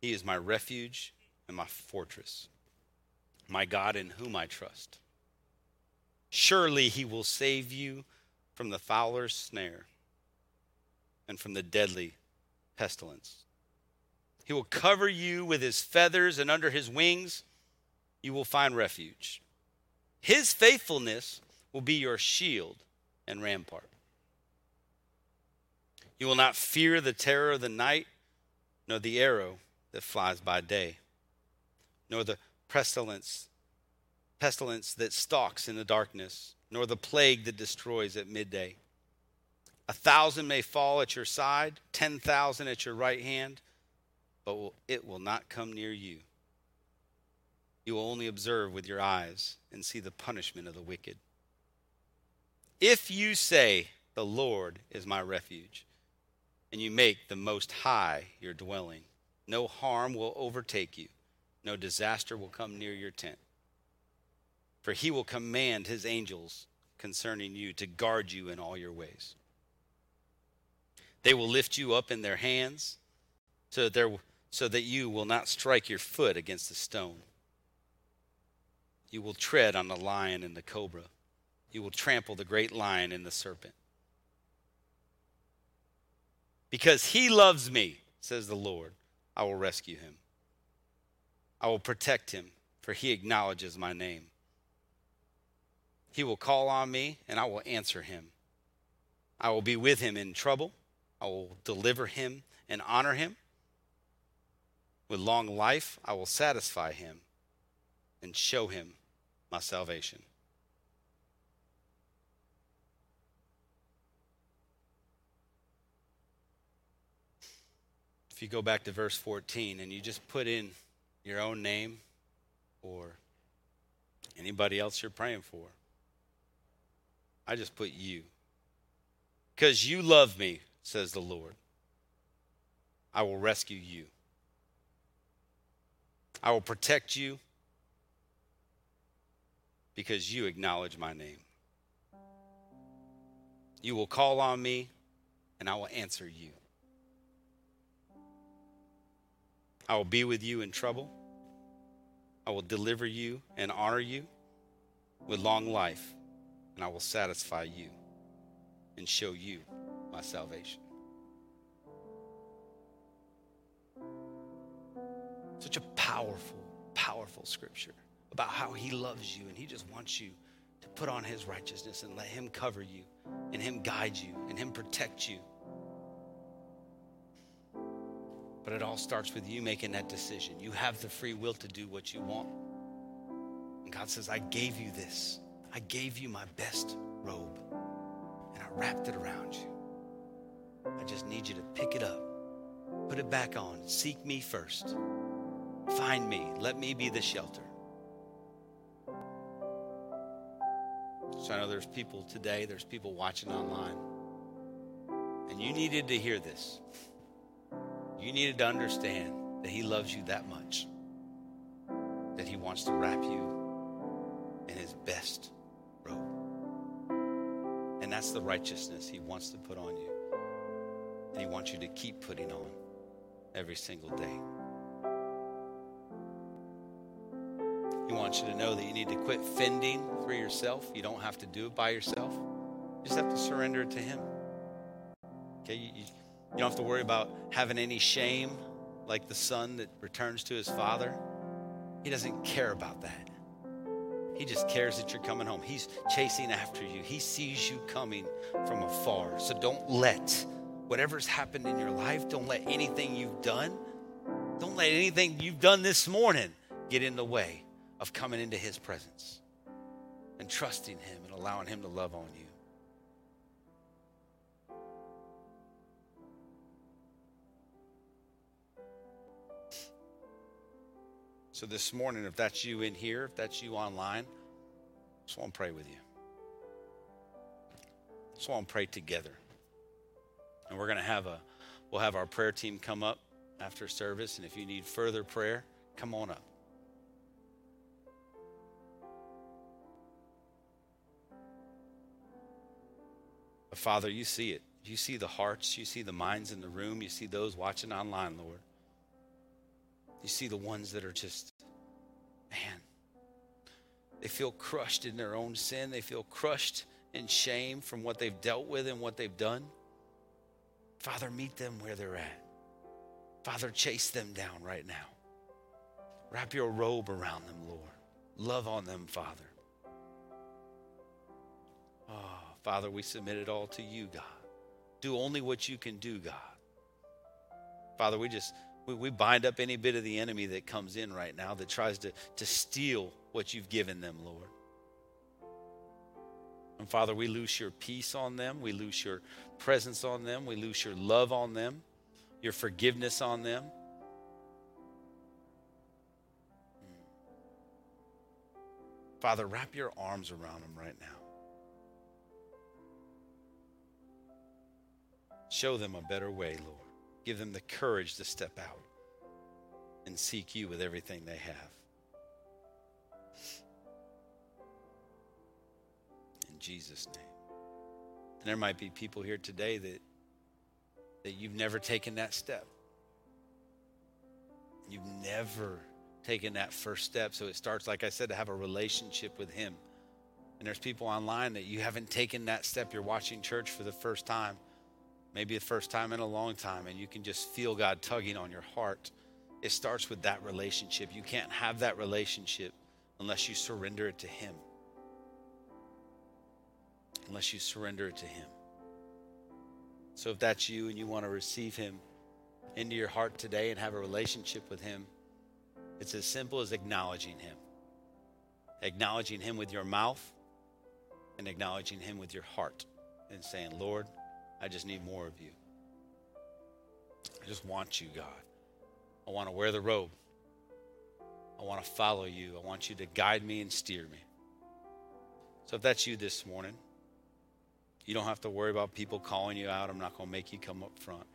[0.00, 1.14] He is my refuge
[1.46, 2.48] and my fortress,
[3.48, 4.98] my God in whom I trust.
[6.30, 8.04] Surely He will save you
[8.54, 9.86] from the fowler's snare
[11.28, 12.14] and from the deadly
[12.76, 13.44] pestilence.
[14.44, 17.42] He will cover you with His feathers, and under His wings
[18.22, 19.42] you will find refuge.
[20.20, 21.40] His faithfulness
[21.72, 22.76] will be your shield
[23.26, 23.88] and rampart.
[26.18, 28.06] You will not fear the terror of the night,
[28.86, 29.58] nor the arrow
[29.92, 30.98] that flies by day,
[32.10, 32.36] nor the
[32.68, 33.48] pestilence,
[34.40, 38.74] pestilence that stalks in the darkness, nor the plague that destroys at midday.
[39.88, 43.60] A thousand may fall at your side, ten thousand at your right hand,
[44.44, 46.18] but it will not come near you.
[47.84, 51.16] You will only observe with your eyes and see the punishment of the wicked.
[52.80, 55.84] If you say, The Lord is my refuge,
[56.72, 59.02] and you make the Most High your dwelling,
[59.46, 61.08] no harm will overtake you,
[61.64, 63.38] no disaster will come near your tent.
[64.82, 66.66] For he will command his angels
[66.98, 69.34] concerning you to guard you in all your ways.
[71.22, 72.96] They will lift you up in their hands
[73.70, 74.10] so that, there,
[74.50, 77.22] so that you will not strike your foot against a stone.
[79.10, 81.02] You will tread on the lion and the cobra.
[81.72, 83.74] You will trample the great lion and the serpent.
[86.70, 88.92] Because he loves me, says the Lord,
[89.36, 90.14] I will rescue him.
[91.60, 92.46] I will protect him,
[92.80, 94.22] for he acknowledges my name.
[96.12, 98.26] He will call on me, and I will answer him.
[99.40, 100.72] I will be with him in trouble.
[101.20, 103.36] I will deliver him and honor him.
[105.08, 107.20] With long life, I will satisfy him
[108.22, 108.92] and show him
[109.50, 110.20] my salvation.
[118.30, 120.70] If you go back to verse 14 and you just put in
[121.24, 121.98] your own name
[122.82, 123.08] or
[124.38, 125.66] anybody else you're praying for,
[127.50, 128.22] I just put you.
[129.56, 131.54] Because you love me, says the Lord.
[133.12, 134.04] I will rescue you.
[136.44, 137.40] I will protect you
[139.96, 141.38] because you acknowledge my name.
[143.82, 144.88] You will call on me,
[145.58, 146.50] and I will answer you.
[149.88, 151.10] I will be with you in trouble.
[152.46, 154.24] I will deliver you and honor you
[155.26, 156.14] with long life,
[156.80, 157.90] and I will satisfy you
[158.96, 159.58] and show you
[160.10, 160.80] my salvation.
[165.58, 166.56] Such a powerful,
[166.94, 167.92] powerful scripture
[168.32, 170.30] about how he loves you and he just wants you
[170.80, 173.02] to put on his righteousness and let him cover you
[173.52, 175.36] and him guide you and him protect you.
[178.64, 180.58] But it all starts with you making that decision.
[180.58, 182.48] You have the free will to do what you want.
[183.84, 185.40] And God says, I gave you this.
[185.72, 187.58] I gave you my best robe
[188.54, 189.70] and I wrapped it around you.
[190.98, 192.20] I just need you to pick it up,
[193.08, 194.96] put it back on, seek me first,
[195.96, 197.62] find me, let me be the shelter.
[201.40, 203.96] So I know there's people today, there's people watching online,
[205.50, 206.80] and you needed to hear this.
[208.20, 209.32] You needed to understand
[209.62, 210.88] that He loves you that much,
[212.36, 215.52] that He wants to wrap you in His best
[218.20, 220.10] that's the righteousness He wants to put on you.
[221.32, 222.66] And He wants you to keep putting on
[223.54, 224.38] every single day.
[228.08, 230.92] He wants you to know that you need to quit fending for yourself.
[230.94, 232.34] You don't have to do it by yourself.
[232.34, 234.18] You just have to surrender it to Him.
[235.62, 238.50] Okay, you, you, you don't have to worry about having any shame
[239.06, 241.14] like the son that returns to his father.
[242.04, 243.30] He doesn't care about that.
[244.40, 245.60] He just cares that you're coming home.
[245.60, 245.86] He's
[246.16, 247.02] chasing after you.
[247.02, 248.24] He sees you coming
[248.66, 249.38] from afar.
[249.38, 250.46] So don't let
[250.88, 253.70] whatever's happened in your life, don't let anything you've done,
[254.58, 256.50] don't let anything you've done this morning
[256.88, 257.64] get in the way
[258.00, 259.40] of coming into his presence
[260.38, 262.46] and trusting him and allowing him to love on you.
[271.60, 275.52] So this morning, if that's you in here, if that's you online, I just want
[275.52, 275.98] to pray with you.
[277.76, 279.32] I just want to pray together.
[280.70, 281.38] And we're going to have a,
[281.90, 283.18] we'll have our prayer team come up
[283.60, 284.38] after service.
[284.38, 285.64] And if you need further prayer,
[285.96, 286.40] come on up.
[293.68, 294.62] But Father, you see it.
[294.86, 295.76] You see the hearts.
[295.76, 297.02] You see the minds in the room.
[297.02, 298.60] You see those watching online, Lord.
[300.22, 301.49] You see the ones that are just,
[302.50, 302.80] man,
[304.20, 305.90] they feel crushed in their own sin.
[305.90, 309.64] They feel crushed in shame from what they've dealt with and what they've done.
[310.98, 312.44] Father, meet them where they're at.
[313.42, 314.94] Father, chase them down right now.
[316.30, 317.80] Wrap your robe around them, Lord.
[318.36, 319.44] Love on them, Father.
[322.08, 324.22] Oh, Father, we submit it all to you, God.
[325.00, 326.34] Do only what you can do, God.
[327.96, 328.54] Father, we just
[328.90, 331.68] we, we bind up any bit of the enemy that comes in right now that
[331.68, 334.48] tries to, to steal what you've given them, Lord.
[336.78, 338.60] And Father, we loose your peace on them.
[338.60, 339.20] We loose your
[339.58, 340.46] presence on them.
[340.46, 341.82] We loose your love on them,
[342.42, 343.64] your forgiveness on them.
[349.20, 351.06] Father, wrap your arms around them right now.
[355.50, 356.89] Show them a better way, Lord.
[357.24, 358.80] Give them the courage to step out
[360.06, 361.70] and seek you with everything they have.
[366.48, 367.24] In Jesus' name.
[368.40, 370.00] And there might be people here today that
[371.22, 372.66] that you've never taken that step.
[374.88, 375.78] You've never
[376.24, 377.34] taken that first step.
[377.34, 379.74] So it starts, like I said, to have a relationship with Him.
[380.58, 382.92] And there's people online that you haven't taken that step.
[382.92, 384.56] You're watching church for the first time
[385.34, 388.36] maybe the first time in a long time, and you can just feel God tugging
[388.36, 389.10] on your heart.
[389.62, 391.10] It starts with that relationship.
[391.12, 392.72] You can't have that relationship
[393.18, 394.54] unless you surrender it to Him.
[397.28, 398.46] Unless you surrender it to Him.
[400.14, 401.98] So if that's you and you want to receive Him
[402.76, 405.06] into your heart today and have a relationship with Him,
[406.00, 407.56] it's as simple as acknowledging Him.
[408.82, 410.20] Acknowledging Him with your mouth
[411.38, 412.86] and acknowledging Him with your heart
[413.30, 414.06] and saying, Lord,
[414.60, 415.50] I just need more of you.
[417.42, 418.26] I just want you, God.
[419.26, 420.10] I want to wear the robe.
[421.58, 422.58] I want to follow you.
[422.62, 424.18] I want you to guide me and steer me.
[425.66, 426.74] So if that's you this morning,
[428.04, 429.88] you don't have to worry about people calling you out.
[429.88, 431.26] I'm not going to make you come up front.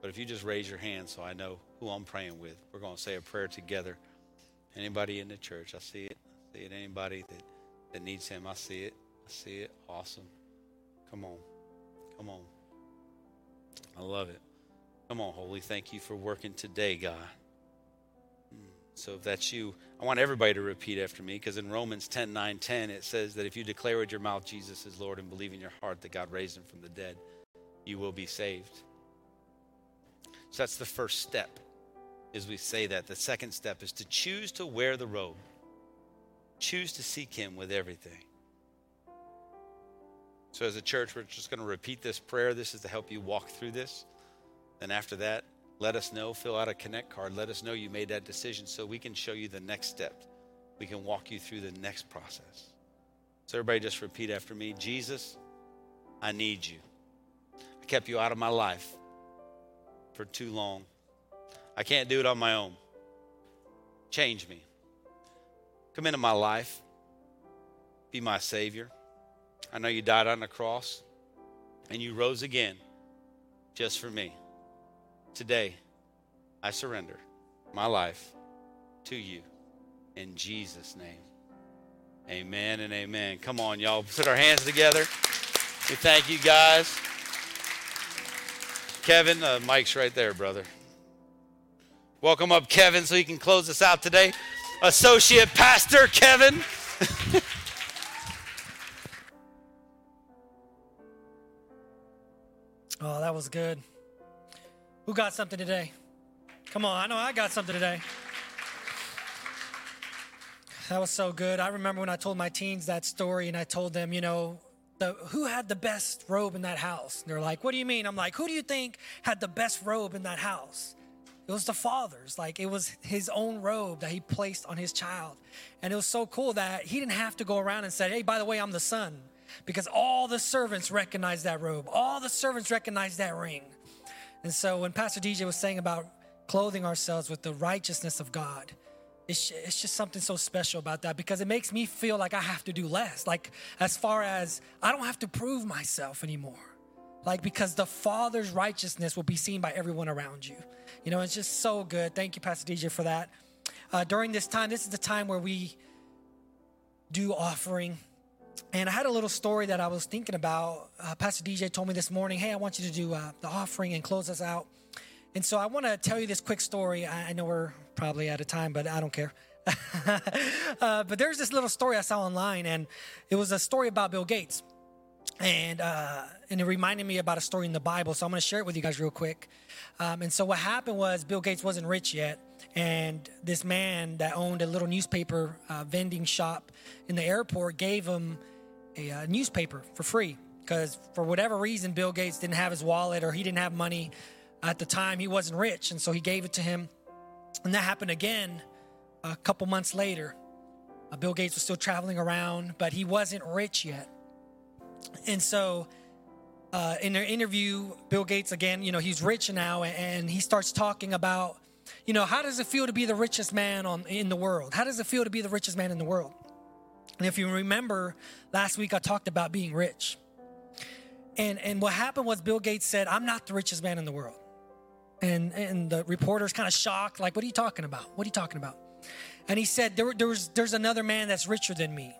[0.00, 2.80] But if you just raise your hand so I know who I'm praying with, we're
[2.80, 3.96] going to say a prayer together.
[4.74, 6.16] Anybody in the church, I see it.
[6.24, 6.72] I see it.
[6.72, 7.42] Anybody that,
[7.92, 8.94] that needs him, I see it.
[9.26, 9.70] I see it.
[9.88, 10.26] Awesome.
[11.10, 11.36] Come on.
[12.16, 12.40] Come on.
[13.96, 14.40] I love it.
[15.08, 15.60] Come on, Holy.
[15.60, 17.14] Thank you for working today, God.
[18.52, 18.66] Hmm.
[18.94, 22.32] So if that's you, I want everybody to repeat after me because in Romans 10
[22.32, 25.30] 9 10, it says that if you declare with your mouth Jesus is Lord and
[25.30, 27.16] believe in your heart that God raised him from the dead,
[27.84, 28.82] you will be saved.
[30.50, 31.60] So that's the first step,
[32.34, 33.06] as we say that.
[33.06, 35.36] The second step is to choose to wear the robe.
[36.58, 38.25] Choose to seek Him with everything.
[40.52, 42.54] So, as a church, we're just going to repeat this prayer.
[42.54, 44.06] This is to help you walk through this.
[44.80, 45.44] Then, after that,
[45.78, 46.32] let us know.
[46.32, 47.36] Fill out a Connect card.
[47.36, 50.22] Let us know you made that decision so we can show you the next step.
[50.78, 52.72] We can walk you through the next process.
[53.46, 55.36] So, everybody, just repeat after me Jesus,
[56.22, 56.78] I need you.
[57.82, 58.88] I kept you out of my life
[60.14, 60.84] for too long.
[61.76, 62.72] I can't do it on my own.
[64.10, 64.62] Change me.
[65.94, 66.80] Come into my life.
[68.10, 68.90] Be my Savior.
[69.76, 71.02] I know you died on the cross
[71.90, 72.76] and you rose again
[73.74, 74.32] just for me.
[75.34, 75.74] Today,
[76.62, 77.18] I surrender
[77.74, 78.32] my life
[79.04, 79.42] to you
[80.14, 81.20] in Jesus' name.
[82.30, 83.36] Amen and amen.
[83.42, 84.02] Come on, y'all.
[84.02, 85.00] Put our hands together.
[85.00, 86.98] We thank you guys.
[89.02, 90.62] Kevin, uh, Mike's right there, brother.
[92.22, 94.32] Welcome up, Kevin, so you can close us out today.
[94.82, 96.64] Associate Pastor Kevin.
[103.08, 103.80] Oh, that was good.
[105.04, 105.92] Who got something today?
[106.72, 108.00] Come on, I know I got something today.
[110.88, 111.60] That was so good.
[111.60, 114.58] I remember when I told my teens that story and I told them, you know,
[114.98, 117.22] the, who had the best robe in that house?
[117.22, 118.06] And they're like, what do you mean?
[118.06, 120.96] I'm like, who do you think had the best robe in that house?
[121.46, 122.40] It was the father's.
[122.40, 125.36] Like, it was his own robe that he placed on his child.
[125.80, 128.22] And it was so cool that he didn't have to go around and say, hey,
[128.22, 129.20] by the way, I'm the son.
[129.64, 133.62] Because all the servants recognized that robe, all the servants recognized that ring.
[134.42, 136.06] And so when Pastor DJ was saying about
[136.46, 138.72] clothing ourselves with the righteousness of God,
[139.28, 142.40] it's, it's just something so special about that because it makes me feel like I
[142.40, 143.26] have to do less.
[143.26, 143.50] Like,
[143.80, 146.54] as far as I don't have to prove myself anymore.
[147.24, 150.56] Like, because the Father's righteousness will be seen by everyone around you.
[151.04, 152.14] You know, it's just so good.
[152.14, 153.30] Thank you, Pastor DJ, for that.
[153.92, 155.76] Uh, during this time, this is the time where we
[157.10, 157.98] do offering.
[158.72, 160.90] And I had a little story that I was thinking about.
[161.00, 163.48] Uh, Pastor DJ told me this morning, hey, I want you to do uh, the
[163.48, 164.66] offering and close us out.
[165.34, 167.06] And so I want to tell you this quick story.
[167.06, 169.34] I, I know we're probably out of time, but I don't care.
[170.80, 172.86] uh, but there's this little story I saw online, and
[173.30, 174.62] it was a story about Bill Gates.
[175.40, 178.14] And, uh, and it reminded me about a story in the Bible.
[178.14, 179.48] So I'm going to share it with you guys real quick.
[179.98, 182.40] Um, and so what happened was Bill Gates wasn't rich yet.
[182.74, 186.72] And this man that owned a little newspaper uh, vending shop
[187.08, 188.38] in the airport gave him
[188.96, 193.22] a uh, newspaper for free because for whatever reason Bill Gates didn't have his wallet
[193.22, 194.10] or he didn't have money
[194.62, 195.18] at the time.
[195.18, 196.88] He wasn't rich, and so he gave it to him.
[197.64, 198.62] And that happened again
[199.22, 200.34] a couple months later.
[201.10, 204.08] Uh, Bill Gates was still traveling around, but he wasn't rich yet.
[205.26, 205.86] And so,
[206.72, 210.72] uh, in their interview, Bill Gates again, you know, he's rich now, and he starts
[210.72, 211.58] talking about,
[212.06, 214.74] you know, how does it feel to be the richest man on in the world?
[214.74, 216.34] How does it feel to be the richest man in the world?
[217.18, 218.14] And if you remember,
[218.52, 220.18] last week I talked about being rich.
[221.36, 224.12] And and what happened was Bill Gates said, "I'm not the richest man in the
[224.12, 224.38] world."
[225.22, 228.16] And and the reporter's kind of shocked, like, "What are you talking about?
[228.16, 228.76] What are you talking about?"
[229.48, 232.16] And he said, there, there was, "There's another man that's richer than me."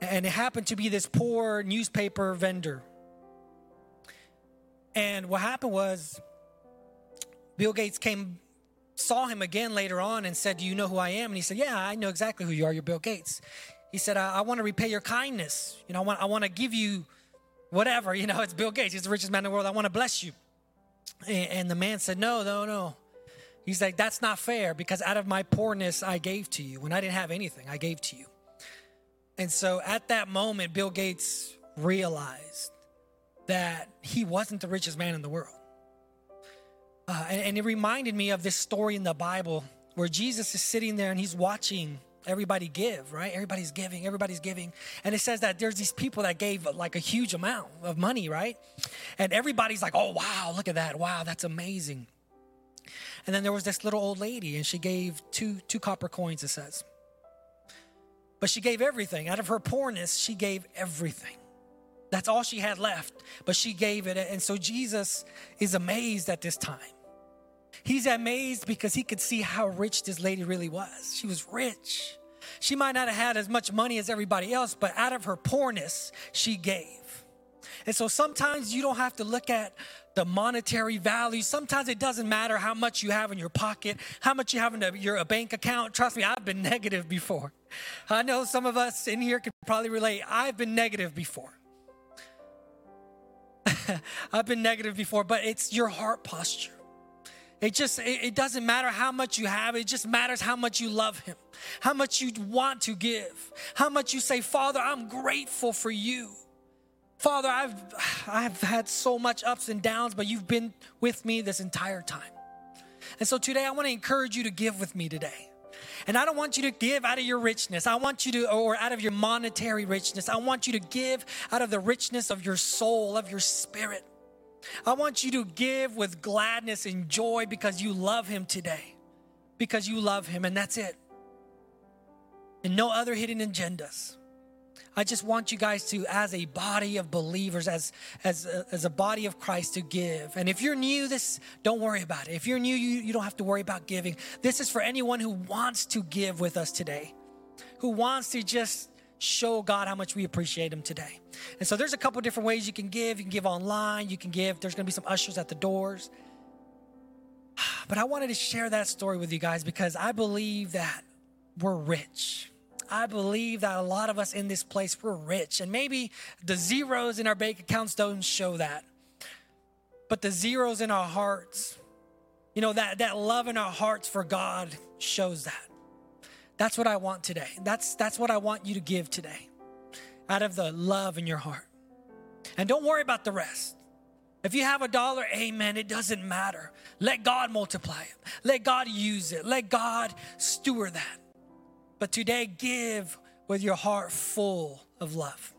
[0.00, 2.82] And it happened to be this poor newspaper vendor.
[4.94, 6.20] And what happened was,
[7.56, 8.38] Bill Gates came,
[8.94, 11.42] saw him again later on, and said, "Do you know who I am?" And he
[11.42, 12.72] said, "Yeah, I know exactly who you are.
[12.72, 13.40] You're Bill Gates."
[13.90, 15.76] He said, "I, I want to repay your kindness.
[15.88, 17.04] You know, I want, I want to give you."
[17.72, 18.92] whatever, you know, it's Bill Gates.
[18.92, 19.66] He's the richest man in the world.
[19.66, 20.32] I want to bless you.
[21.26, 22.96] And, and the man said, No, no, no.
[23.66, 26.80] He's like, That's not fair because out of my poorness, I gave to you.
[26.80, 28.26] When I didn't have anything, I gave to you.
[29.38, 32.70] And so at that moment, Bill Gates realized
[33.46, 35.56] that he wasn't the richest man in the world.
[37.08, 39.64] Uh, and, and it reminded me of this story in the Bible
[39.94, 43.32] where Jesus is sitting there and he's watching everybody give, right?
[43.32, 44.72] Everybody's giving, everybody's giving.
[45.04, 48.28] And it says that there's these people that gave like a huge amount of money,
[48.28, 48.56] right?
[49.18, 50.98] And everybody's like, oh, wow, look at that.
[50.98, 52.06] Wow, that's amazing.
[53.26, 56.42] And then there was this little old lady and she gave two, two copper coins,
[56.42, 56.84] it says.
[58.40, 59.28] But she gave everything.
[59.28, 61.36] Out of her poorness, she gave everything.
[62.12, 63.14] That's all she had left,
[63.46, 64.18] but she gave it.
[64.18, 65.24] And so Jesus
[65.58, 66.78] is amazed at this time.
[67.84, 71.16] He's amazed because he could see how rich this lady really was.
[71.16, 72.18] She was rich.
[72.60, 75.36] She might not have had as much money as everybody else, but out of her
[75.36, 77.24] poorness, she gave.
[77.86, 79.74] And so sometimes you don't have to look at
[80.14, 81.40] the monetary value.
[81.40, 84.74] Sometimes it doesn't matter how much you have in your pocket, how much you have
[84.74, 85.94] in your bank account.
[85.94, 87.54] Trust me, I've been negative before.
[88.10, 90.20] I know some of us in here can probably relate.
[90.28, 91.58] I've been negative before.
[94.32, 96.72] I've been negative before, but it's your heart posture.
[97.60, 99.76] It just it, it doesn't matter how much you have.
[99.76, 101.36] It just matters how much you love him.
[101.80, 103.52] How much you want to give.
[103.74, 106.30] How much you say, "Father, I'm grateful for you."
[107.18, 107.74] Father, I've
[108.26, 112.32] I've had so much ups and downs, but you've been with me this entire time.
[113.20, 115.51] And so today I want to encourage you to give with me today.
[116.06, 117.86] And I don't want you to give out of your richness.
[117.86, 120.28] I want you to, or out of your monetary richness.
[120.28, 124.04] I want you to give out of the richness of your soul, of your spirit.
[124.86, 128.94] I want you to give with gladness and joy because you love Him today,
[129.58, 130.96] because you love Him, and that's it.
[132.64, 134.16] And no other hidden agendas.
[134.94, 137.92] I just want you guys to, as a body of believers, as
[138.24, 140.36] as a, as a body of Christ, to give.
[140.36, 142.32] And if you're new, this don't worry about it.
[142.32, 144.16] If you're new, you, you don't have to worry about giving.
[144.42, 147.14] This is for anyone who wants to give with us today,
[147.78, 151.20] who wants to just show God how much we appreciate Him today.
[151.58, 153.18] And so there's a couple different ways you can give.
[153.18, 154.10] You can give online.
[154.10, 154.60] You can give.
[154.60, 156.10] There's going to be some ushers at the doors.
[157.88, 161.02] But I wanted to share that story with you guys because I believe that
[161.60, 162.51] we're rich.
[162.92, 165.60] I believe that a lot of us in this place, we're rich.
[165.60, 166.12] And maybe
[166.44, 168.84] the zeros in our bank accounts don't show that.
[170.10, 171.78] But the zeros in our hearts,
[172.54, 175.68] you know, that, that love in our hearts for God shows that.
[176.58, 177.48] That's what I want today.
[177.62, 179.48] That's, that's what I want you to give today
[180.28, 181.66] out of the love in your heart.
[182.58, 183.74] And don't worry about the rest.
[184.44, 186.72] If you have a dollar, amen, it doesn't matter.
[187.00, 188.14] Let God multiply it.
[188.44, 189.46] Let God use it.
[189.46, 191.21] Let God steward that.
[192.02, 193.16] But today, give
[193.46, 195.54] with your heart full of love.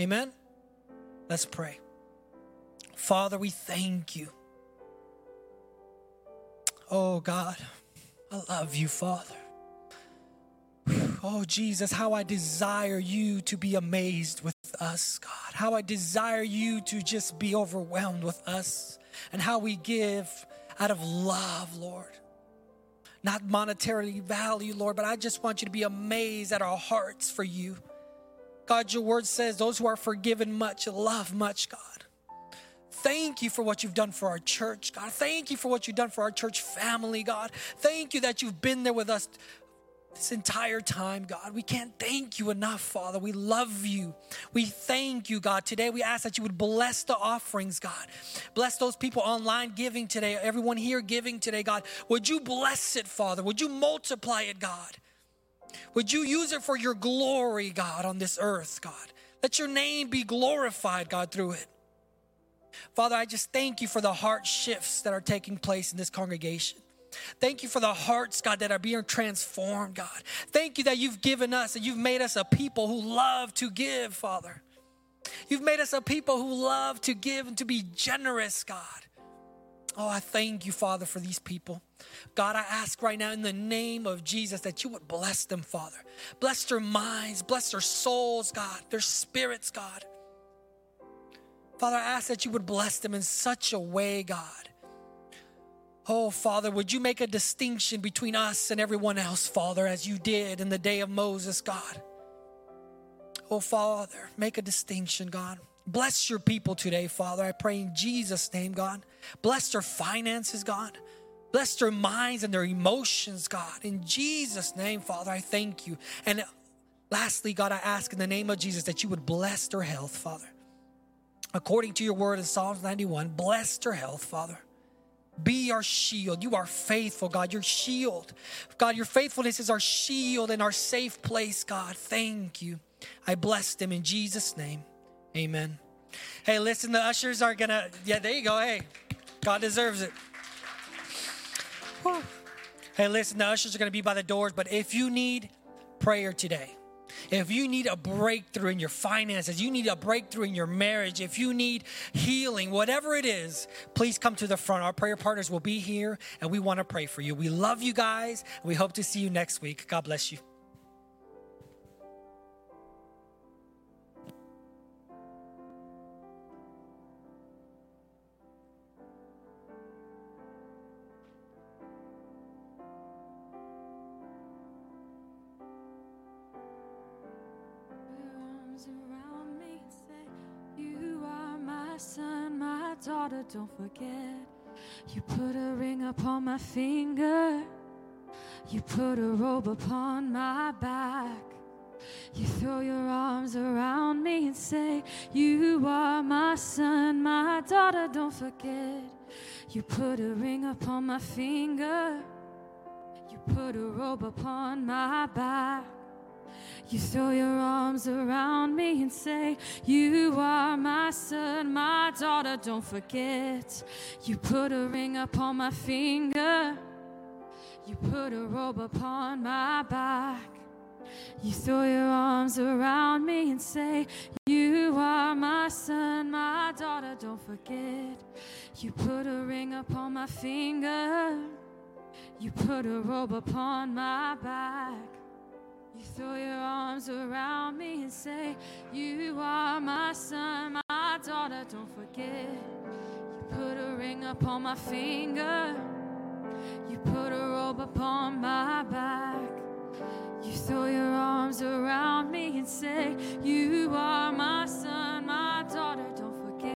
[0.00, 0.32] Amen?
[1.28, 1.78] Let's pray.
[2.96, 4.30] Father, we thank you.
[6.90, 7.58] Oh, God,
[8.32, 9.34] I love you, Father.
[11.22, 15.52] Oh, Jesus, how I desire you to be amazed with us, God.
[15.52, 18.98] How I desire you to just be overwhelmed with us
[19.34, 20.46] and how we give
[20.80, 22.16] out of love, Lord.
[23.24, 27.30] Not monetarily value, Lord, but I just want you to be amazed at our hearts
[27.30, 27.76] for you.
[28.66, 31.80] God, your word says those who are forgiven much love much, God.
[32.90, 35.10] Thank you for what you've done for our church, God.
[35.10, 37.50] Thank you for what you've done for our church family, God.
[37.78, 39.28] Thank you that you've been there with us
[40.14, 41.54] this entire time, God.
[41.54, 43.18] We can't thank you enough, Father.
[43.18, 44.14] We love you.
[44.52, 45.64] We thank you, God.
[45.64, 48.06] Today we ask that you would bless the offerings, God.
[48.54, 51.84] Bless those people online giving today, everyone here giving today, God.
[52.08, 53.42] Would you bless it, Father?
[53.42, 54.96] Would you multiply it, God?
[55.94, 59.12] Would you use it for your glory, God, on this earth, God?
[59.42, 61.66] Let your name be glorified, God, through it.
[62.94, 66.10] Father, I just thank you for the heart shifts that are taking place in this
[66.10, 66.78] congregation.
[67.40, 70.22] Thank you for the hearts, God, that are being transformed, God.
[70.50, 73.70] Thank you that you've given us and you've made us a people who love to
[73.70, 74.62] give, Father.
[75.48, 78.84] You've made us a people who love to give and to be generous, God.
[79.96, 81.80] Oh, I thank you, Father, for these people.
[82.34, 85.60] God, I ask right now in the name of Jesus that you would bless them,
[85.60, 85.98] Father.
[86.40, 90.04] Bless their minds, bless their souls, God, their spirits, God.
[91.78, 94.68] Father, I ask that you would bless them in such a way, God.
[96.06, 100.18] Oh, Father, would you make a distinction between us and everyone else, Father, as you
[100.18, 102.02] did in the day of Moses, God?
[103.50, 105.58] Oh, Father, make a distinction, God.
[105.86, 107.42] Bless your people today, Father.
[107.42, 109.04] I pray in Jesus' name, God.
[109.42, 110.96] Bless their finances, God.
[111.52, 113.78] Bless their minds and their emotions, God.
[113.82, 115.96] In Jesus' name, Father, I thank you.
[116.26, 116.44] And
[117.10, 120.16] lastly, God, I ask in the name of Jesus that you would bless their health,
[120.16, 120.48] Father.
[121.52, 124.58] According to your word in Psalms 91, bless their health, Father.
[125.42, 126.42] Be our shield.
[126.42, 127.52] You are faithful, God.
[127.52, 128.32] Your shield.
[128.78, 131.96] God, your faithfulness is our shield and our safe place, God.
[131.96, 132.78] Thank you.
[133.26, 134.84] I bless them in Jesus' name.
[135.36, 135.78] Amen.
[136.44, 138.58] Hey, listen, the ushers are gonna, yeah, there you go.
[138.58, 138.82] Hey,
[139.44, 140.12] God deserves it.
[142.02, 142.22] Whew.
[142.96, 145.50] Hey, listen, the ushers are gonna be by the doors, but if you need
[145.98, 146.76] prayer today,
[147.30, 151.20] if you need a breakthrough in your finances, you need a breakthrough in your marriage,
[151.20, 154.82] if you need healing, whatever it is, please come to the front.
[154.82, 157.34] Our prayer partners will be here and we want to pray for you.
[157.34, 159.86] We love you guys we hope to see you next week.
[159.88, 160.53] God bless you.
[183.52, 184.36] Don't forget.
[185.08, 187.62] You put a ring upon my finger,
[188.68, 191.42] you put a robe upon my back.
[192.34, 195.02] You throw your arms around me and say,
[195.32, 199.02] You are my son, my daughter, don't forget.
[199.70, 202.20] You put a ring upon my finger.
[203.30, 205.84] You put a robe upon my back.
[206.88, 212.84] You throw your arms around me and say, You are my son, my daughter, don't
[212.84, 213.82] forget.
[214.24, 216.76] You put a ring upon my finger.
[217.86, 220.50] You put a robe upon my back.
[221.42, 224.06] You throw your arms around me and say,
[224.46, 228.18] You are my son, my daughter, don't forget.
[228.78, 231.38] You put a ring upon my finger.
[232.40, 235.13] You put a robe upon my back.
[235.96, 238.56] You throw your arms around me and say,
[238.92, 242.48] You are my son, my daughter, don't forget.
[243.36, 245.76] You put a ring upon my finger.
[246.90, 249.40] You put a robe upon my back.
[250.42, 253.14] You throw your arms around me and say,
[253.44, 254.66] You are my